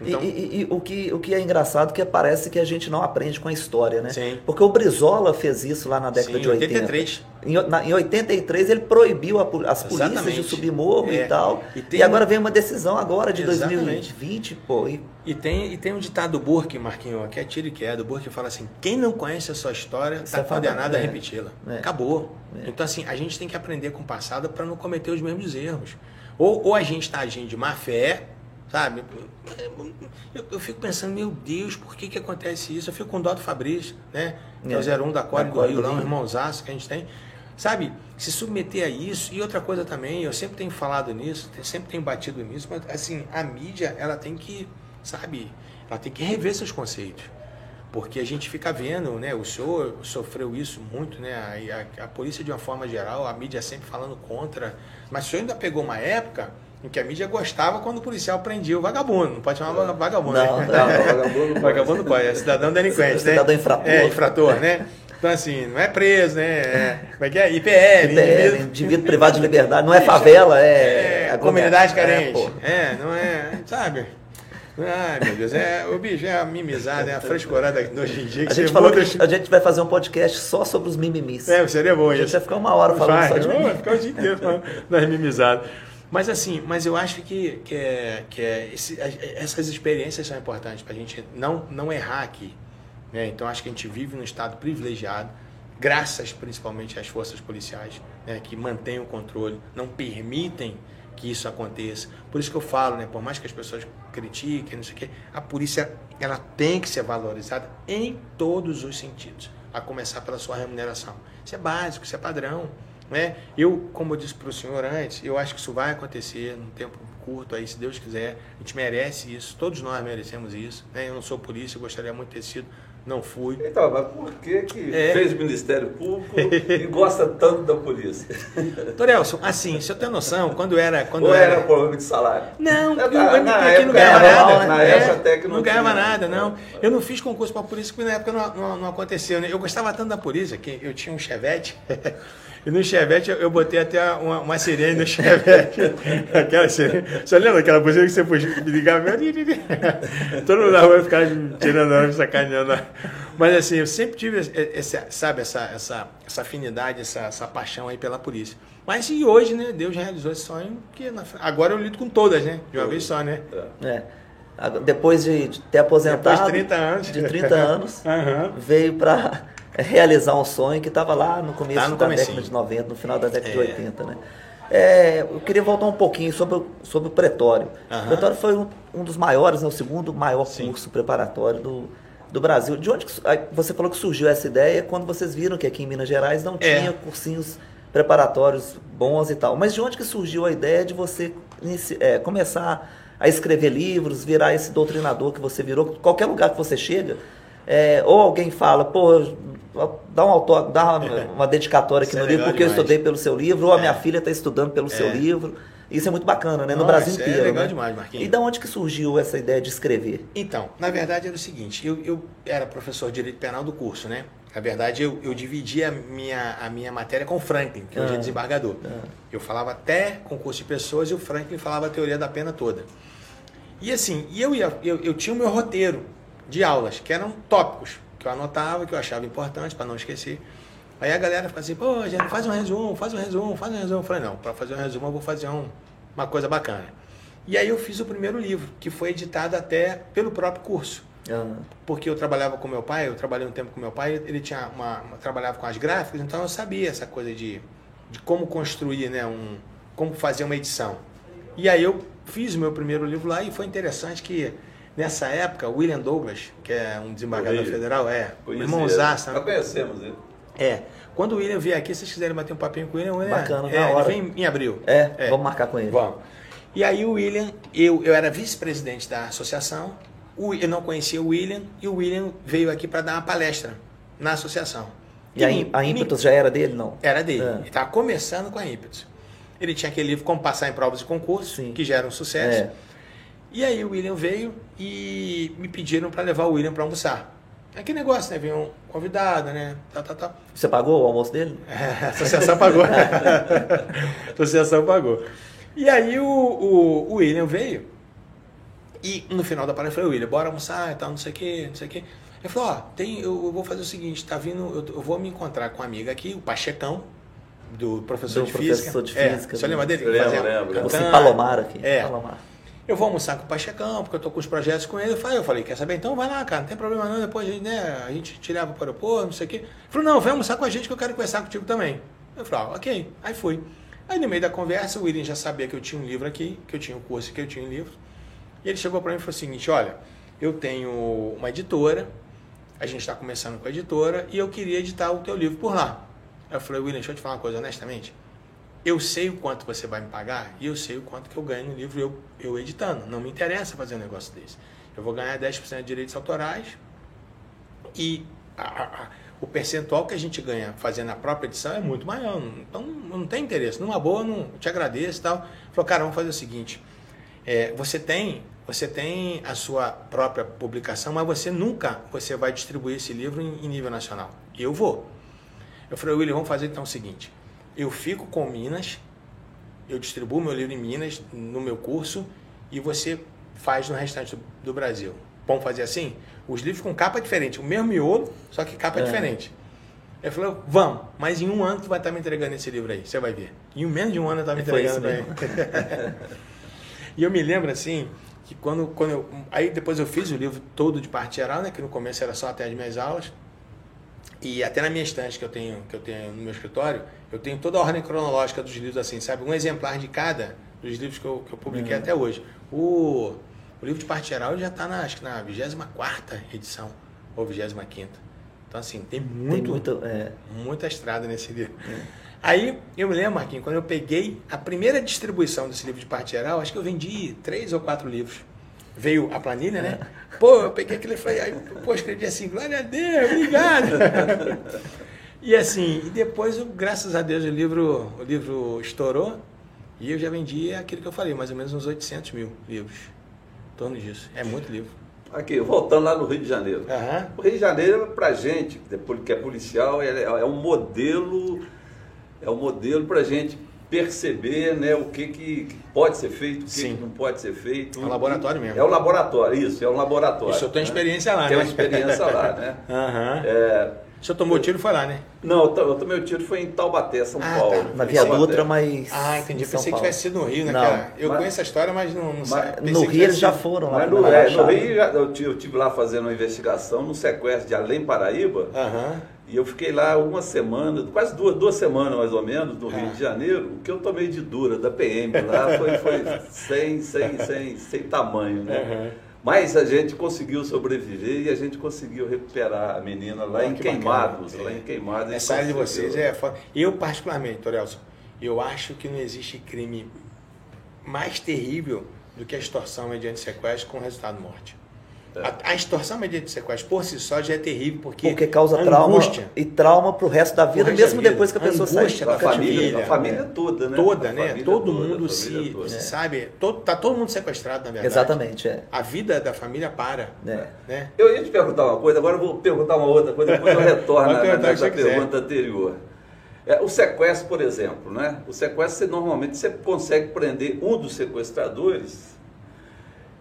[0.00, 0.22] Então...
[0.22, 2.88] E, e, e, o, que, o que é engraçado é que parece que a gente
[2.90, 4.10] não aprende com a história, né?
[4.10, 4.38] Sim.
[4.46, 6.74] Porque o Brizola fez isso lá na década Sim, de 80.
[6.74, 7.24] 83.
[7.46, 10.42] Em, na, em 83 ele proibiu a, as polícias Exatamente.
[10.42, 11.24] de subir morro É.
[11.24, 11.62] e tal.
[11.74, 13.84] E E, tem- agora vem uma decisão agora de Exatamente.
[14.12, 14.88] 2020, pô.
[14.88, 18.02] E, E tem, e tem um ditado do Burke, Marquinhos, que é tiro e queda.
[18.02, 21.02] O Burke fala assim: quem não conhece a sua história está é condenado a é.
[21.02, 21.50] repeti-la.
[21.68, 21.78] É.
[21.78, 22.34] Acabou.
[22.64, 22.68] É.
[22.68, 25.54] Então, assim, a gente tem que aprender com o passado para não cometer os mesmos
[25.54, 25.96] erros.
[26.38, 28.22] Ou, ou a gente está agindo de má fé,
[28.70, 29.04] sabe?
[30.34, 32.90] Eu, eu fico pensando, meu Deus, por que, que acontece isso?
[32.90, 34.38] Eu fico com dó do Fabrício, né?
[34.62, 34.78] Que é, É.
[34.98, 36.88] o 01 da Core Da do Core Rio, do lá um irmãozaço que a gente
[36.88, 37.06] tem.
[37.56, 39.34] Sabe, se submeter a isso.
[39.34, 43.26] E outra coisa também, eu sempre tenho falado nisso, sempre tenho batido nisso, mas assim,
[43.32, 44.68] a mídia, ela tem que,
[45.02, 45.50] sabe,
[45.90, 47.24] ela tem que rever seus conceitos.
[47.90, 49.34] Porque a gente fica vendo, né?
[49.34, 51.34] O senhor sofreu isso muito, né?
[51.34, 54.76] A, a, a polícia, de uma forma geral, a mídia sempre falando contra.
[55.10, 56.52] Mas o senhor ainda pegou uma época
[56.84, 59.34] em que a mídia gostava quando o policial prendia o vagabundo.
[59.34, 60.66] Não pode chamar vaga- vagabundo, Não, né?
[60.66, 61.60] não, vagabundo não pode.
[61.60, 63.18] Vagabundo pode, é cidadão delinquente, né?
[63.18, 63.88] Cidadão infrator.
[63.88, 64.86] É, infrator, né?
[65.18, 66.44] Então, assim, não é preso, né?
[66.60, 67.50] É, como é que é?
[67.52, 71.30] IPL, IPL, indivíduo- indivíduo privado de liberdade, não é favela, é.
[71.32, 72.32] é, comunidade é, carente.
[72.34, 72.50] pô.
[72.62, 74.06] É, não é, sabe?
[74.80, 78.26] Ai, meu Deus, é, o bicho é a mimizada, é a frescorada de hoje em
[78.26, 78.46] dia.
[78.46, 80.96] Que A gente falou muda que a gente vai fazer um podcast só sobre os
[80.96, 81.48] mimimis.
[81.48, 82.32] É, seria bom a gente isso.
[82.34, 83.76] vai ficar uma hora falando Vai, só de vai mimimi.
[83.76, 85.66] ficar o dia inteiro falando das mimizadas.
[86.10, 90.82] Mas assim, mas eu acho que, que, é, que é esse- essas experiências são importantes
[90.82, 92.54] para a gente não, não errar aqui.
[93.12, 93.26] né?
[93.26, 95.30] Então acho que a gente vive num estado privilegiado,
[95.80, 100.76] graças principalmente às forças policiais, né, que mantêm o controle, não permitem
[101.16, 102.08] que isso aconteça.
[102.30, 104.96] Por isso que eu falo, né, por mais que as pessoas critiquem, não sei o
[104.96, 105.90] quê, a polícia
[106.20, 111.16] ela tem que ser valorizada em todos os sentidos, a começar pela sua remuneração.
[111.44, 112.70] Isso é básico, isso é padrão.
[113.10, 113.36] Né?
[113.56, 116.70] Eu, como eu disse para o senhor antes, eu acho que isso vai acontecer num
[116.70, 118.36] tempo curto, aí, se Deus quiser.
[118.56, 120.84] A gente merece isso, todos nós merecemos isso.
[120.94, 121.08] Né?
[121.08, 122.66] Eu não sou polícia, eu gostaria muito de ter sido,
[123.06, 123.58] não fui.
[123.64, 125.12] Então, mas por que, que É.
[125.14, 128.26] fez Ministério Público e gosta tanto da polícia?
[128.96, 131.04] Torelson, assim, se eu tenho noção, quando era.
[131.06, 132.48] Quando Ou era era problema de salário?
[132.58, 134.58] Não, Na- o MP aqui não ganhava nada.
[134.58, 134.66] né?
[134.66, 136.02] Na É, época até que não, não ganhava tinha.
[136.02, 136.56] nada, não.
[136.82, 139.40] Eu não fiz concurso para polícia porque na época não, não, não aconteceu.
[139.40, 139.48] Né?
[139.50, 141.74] Eu gostava tanto da polícia que eu tinha um chevette.
[142.68, 145.80] E no chevette eu, botei até uma, uma sirene no chevette.
[146.34, 147.02] Aquela sirene.
[147.24, 149.02] Você lembra daquela buzina que você podia me ligar?
[150.44, 151.24] Todo mundo na rua ficava
[151.58, 152.78] tirando a sacaneando.
[153.38, 157.96] Mas assim, eu sempre tive esse, sabe, essa, essa, essa afinidade, essa, essa paixão aí
[157.96, 158.58] pela polícia.
[158.86, 159.72] Mas e hoje, né?
[159.74, 162.60] Deus realizou esse sonho, que na- agora eu lido com todas, né?
[162.70, 163.40] De uma vez só, né?
[163.82, 164.02] É.
[164.58, 166.36] Agora, Depois de ter aposentado.
[166.36, 167.12] Depois de 30 anos.
[167.12, 168.52] De 30 anos, Aham.
[168.58, 169.42] veio para
[169.82, 172.28] realizar um sonho que estava lá no começo Tá no da comecinho.
[172.36, 173.60] década de 90, no final da década de É.
[173.60, 174.16] 80, né?
[174.70, 177.68] É, eu queria voltar um pouquinho sobre, o- sobre o Pretório.
[177.90, 178.04] Aham.
[178.04, 180.66] O Pretório foi um, um dos maiores, né, o segundo maior Sim.
[180.68, 181.84] curso preparatório do,
[182.30, 182.76] do Brasil.
[182.76, 183.12] De onde que
[183.52, 186.56] você falou que surgiu essa ideia quando vocês viram que aqui em Minas Gerais não
[186.60, 186.80] É.
[186.80, 187.58] tinha cursinhos
[187.92, 189.56] preparatórios bons e tal.
[189.56, 191.32] Mas de onde que surgiu a ideia de você
[191.98, 195.86] é, começar a escrever livros, virar esse doutrinador que você virou?
[196.02, 197.16] Qualquer lugar que você chega,
[197.70, 199.20] é, ou alguém fala, pô,
[200.14, 202.68] dá um autor, dá uma, uma dedicatória aqui Isso é no livro legal porque eu
[202.68, 202.78] demais.
[202.80, 203.80] estudei pelo seu livro, ou a É.
[203.80, 205.12] minha filha está estudando pelo seu É.
[205.12, 205.54] livro.
[205.90, 206.74] Isso é muito bacana, né?
[206.74, 207.44] No Não, Brasil é inteiro.
[207.44, 207.68] legal né?
[207.68, 208.26] demais, Marquinhos.
[208.26, 210.26] E da onde que surgiu essa ideia de escrever?
[210.34, 214.08] Então, na verdade era o seguinte, eu, eu era professor de Direito Penal do curso,
[214.08, 214.24] né?
[214.54, 218.12] Na verdade, eu, eu dividia a minha, a minha matéria com o Franklin, que hoje
[218.12, 218.18] é Ah.
[218.18, 218.76] desembargador.
[218.84, 218.88] Ah.
[219.32, 222.84] Eu falava até concurso de pessoas e o Franklin falava a teoria da pena toda.
[223.80, 226.00] E assim, e eu, ia, eu, eu tinha o meu roteiro
[226.48, 230.40] de aulas, que eram tópicos, que eu anotava, que eu achava importante para não esquecer.
[231.00, 233.76] Aí a galera ficava assim, pô, gente, faz um resumo, faz um resumo, faz um
[233.78, 234.00] resumo.
[234.00, 235.68] Eu falei, não, para fazer um resumo eu vou fazer um,
[236.16, 236.86] uma coisa bacana.
[237.46, 241.04] E aí eu fiz o primeiro livro, que foi editado até pelo próprio curso.
[241.30, 244.40] Ah, Porque eu trabalhava com meu pai, eu trabalhei um tempo com meu pai, ele
[244.40, 247.60] tinha uma, uma- trabalhava com as gráficas, então eu sabia essa coisa de,
[248.10, 249.56] de como construir, né, um,
[249.94, 250.96] como fazer uma edição.
[251.56, 254.52] E aí eu fiz o meu primeiro livro lá e foi interessante que
[254.98, 259.38] nessa época o William Douglas, que é um desembargador federal, é, Conheci irmãozaço, ele.
[259.38, 259.44] né?
[259.44, 260.14] Nós conhecemos ele.
[260.58, 260.82] É.
[261.14, 263.30] Quando o William vier aqui, se vocês quiserem bater um papinho com o William, William
[263.36, 264.04] Bacana, é, na ele hora.
[264.04, 264.82] vem em abril.
[264.86, 265.90] é, vamos marcar com ele.
[265.90, 266.16] Vamos.
[266.74, 269.94] E aí o William, eu, eu era vice-presidente da associação,
[270.36, 273.74] o- eu não conhecia o William, e o William veio aqui para dar uma palestra
[274.18, 274.88] na associação.
[275.34, 276.96] E a, me- im- a me- ímpetus já era dele, não?
[277.02, 277.42] Era dele.
[277.44, 277.50] É.
[277.54, 279.06] Ele estava começando com a ímpetus.
[279.60, 281.72] Ele tinha aquele livro Como Passar em Provas de Concurso, Sim.
[281.72, 282.62] que já era um sucesso.
[282.64, 282.70] É.
[283.50, 287.34] E aí o William veio e me pediram para levar o William para almoçar.
[287.74, 288.38] Aquele negócio, né?
[288.38, 289.76] Veio um convidado, né?
[289.92, 290.34] Tá, tá, tá.
[290.54, 291.58] Você pagou o almoço dele?
[291.68, 292.82] É, a associação pagou.
[292.84, 295.24] a associação pagou.
[295.76, 297.86] E aí o, o, o William veio
[299.02, 301.34] E no final da palestra eu falei, William, bora almoçar e tal, não sei o
[301.34, 301.98] que, não sei o que.
[301.98, 305.18] Ele falou, ó, tem, eu, eu vou fazer o seguinte, tá vindo, eu, eu vou
[305.18, 307.04] me encontrar com uma amiga aqui, o Pachecão,
[307.72, 309.02] do professor Do de professor física.
[309.02, 310.04] de física, É, você lembra dele?
[310.04, 310.82] Lembro, lembro.
[310.82, 311.10] Você cantando.
[311.12, 311.78] Palomar aqui.
[311.82, 312.02] É.
[312.02, 312.47] Palomar.
[312.88, 315.12] Eu vou almoçar com o Pachecão, porque eu tô com os projetos com ele.
[315.12, 315.96] Eu falei, eu falei, quer saber?
[315.96, 317.20] Então vai lá, cara, não tem problema não.
[317.20, 319.56] Depois a gente, né, a gente te leva para o aeroporto, não sei o quê.
[319.56, 322.00] Ele falou, não, vem almoçar com a gente que eu quero conversar contigo também.
[322.34, 323.12] Eu falei, ah, ok.
[323.22, 323.60] Aí fui.
[324.08, 326.58] Aí no meio da conversa, o William já sabia que eu tinha um livro aqui,
[326.66, 327.92] que eu tinha um curso, que eu tinha um livro.
[328.64, 329.94] E ele chegou para mim e falou o seguinte, olha,
[330.40, 330.90] eu tenho
[331.36, 332.08] uma editora,
[332.80, 335.74] a gente está começando com a editora, e eu queria editar o teu livro por
[335.74, 336.06] lá.
[336.50, 338.14] Eu falei, William, deixa eu te falar uma coisa honestamente.
[338.88, 341.42] Eu sei o quanto você vai me pagar e eu sei o quanto que eu
[341.42, 343.06] ganho no livro eu, eu editando.
[343.06, 344.56] Não me interessa fazer um negócio desse.
[344.96, 346.66] Eu vou ganhar 10% de direitos autorais
[347.94, 348.24] e
[348.56, 349.10] a- a- a-
[349.40, 352.40] o percentual que a gente ganha fazendo a própria edição é muito maior.
[352.58, 353.80] Então não tem interesse.
[353.80, 355.46] Numa boa, não te agradeço e tal.
[355.72, 356.82] Falou, cara, vamos fazer o seguinte.
[357.46, 362.96] é, você tem você tem a sua própria publicação, mas você nunca você vai distribuir
[362.96, 364.30] esse livro em, em nível nacional.
[364.58, 365.06] Eu vou.
[365.90, 367.32] Eu falei, William, vamos fazer então o seguinte.
[367.78, 368.98] Eu fico com Minas,
[369.88, 372.26] eu distribuo meu livro em Minas, no meu curso,
[372.72, 373.20] e você
[373.54, 375.14] faz no restante do, do Brasil.
[375.46, 376.16] Vamos fazer assim?
[376.48, 379.04] Os livros com capa diferente, o mesmo miolo, só que capa É.
[379.04, 379.52] diferente.
[380.20, 383.06] Ele falou, vamos, mas em um ano tu vai estar me entregando esse livro aí,
[383.06, 383.54] você vai ver.
[383.76, 386.16] Em menos de um ano eu estava me E foi entregando.
[387.16, 388.08] E eu me lembro assim,
[388.44, 391.70] que quando, quando eu, aí depois eu fiz o livro todo de parte geral, né,
[391.72, 393.32] que no começo era só até as minhas aulas.
[394.40, 397.02] E até na minha estante que eu tenho, que eu tenho no meu escritório,
[397.32, 399.42] eu tenho toda a ordem cronológica dos livros assim, sabe?
[399.42, 401.98] Um exemplar de cada dos livros que eu, que eu publiquei Uhum.
[401.98, 402.44] até hoje.
[402.70, 403.34] O,
[403.82, 406.90] o livro de parte geral já está na, acho que na 24 edição,
[407.36, 407.82] ou 25
[408.68, 410.00] Então, assim, tem Tem muito, muito.
[410.04, 411.74] É, muita estrada nesse livro.
[412.40, 416.32] Aí eu me lembro, Marquinhos, quando eu peguei a primeira distribuição desse livro de parte
[416.32, 418.40] geral, acho que eu vendi três ou quatro livros.
[418.98, 420.00] Veio a planilha, né?
[420.40, 423.88] Pô, eu peguei aquele e falei, aí, pô, escrevi assim, glória a Deus, obrigado.
[425.40, 429.38] e assim, e depois, graças a Deus, o livro, o livro estourou
[430.00, 432.96] e eu já vendi aquilo que eu falei, mais ou menos uns 800 mil livros.
[433.74, 434.28] Em torno disso.
[434.34, 434.90] É muito livro.
[435.32, 436.84] Aqui, voltando lá no Rio de Janeiro.
[436.88, 437.28] Aham.
[437.36, 438.80] O Rio de Janeiro, pra gente,
[439.24, 441.64] que é policial, é, é um modelo,
[442.42, 443.56] é um modelo pra gente
[443.90, 448.00] perceber né, o que, que pode ser feito, o que, que não pode ser feito.
[448.00, 448.78] É um laboratório mesmo.
[448.78, 450.54] É um laboratório, isso, é um laboratório.
[450.54, 450.88] Isso eu tenho né?
[450.88, 451.62] experiência lá, Tem né?
[451.62, 452.76] uma experiência lá, né?
[452.88, 453.42] Aham.
[453.44, 453.90] É,
[454.20, 455.20] O senhor tomou tiro e foi lá, né?
[455.44, 457.76] não, eu to- eu tomei o tiro foi em Taubaté, São Ah, Paulo.
[457.84, 457.90] tá.
[457.94, 458.24] na Via.
[458.24, 459.08] Dutra, mas.
[459.12, 459.64] Ah, entendi.
[459.64, 461.12] São Pensei que tivesse sido no Rio, né, Não, cara?
[461.16, 462.58] Eu mas- conheço a história, mas não, não sei.
[462.92, 463.98] No Rio eles já foram lá.
[464.00, 464.64] Mas no, é, no.
[464.66, 468.68] Rio já- eu tive, eu tive lá fazendo uma investigação no sequestro de Além Paraíba.
[468.74, 469.22] Aham.
[469.50, 473.06] E eu fiquei lá uma semana, quase duas, duas semanas mais ou menos, no Rio
[473.08, 473.12] Ah.
[473.14, 473.66] de Janeiro.
[473.78, 478.02] O que eu tomei de dura da PM lá foi, foi sem, sem, sem, sem
[478.02, 478.76] tamanho, né?
[478.76, 479.27] Aham.
[479.48, 483.74] Mas a gente conseguiu sobreviver e a gente conseguiu recuperar a menina lá Ah, em
[483.74, 484.52] que Queimados.
[484.52, 484.70] bacana.
[484.70, 485.32] Lá em Queimados.
[485.32, 486.58] Essa área de vocês é foda.
[486.76, 487.98] Eu, particularmente, Torelson,
[488.42, 490.06] eu acho que não existe crime
[491.02, 494.76] mais terrível do que a extorsão mediante sequestro com resultado de morte.
[495.42, 499.42] A, a extorsão mediante sequestro por si só já é terrível, porque, Porque causa angústia,
[499.42, 501.30] trauma e trauma pro resto da vida, resto da mesmo vida.
[501.30, 503.96] depois que a pessoa sai Da da família, da família toda, né?
[503.96, 504.54] toda, A né?
[504.64, 505.88] Todo toda, a mundo se, toda.
[505.88, 508.06] se sabe, todo, tá todo mundo sequestrado, na verdade.
[508.06, 508.84] Exatamente, é.
[508.90, 510.66] A vida da família para, É.
[510.88, 511.10] né?
[511.18, 513.80] Eu ia te perguntar uma coisa, agora eu vou perguntar uma outra coisa, depois eu
[513.80, 515.94] retorno na, o pergunta anterior.
[516.66, 518.42] É, o sequestro, por exemplo, né?
[518.46, 522.36] O sequestro, você, normalmente, você consegue prender um dos sequestradores.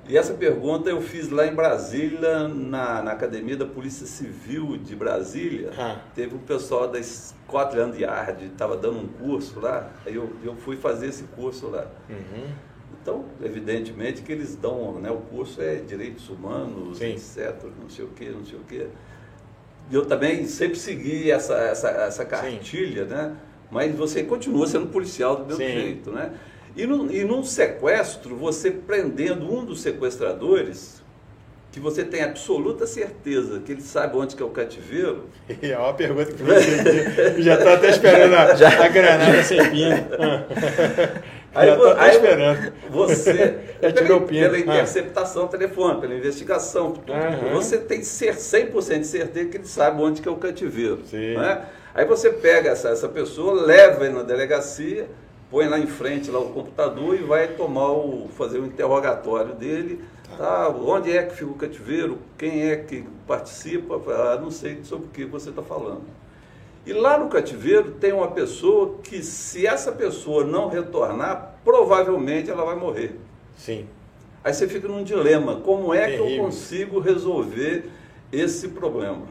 [0.07, 4.95] E essa pergunta eu fiz lá em Brasília, na, na Academia da Polícia Civil de
[4.95, 5.71] Brasília.
[5.77, 5.99] Ah.
[6.15, 10.77] Teve um pessoal da Scotland Yard, estava dando um curso lá, aí eu, eu fui
[10.77, 11.87] fazer esse curso lá.
[12.09, 12.47] Uhum.
[13.01, 17.11] Então, evidentemente que eles dão, né, o curso é direitos humanos, Sim.
[17.11, 18.87] etc, não sei o que, não sei o que.
[19.89, 23.35] E eu também sempre segui essa, essa, essa cartilha, né?
[23.69, 25.71] Mas você continua sendo policial do mesmo Sim.
[25.71, 26.33] jeito, né?
[26.77, 31.01] E, no, e num sequestro, você prendendo um dos sequestradores,
[31.71, 35.25] que você tem absoluta certeza que ele sabe onde que é o cativeiro,
[35.61, 38.43] É uma pergunta que você já estou até esperando a,
[38.85, 39.95] a granada sem pino.
[41.55, 42.73] Aí, já estou até aí esperando.
[42.89, 44.27] Você, Já pino.
[44.27, 44.59] pela Ah.
[44.59, 47.53] interceptação telefônica, pela investigação, tudo, Aham.
[47.53, 50.99] você tem ser 100% de certeza que ele sabe onde que é o cativeiro.
[51.09, 51.35] Sim.
[51.35, 51.61] né?
[51.95, 55.07] Aí você pega essa, essa pessoa, leva ele na delegacia,
[55.49, 60.03] põe lá em frente lá o computador e vai tomar o, fazer o interrogatório dele.
[60.37, 62.19] Tá, onde é que fica o cativeiro?
[62.37, 64.01] Quem é que participa?
[64.11, 66.03] Ah, não sei sobre o que você está falando.
[66.85, 72.63] E lá no cativeiro tem uma pessoa que, se essa pessoa não retornar, provavelmente ela
[72.63, 73.19] vai morrer.
[73.57, 73.87] Sim.
[74.43, 77.89] Aí você fica num dilema, como é que eu consigo resolver
[78.31, 79.23] esse problema?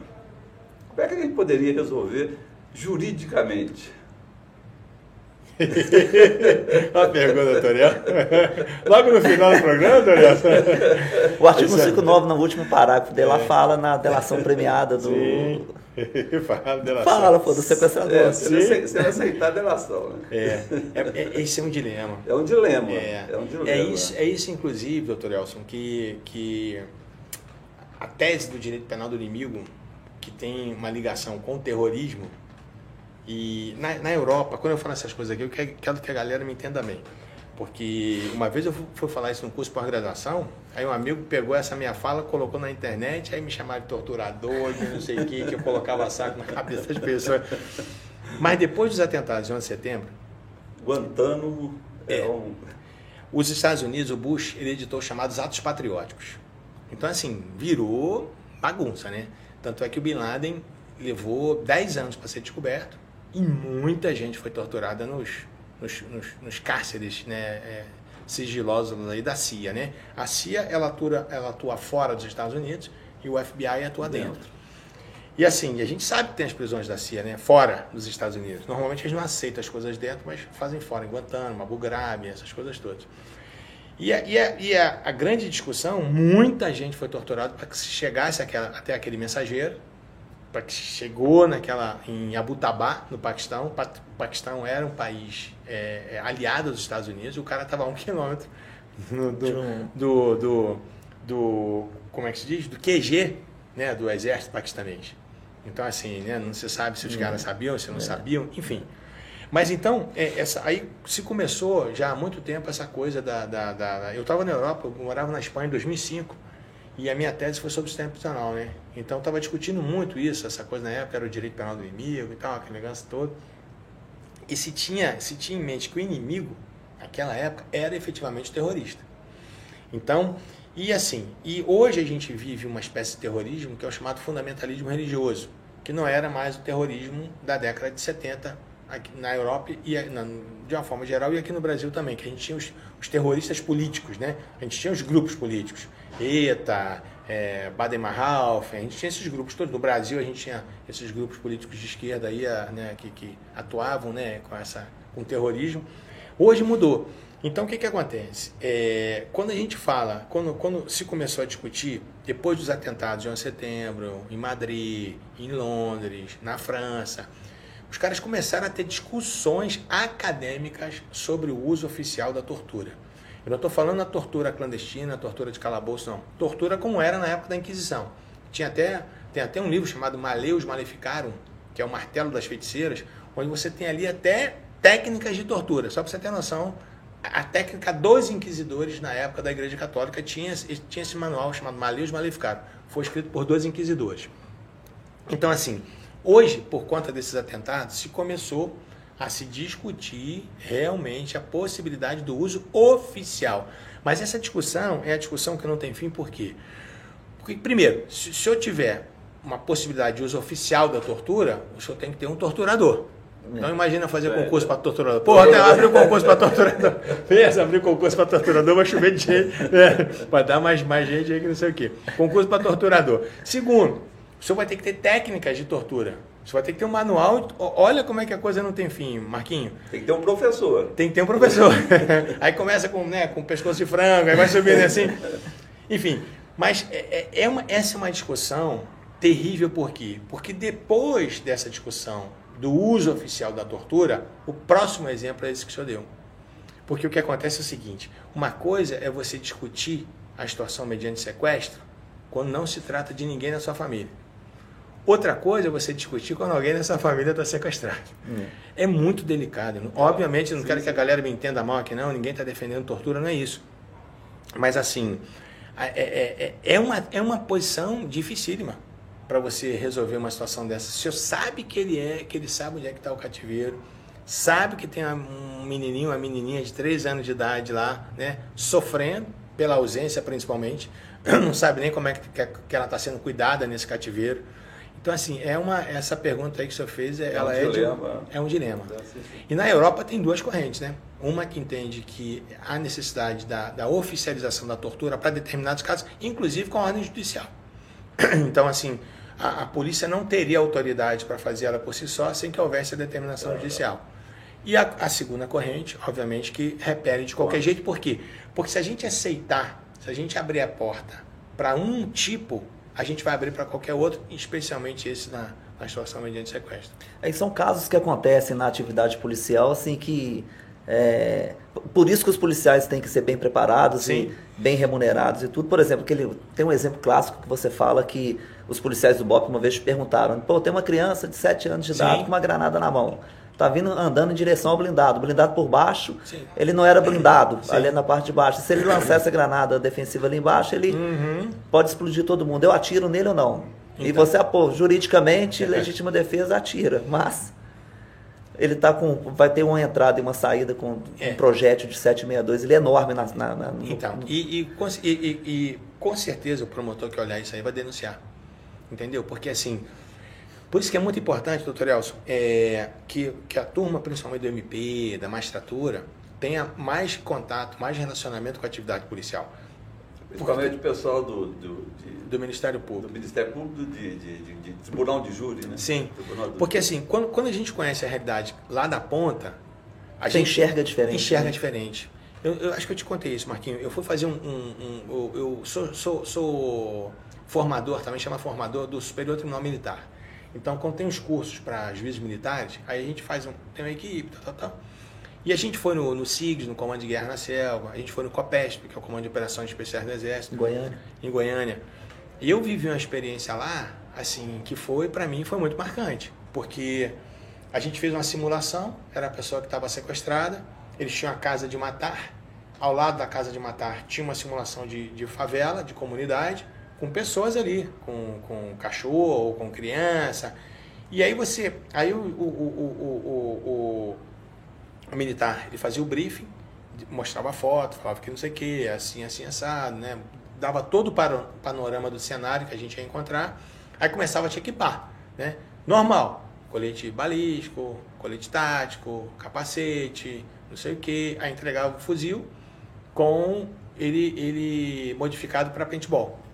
[0.89, 2.37] Como é que a gente poderia resolver
[2.73, 3.91] juridicamente?
[6.93, 7.91] Uma pergunta, Toriel.
[8.85, 10.37] Logo no final do programa, Toriel.
[11.39, 13.45] O artigo Isso é- 159, no último parágrafo dele, lá É.
[13.45, 15.09] fala na delação premiada do.
[15.09, 15.65] Sim.
[16.45, 17.01] Fala dela.
[17.03, 18.13] Fala, pô, do sequestrador.
[18.13, 20.09] É, se ace- se ele aceitar a delação.
[20.09, 20.17] Né?
[20.31, 21.01] É, é,
[21.35, 22.19] é, esse é um dilema.
[22.27, 22.91] É um dilema.
[22.91, 23.67] É, É, um dilema.
[23.71, 26.79] é isso, é isso, inclusive, doutor Elson, que, que
[27.99, 29.63] a tese do direito penal do inimigo,
[30.21, 32.27] que tem uma ligação com o terrorismo,
[33.27, 36.13] e na, na Europa, quando eu falo essas coisas aqui, eu quero, quero que a
[36.13, 37.01] galera me entenda bem.
[37.57, 41.55] Porque uma vez eu fui, falar isso num curso de pós-graduação, aí um amigo pegou
[41.55, 45.25] essa minha fala, colocou na internet, aí me chamaram de torturador, de não sei o
[45.25, 47.41] que, que eu colocava saco na cabeça das pessoas.
[48.39, 50.07] Mas depois dos atentados de 11 de setembro,
[50.85, 52.27] Guantánamo é, É.
[52.27, 52.53] um.
[53.33, 56.37] os Estados Unidos, o Bush, ele editou os chamados atos patrióticos.
[56.91, 59.27] Então, assim, virou bagunça, né?
[59.61, 60.63] Tanto é que o Bin Laden
[60.99, 65.29] levou 10 anos para ser descoberto e muita gente foi torturada nos,
[65.81, 67.85] nos, nos, nos cárceres né, é,
[68.25, 69.93] sigilosos aí da CIA, né?
[70.15, 72.91] A CIA, ela atua, ela atua fora dos Estados Unidos
[73.23, 74.57] e o FBI atua dentro.
[75.37, 77.37] E assim, a gente sabe que tem as prisões da CIA, né?
[77.37, 78.65] Fora dos Estados Unidos.
[78.65, 82.51] Normalmente eles não aceitam as coisas dentro, mas fazem fora, em Guantánamo, Abu Ghraib, essas
[82.51, 83.07] coisas todas.
[83.99, 87.77] E, a, e, a, e a, a grande discussão, muita gente foi torturada para que
[87.77, 89.79] se chegasse àquela, até aquele mensageiro,
[90.61, 93.67] que chegou naquela em Abbottabad, no Paquistão.
[93.67, 97.43] O Pa- o Paquistão era um país é, é, aliado dos Estados Unidos e o
[97.43, 98.47] cara estava a um quilômetro
[99.11, 99.31] do,
[99.95, 100.79] do, do,
[101.27, 102.67] do- como é que se diz?
[102.67, 103.37] Do QG,
[103.75, 105.15] né, do exército paquistanês.
[105.65, 108.83] Então, assim, né, não se sabe se os caras sabiam, se não sabiam, enfim.
[109.51, 113.45] Mas então, é, essa, aí se começou já há muito tempo essa coisa da.
[113.45, 116.35] da, da- eu estava na Europa, eu morava na Espanha em 2005,
[116.97, 118.71] e a minha tese foi sobre o sistema prisional, né?
[118.95, 122.33] Então, estava discutindo muito isso, essa coisa na época era o direito penal do inimigo
[122.33, 123.35] e tal, aquele negócio todo.
[124.49, 126.55] E se tinha, se tinha em mente que o inimigo,
[126.99, 129.03] naquela época, era efetivamente terrorista.
[129.93, 130.37] Então,
[130.75, 134.19] e assim, e hoje a gente vive uma espécie de terrorismo que é o chamado
[134.19, 135.49] fundamentalismo religioso,
[135.83, 138.57] que não era mais o terrorismo da década de 70
[138.89, 140.25] aqui na Europa e na-
[140.67, 143.07] de uma forma geral e aqui no Brasil também, que a gente tinha os, os
[143.07, 144.35] terroristas políticos, né?
[144.59, 145.87] A gente tinha os grupos políticos,
[146.19, 149.71] ETA, é, Baden-Meinhof, a gente tinha esses grupos todos.
[149.71, 153.37] No Brasil a gente tinha esses grupos políticos de esquerda aí, a- né, que, que
[153.55, 155.83] atuavam, né, com essa com terrorismo.
[156.37, 157.09] Hoje mudou.
[157.43, 158.51] Então o que, que acontece?
[158.59, 163.29] É, quando a gente fala, quando, quando se começou a discutir, depois dos atentados de
[163.29, 167.29] 11 de setembro, em Madrid, em Londres, na França,
[167.89, 172.91] os caras começaram a ter discussões acadêmicas sobre o uso oficial da tortura.
[173.45, 176.21] Eu não estou falando da tortura clandestina, a tortura de calabouço, não.
[176.37, 178.11] Tortura como era na época da Inquisição.
[178.51, 181.31] Tinha até, tem até um livro chamado Maleus Maleficarum,
[181.73, 185.89] que é o martelo das feiticeiras, onde você tem ali até técnicas de tortura.
[185.89, 186.75] Só para você ter noção,
[187.23, 190.53] a técnica dos inquisidores na época da Igreja Católica tinha,
[190.89, 192.59] tinha esse manual chamado Maleus Maleficarum.
[192.89, 194.29] Foi escrito por dois inquisidores.
[195.29, 195.81] Então, assim,
[196.23, 198.75] hoje, por conta desses atentados, se começou
[199.19, 203.67] a se discutir realmente a possibilidade do uso oficial.
[204.03, 206.55] Mas essa discussão é a discussão que não tem fim, por quê?
[207.39, 209.09] Porque, primeiro, se, se eu tiver
[209.43, 213.05] uma possibilidade de uso oficial da tortura, o senhor tem que ter um torturador.
[213.53, 215.21] Então imagina fazer concurso para torturador.
[215.21, 216.91] Porra, até abrir concurso para torturador.
[217.27, 219.63] Pensa, abrir concurso para torturador, vai chover de gente.
[219.71, 219.95] Né?
[220.29, 221.91] Para dar mais, mais gente aí que não sei o quê.
[222.17, 223.21] Concurso para torturador.
[223.43, 224.01] Segundo,
[224.39, 226.17] o senhor vai ter que ter técnicas de tortura.
[226.45, 227.47] O senhor vai ter que ter um manual.
[227.59, 229.71] Olha como é que a coisa não tem fim, Marquinho.
[229.91, 230.85] Tem que ter um professor.
[230.95, 231.71] Tem que ter um professor.
[232.39, 235.07] aí começa com, né, com pescoço de frango, aí vai subindo assim.
[235.89, 236.23] Enfim,
[236.55, 238.83] mas é, é- é uma, essa é uma discussão
[239.19, 240.19] terrível por quê?
[240.29, 242.29] Porque depois dessa discussão
[242.59, 246.03] do uso oficial da tortura, o próximo exemplo é esse que o senhor deu.
[246.85, 250.07] Porque o que acontece é o seguinte: uma coisa é você discutir
[250.37, 251.81] a situação mediante sequestro
[252.31, 254.07] quando não se trata de ninguém na sua família.
[255.07, 257.97] Outra coisa é você discutir quando alguém nessa família está sequestrado.
[258.75, 259.89] É muito delicado.
[259.95, 262.11] Obviamente, não quero que a galera me entenda mal aqui, não.
[262.11, 263.63] Ninguém está defendendo tortura, não é isso.
[264.55, 265.17] Mas, assim,
[265.77, 268.77] a- é, é- é- é uma, é uma posição dificílima
[269.29, 270.91] para você resolver uma situação dessa.
[270.91, 273.81] Se você sabe que ele é, que ele sabe onde é que está o cativeiro,
[274.25, 279.27] sabe que tem um menininho, uma menininha de 3 anos de idade lá, né, sofrendo
[279.55, 280.89] pela ausência principalmente,
[281.25, 282.27] não sabe nem como é que,
[282.67, 284.43] que ela está sendo cuidada nesse cativeiro.
[285.01, 287.65] Então, assim, é uma, essa pergunta aí que o senhor fez, É ela um é,
[287.65, 288.23] de- dilema.
[288.31, 288.83] é um dilema.
[288.91, 289.19] É, sim.
[289.49, 290.95] E na Europa tem duas correntes, né?
[291.21, 296.69] Uma que entende que há necessidade da, da oficialização da tortura para determinados casos, inclusive
[296.69, 297.45] com a ordem judicial.
[298.47, 298.99] Então, assim,
[299.39, 302.93] a, a polícia não teria autoridade para fazer ela por si só sem que houvesse
[302.95, 304.05] a determinação judicial.
[304.65, 307.81] E a, a segunda corrente, obviamente, que repele de qualquer jeito.
[307.83, 308.19] Por quê?
[308.53, 311.23] Porque se a gente aceitar, se a gente abrir a porta
[311.55, 312.63] para um tipo,
[312.97, 316.91] a gente vai abrir para qualquer outro, especialmente esse na, na situação mediante sequestro.
[317.21, 320.43] Aí são casos que acontecem na atividade policial, assim, que.
[320.87, 321.53] é,
[321.93, 324.31] por isso que os policiais têm que ser bem preparados Sim.
[324.31, 325.69] e bem remunerados e tudo.
[325.69, 329.47] Por exemplo, aquele, tem um exemplo clássico que você fala que os policiais do BOP
[329.47, 332.21] uma vez te perguntaram: pô, tem uma criança de 7 anos de idade Sim.
[332.23, 333.19] com uma granada na mão.
[333.57, 335.19] Tá vindo andando em direção ao blindado.
[335.19, 336.41] Blindado por baixo, Sim.
[336.55, 337.75] ele não era blindado, Sim.
[337.75, 338.61] ali na parte de baixo.
[338.61, 341.49] Se ele lançar essa granada defensiva ali embaixo, ele Uhum.
[341.71, 342.63] pode explodir todo mundo.
[342.63, 343.63] Eu atiro nele ou não?
[343.97, 344.23] E Então.
[344.23, 345.67] você, pô, juridicamente, É.
[345.67, 347.51] legítima defesa atira, mas
[348.59, 351.31] ele tá com, vai ter uma entrada e uma saída com É.
[351.31, 354.87] um projétil de 762, ele é enorme na, na, na- no- Então, e, e, com-
[354.87, 358.19] e- e- e com certeza o promotor que olhar isso aí vai denunciar.
[358.91, 359.23] Entendeu?
[359.23, 359.81] Porque assim,
[360.69, 364.47] por isso que é muito importante, doutor Elson, é, que, que a turma, principalmente do
[364.47, 366.05] MP, da magistratura,
[366.39, 369.51] tenha mais contato, mais relacionamento com a atividade policial,
[370.29, 373.13] Principalmente o pessoal do, do, de- do Ministério do Público.
[373.13, 375.77] Ministério Público de, de, de, de Tribunal de Júri, né?
[375.77, 379.53] Sim, do porque assim, quando, quando a gente conhece a realidade lá da ponta,
[380.19, 381.51] a Você gente enxerga diferente, Enxerga né?
[381.51, 382.11] diferente.
[382.43, 383.81] Eu, eu acho que eu te contei isso, Marquinhos.
[383.81, 384.31] Eu fui fazer um.
[384.31, 387.11] um- um- eu eu sou, sou, sou
[387.47, 390.05] formador, também chama formador do Superior Tribunal Militar.
[390.57, 393.53] Então, quando tem os cursos para juízes militares, aí a gente faz um.
[393.73, 394.79] Tem uma equipe, tal, tal, tal.
[395.45, 398.11] E a gente foi no, no SIGS, no Comando de Guerra na Selva, a gente
[398.11, 400.99] foi no COPESP, que é o Comando de Operações Especiais do Exército em Goiânia.
[401.23, 401.81] em Goiânia.
[402.41, 406.33] E eu vivi uma experiência lá, assim, que foi, para mim, foi muito marcante.
[406.51, 407.11] Porque
[407.71, 410.65] a gente fez uma simulação, era a pessoa que estava sequestrada,
[410.99, 412.33] eles tinham a casa de matar,
[412.79, 416.65] ao lado da casa de matar tinha uma simulação de, de favela, de comunidade,
[416.99, 420.55] com pessoas ali, com, com cachorro, com criança.
[421.11, 422.47] E aí você, aí o, o,
[423.63, 424.17] o,
[425.11, 426.47] o, militar, ele fazia o briefing,
[427.09, 430.17] mostrava a foto, falava que não sei o que, assim, assim, assado, né?
[430.59, 431.11] Dava todo o
[431.61, 433.61] panorama do cenário que a gente ia encontrar,
[433.99, 435.55] aí começava a te equipar, né?
[435.85, 442.45] Normal, colete balístico, colete tático, capacete, não sei o que, aí entregava o fuzil
[443.13, 443.67] com
[443.97, 446.46] ele, ele modificado para paintball.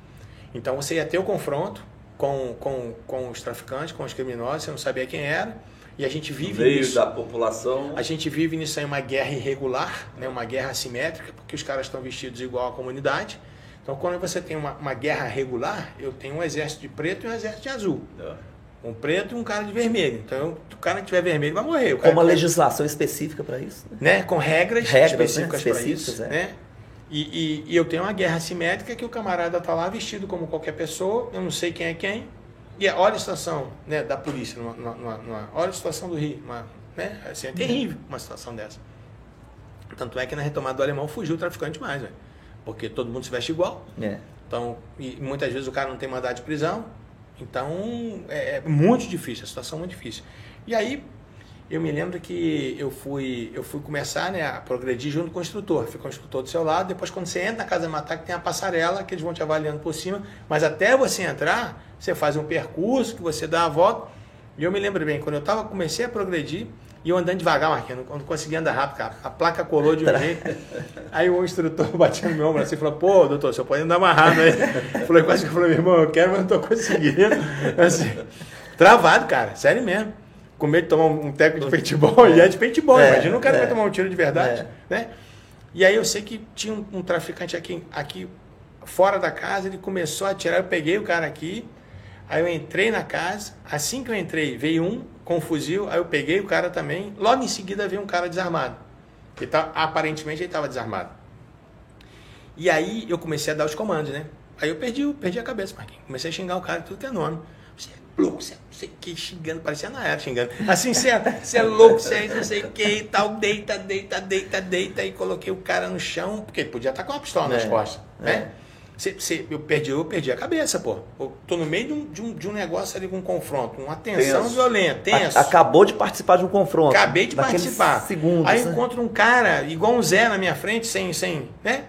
[0.54, 1.84] Então você ia ter o confronto
[2.18, 5.56] com, com, com os traficantes, com os criminosos, você não sabia quem era,
[5.98, 6.96] e a gente vive meio isso.
[6.96, 7.94] da população.
[7.96, 10.28] A gente vive nisso aí uma guerra irregular, né?
[10.28, 13.40] uma guerra assimétrica, porque os caras estão vestidos igual à comunidade.
[13.82, 17.30] Então, quando você tem uma, uma guerra regular, eu tenho um exército de preto e
[17.30, 18.02] um exército de azul.
[18.20, 18.34] É.
[18.84, 20.22] Um preto e um cara de vermelho.
[20.26, 21.96] Então, o cara que tiver vermelho vai morrer.
[21.98, 23.86] Com uma que- legislação específica para isso.
[23.92, 24.18] né?
[24.20, 24.24] né?
[24.24, 25.26] Com regras, Regras, né?
[25.26, 26.24] específicas para Específicas, isso.
[26.24, 26.28] é.
[26.28, 26.50] Né?
[27.16, 30.48] E, e- e eu tenho uma guerra assimétrica que o camarada tá lá vestido como
[30.48, 32.28] qualquer pessoa, eu não sei quem é quem.
[32.80, 36.16] E é- olha a situação né, da polícia, numa, numa- numa- olha a situação do
[36.16, 36.42] Rio.
[36.44, 36.66] Uma,
[36.98, 37.22] né?
[37.30, 38.80] assim, é terrível uma situação dessa.
[39.96, 42.14] Tanto é que na retomada do alemão fugiu o traficante mais, velho.
[42.66, 43.86] Porque todo mundo se veste igual.
[44.02, 44.18] É.
[44.48, 46.86] Então, e muitas vezes o cara não tem mandado de prisão.
[47.40, 50.24] Então, é, é muito difícil, a situação é muito difícil.
[50.66, 51.04] E aí,
[51.74, 55.42] eu me lembro que eu fui, eu fui começar né, a progredir junto com o
[55.42, 55.88] instrutor.
[55.88, 58.26] Fica o instrutor do seu lado, depois quando você entra na casa de matar, que
[58.26, 60.22] tem a passarela, que eles vão te avaliando por cima.
[60.48, 64.08] Mas até você entrar, você faz um percurso, que você dá a volta.
[64.56, 66.68] E eu me lembro bem, quando eu tava, comecei a progredir,
[67.04, 69.16] e eu andando devagar, Marquinhos, eu não conseguia andar rápido, cara.
[69.24, 70.56] A placa colou de um jeito.
[71.12, 73.98] Aí o instrutor batia no meu ombro assim e falou, pô, doutor, senhor pode andar
[73.98, 74.54] rápido aí.
[75.08, 77.36] Falei, quase que eu falei, meu irmão, eu quero, mas não tô conseguindo.
[77.84, 78.12] Assim,
[78.78, 80.14] travado, cara, sério mesmo.
[80.64, 83.42] Com medo de tomar um teco de paintball, e é de paintball, É, imagina o
[83.42, 83.60] cara é.
[83.60, 84.68] vai tomar um tiro de verdade, É.
[84.90, 85.08] né?
[85.74, 88.30] E aí eu sei que tinha um, um traficante aqui, aqui
[88.86, 91.68] fora da casa, ele começou a atirar, eu peguei o cara aqui,
[92.30, 95.98] aí eu entrei na casa, assim que eu entrei, veio um com um fuzil, aí
[95.98, 98.78] eu peguei o cara também, logo em seguida veio um cara desarmado.
[99.36, 101.10] Que tá, aparentemente ele estava desarmado.
[102.56, 104.28] E aí eu comecei a dar os comandos, né?
[104.62, 106.04] Aí eu perdi, o- perdi a cabeça, Marquinhos.
[106.08, 107.38] Comecei a xingar o cara tudo que é nome.
[108.18, 110.50] Louco, você é não sei o que, xingando, parecia na era xingando.
[110.68, 113.78] Assim, você é, você é louco, você é não sei o que e tal, deita,
[113.78, 115.04] deita, deita, deita.
[115.04, 117.68] E coloquei o cara no chão, porque ele podia estar com uma pistola nas É,
[117.68, 118.26] costas, é.
[118.26, 118.48] né?
[118.96, 121.00] Você- você- eu, perdi, eu perdi a cabeça, pô.
[121.20, 123.82] Eu tô no meio de um, de um, de um negócio ali com um confronto,
[123.82, 124.54] uma tensão Tenso.
[124.54, 125.38] violenta, tenso.
[125.38, 126.96] A- Acabou de participar de um confronto.
[126.96, 128.02] Acabei de participar.
[128.08, 128.72] Segundos, Aí né?
[128.72, 131.86] encontro um cara igual um Zé na minha frente, sem, sem, né?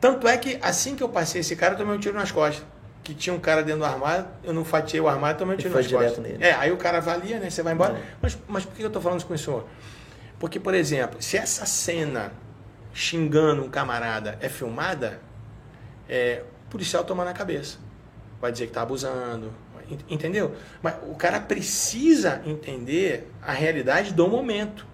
[0.00, 2.64] Tanto é que assim que eu passei esse cara, eu tomei um tiro nas costas.
[3.10, 5.82] Que tinha um cara dentro do armário, eu não fatiei o armário, tomei tiro foi
[5.82, 6.24] nas direto costas.
[6.24, 6.44] nele.
[6.44, 7.50] É, aí o cara avalia, né?
[7.50, 7.94] Você vai embora.
[7.98, 8.02] É.
[8.22, 9.66] Mas, mas por que eu tô falando isso com o senhor?
[10.38, 12.32] Porque, por exemplo, se essa cena
[12.94, 15.20] xingando um camarada é filmada,
[16.08, 17.78] é, o policial toma na cabeça.
[18.40, 19.52] Vai dizer que tá abusando.
[19.90, 20.54] ent- Entendeu?
[20.82, 24.86] Mas o cara precisa entender a realidade do momento.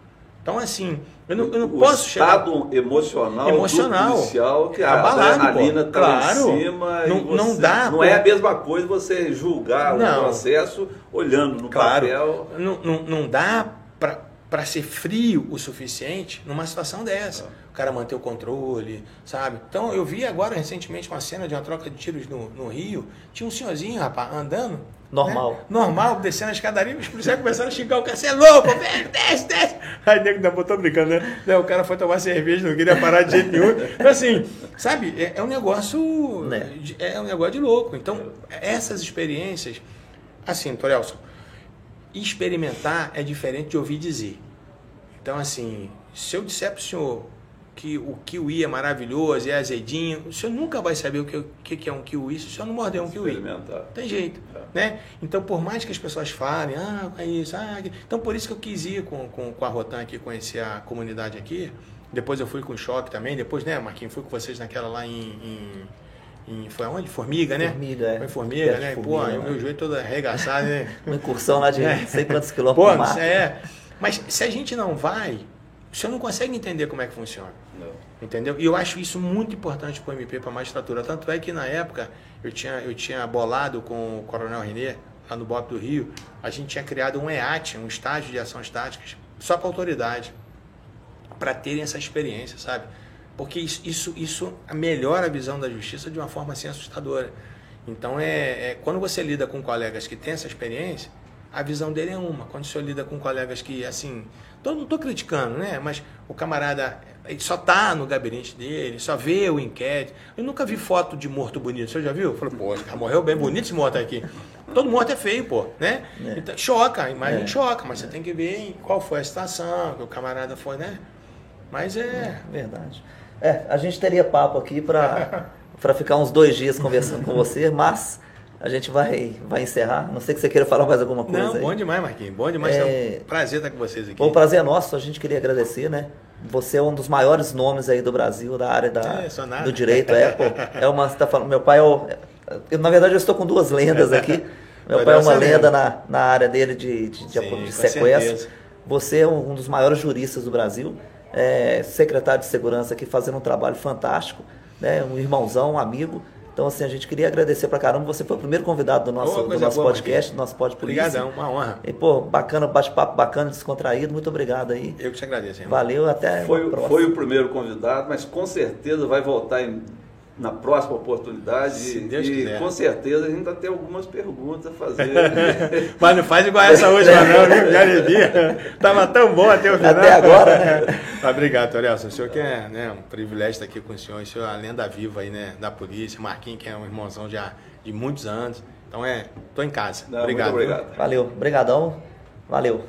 [0.46, 2.26] Então, assim, eu não, eu não o posso chegar.
[2.38, 4.12] estado emocional, Emocional.
[4.14, 5.90] policial que a Abalado, adrenalina pô.
[5.90, 6.50] tá Claro.
[6.52, 7.06] em cima.
[7.08, 8.04] Não- você- não dá, Não pô.
[8.04, 10.20] é a mesma coisa você julgar Não.
[10.20, 12.06] o processo olhando no Claro.
[12.06, 12.46] papel.
[12.58, 13.66] Não, não, não dá
[13.98, 17.48] para ser frio o suficiente numa situação dessa.
[17.72, 19.58] O cara manter o controle, sabe?
[19.68, 23.04] Então eu vi agora recentemente uma cena de uma troca de tiros no, no Rio.
[23.32, 24.78] Tinha um senhorzinho, rapaz, andando.
[25.10, 25.52] Normal.
[25.52, 25.58] né?
[25.70, 29.08] Normal, descendo a escadaria, os policiais começaram a xingar o cara, você é louco, velho,
[29.08, 29.76] desce, desce.
[30.04, 31.42] Aí nego ainda botou brincando, né?
[31.46, 33.70] Não, O cara foi tomar cerveja, não queria parar de jeito nenhum.
[33.94, 34.44] Então, assim,
[34.76, 36.44] sabe, é, é um negócio.
[36.44, 36.70] Né.
[36.98, 37.96] É um negócio de louco.
[37.96, 39.80] Então, essas experiências,
[40.46, 41.16] assim, Torelson,
[42.14, 44.38] experimentar é diferente de ouvir dizer.
[45.22, 47.26] Então, assim, se eu disser para o senhor
[47.76, 51.44] que o kiwi é maravilhoso, é azedinho, o senhor nunca vai saber o que, o
[51.62, 53.32] que é um kiwi se o senhor não morder um kiwi.
[53.32, 53.82] Experimentar.
[53.94, 54.40] Tem jeito,
[54.74, 55.00] né?
[55.22, 57.94] Então, por mais que as pessoas falem, ah, é isso, ah, aquilo.
[58.06, 60.80] então por isso que eu quis ir com, com, com a Rotan aqui, conhecer a
[60.80, 61.70] comunidade aqui.
[62.12, 65.06] Depois eu fui com o Choque também, depois, né, Marquinhos, fui com vocês naquela lá
[65.06, 65.20] em...
[66.48, 67.08] em, em- foi onde?
[67.10, 67.68] Formiga, né?
[67.70, 68.16] Formiga, é.
[68.16, 68.90] Foi em Formiga, né?
[68.94, 69.50] de Pô, Formiga, o né?
[69.50, 70.96] meu joelho todo arregaçado, né?
[71.06, 73.60] Uma incursão lá de não sei quantos Pô, quilômetros sei, é.
[74.00, 75.40] Mas se a gente não vai,
[75.96, 77.54] o senhor não consegue entender como é que funciona.
[77.80, 77.90] Não.
[78.20, 78.54] Entendeu?
[78.58, 81.02] E eu acho isso muito importante para o MP, para a magistratura.
[81.02, 82.10] Tanto é que na época
[82.44, 84.94] eu tinha, eu tinha bolado com o Coronel Renê,
[85.28, 86.12] lá no BOP do Rio,
[86.42, 90.34] a gente tinha criado um EAT, um estágio de ações táticas, só para autoridade,
[91.38, 92.84] para terem essa experiência, sabe?
[93.34, 97.32] Porque isso, isso, isso melhora a visão da justiça de uma forma assim assustadora.
[97.88, 101.10] Então, é, é quando você lida com colegas que têm essa experiência,
[101.50, 102.44] a visão dele é uma.
[102.44, 104.26] Quando você lida com colegas que, assim,
[104.66, 105.78] tô, não estou criticando, né?
[105.82, 110.12] Mas o camarada ele só tá no gabinete dele, só vê o inquérito.
[110.36, 111.90] Eu nunca vi foto de morto bonito.
[111.90, 112.32] Você já viu?
[112.32, 114.24] Eu falei, pô, morreu bem bonito esse morto aqui.
[114.74, 116.04] Todo morto é feio, pô, né?
[116.24, 116.38] É.
[116.38, 117.46] Então, choca, a imagem É.
[117.46, 120.98] choca, mas você tem que ver qual foi a situação, que o camarada foi, né?
[121.70, 122.40] Mas é.
[122.50, 123.02] Verdade.
[123.40, 127.70] É, a gente teria papo aqui para para ficar uns dois dias conversando com você,
[127.70, 128.18] mas
[128.60, 130.10] a gente vai, vai encerrar.
[130.12, 131.60] Não sei que você queira falar mais alguma coisa Não, aí.
[131.60, 132.34] bom demais, Marquinhos.
[132.34, 132.74] Bom demais.
[132.74, 132.80] É-
[133.16, 134.16] É um prazer estar com vocês aqui.
[134.16, 136.06] Bom, o prazer é nosso, a gente queria agradecer, né?
[136.50, 140.12] Você é um dos maiores nomes aí do Brasil, da área da, É, do direito.
[140.14, 140.44] É, pô,
[140.80, 142.06] é uma, você tá falando, meu pai é o,
[142.70, 144.44] eu, Na verdade, eu estou com duas lendas aqui.
[144.88, 148.28] Meu pai é uma lenda na, na área dele de, de, de, Sim, de sequestro.
[148.38, 148.48] certeza.
[148.86, 150.94] Você é um, um dos maiores juristas do Brasil,
[151.32, 154.44] é, secretário de segurança aqui fazendo um trabalho fantástico,
[154.80, 155.02] né?
[155.02, 156.22] Um irmãozão, um amigo.
[156.56, 158.06] Então, assim, a gente queria agradecer pra caramba.
[158.06, 161.02] Você foi o primeiro convidado do nosso, do nosso boa, podcast, do nosso Pod Polícia.
[161.04, 161.78] Obrigadão, uma honra.
[161.84, 164.10] E, pô, bacana, bate-papo bacana, descontraído.
[164.10, 164.94] Muito obrigado aí.
[164.98, 165.76] Eu que te agradeço, irmão.
[165.78, 166.88] Valeu, até Foi, a o- próxima.
[166.88, 169.82] foi o primeiro convidado, mas com certeza vai voltar em-
[170.38, 171.74] na próxima oportunidade.
[171.74, 172.58] Se e Deus e quiser.
[172.58, 175.08] com certeza a gente ainda tem algumas perguntas a fazer.
[175.98, 177.72] Mas não faz igual essa última, não, viu?
[177.72, 178.14] Já lhe vi.
[178.78, 179.92] Tava tão bom até o final.
[179.92, 181.00] Até agora, né?
[181.28, 182.08] Obrigado, Torelson.
[182.08, 184.20] O senhor que é né, um privilégio estar aqui com o senhor.
[184.20, 186.20] O senhor é a lenda viva aí, né, da polícia.
[186.20, 187.52] Marquinhos, que é um irmãozão já
[187.82, 188.62] de muitos anos.
[188.88, 190.04] Então, é, tô em casa.
[190.08, 190.50] Não, obrigado.
[190.50, 190.96] Obrigado.
[190.96, 191.96] Valeu, brigadão.
[192.48, 192.84] Valeu.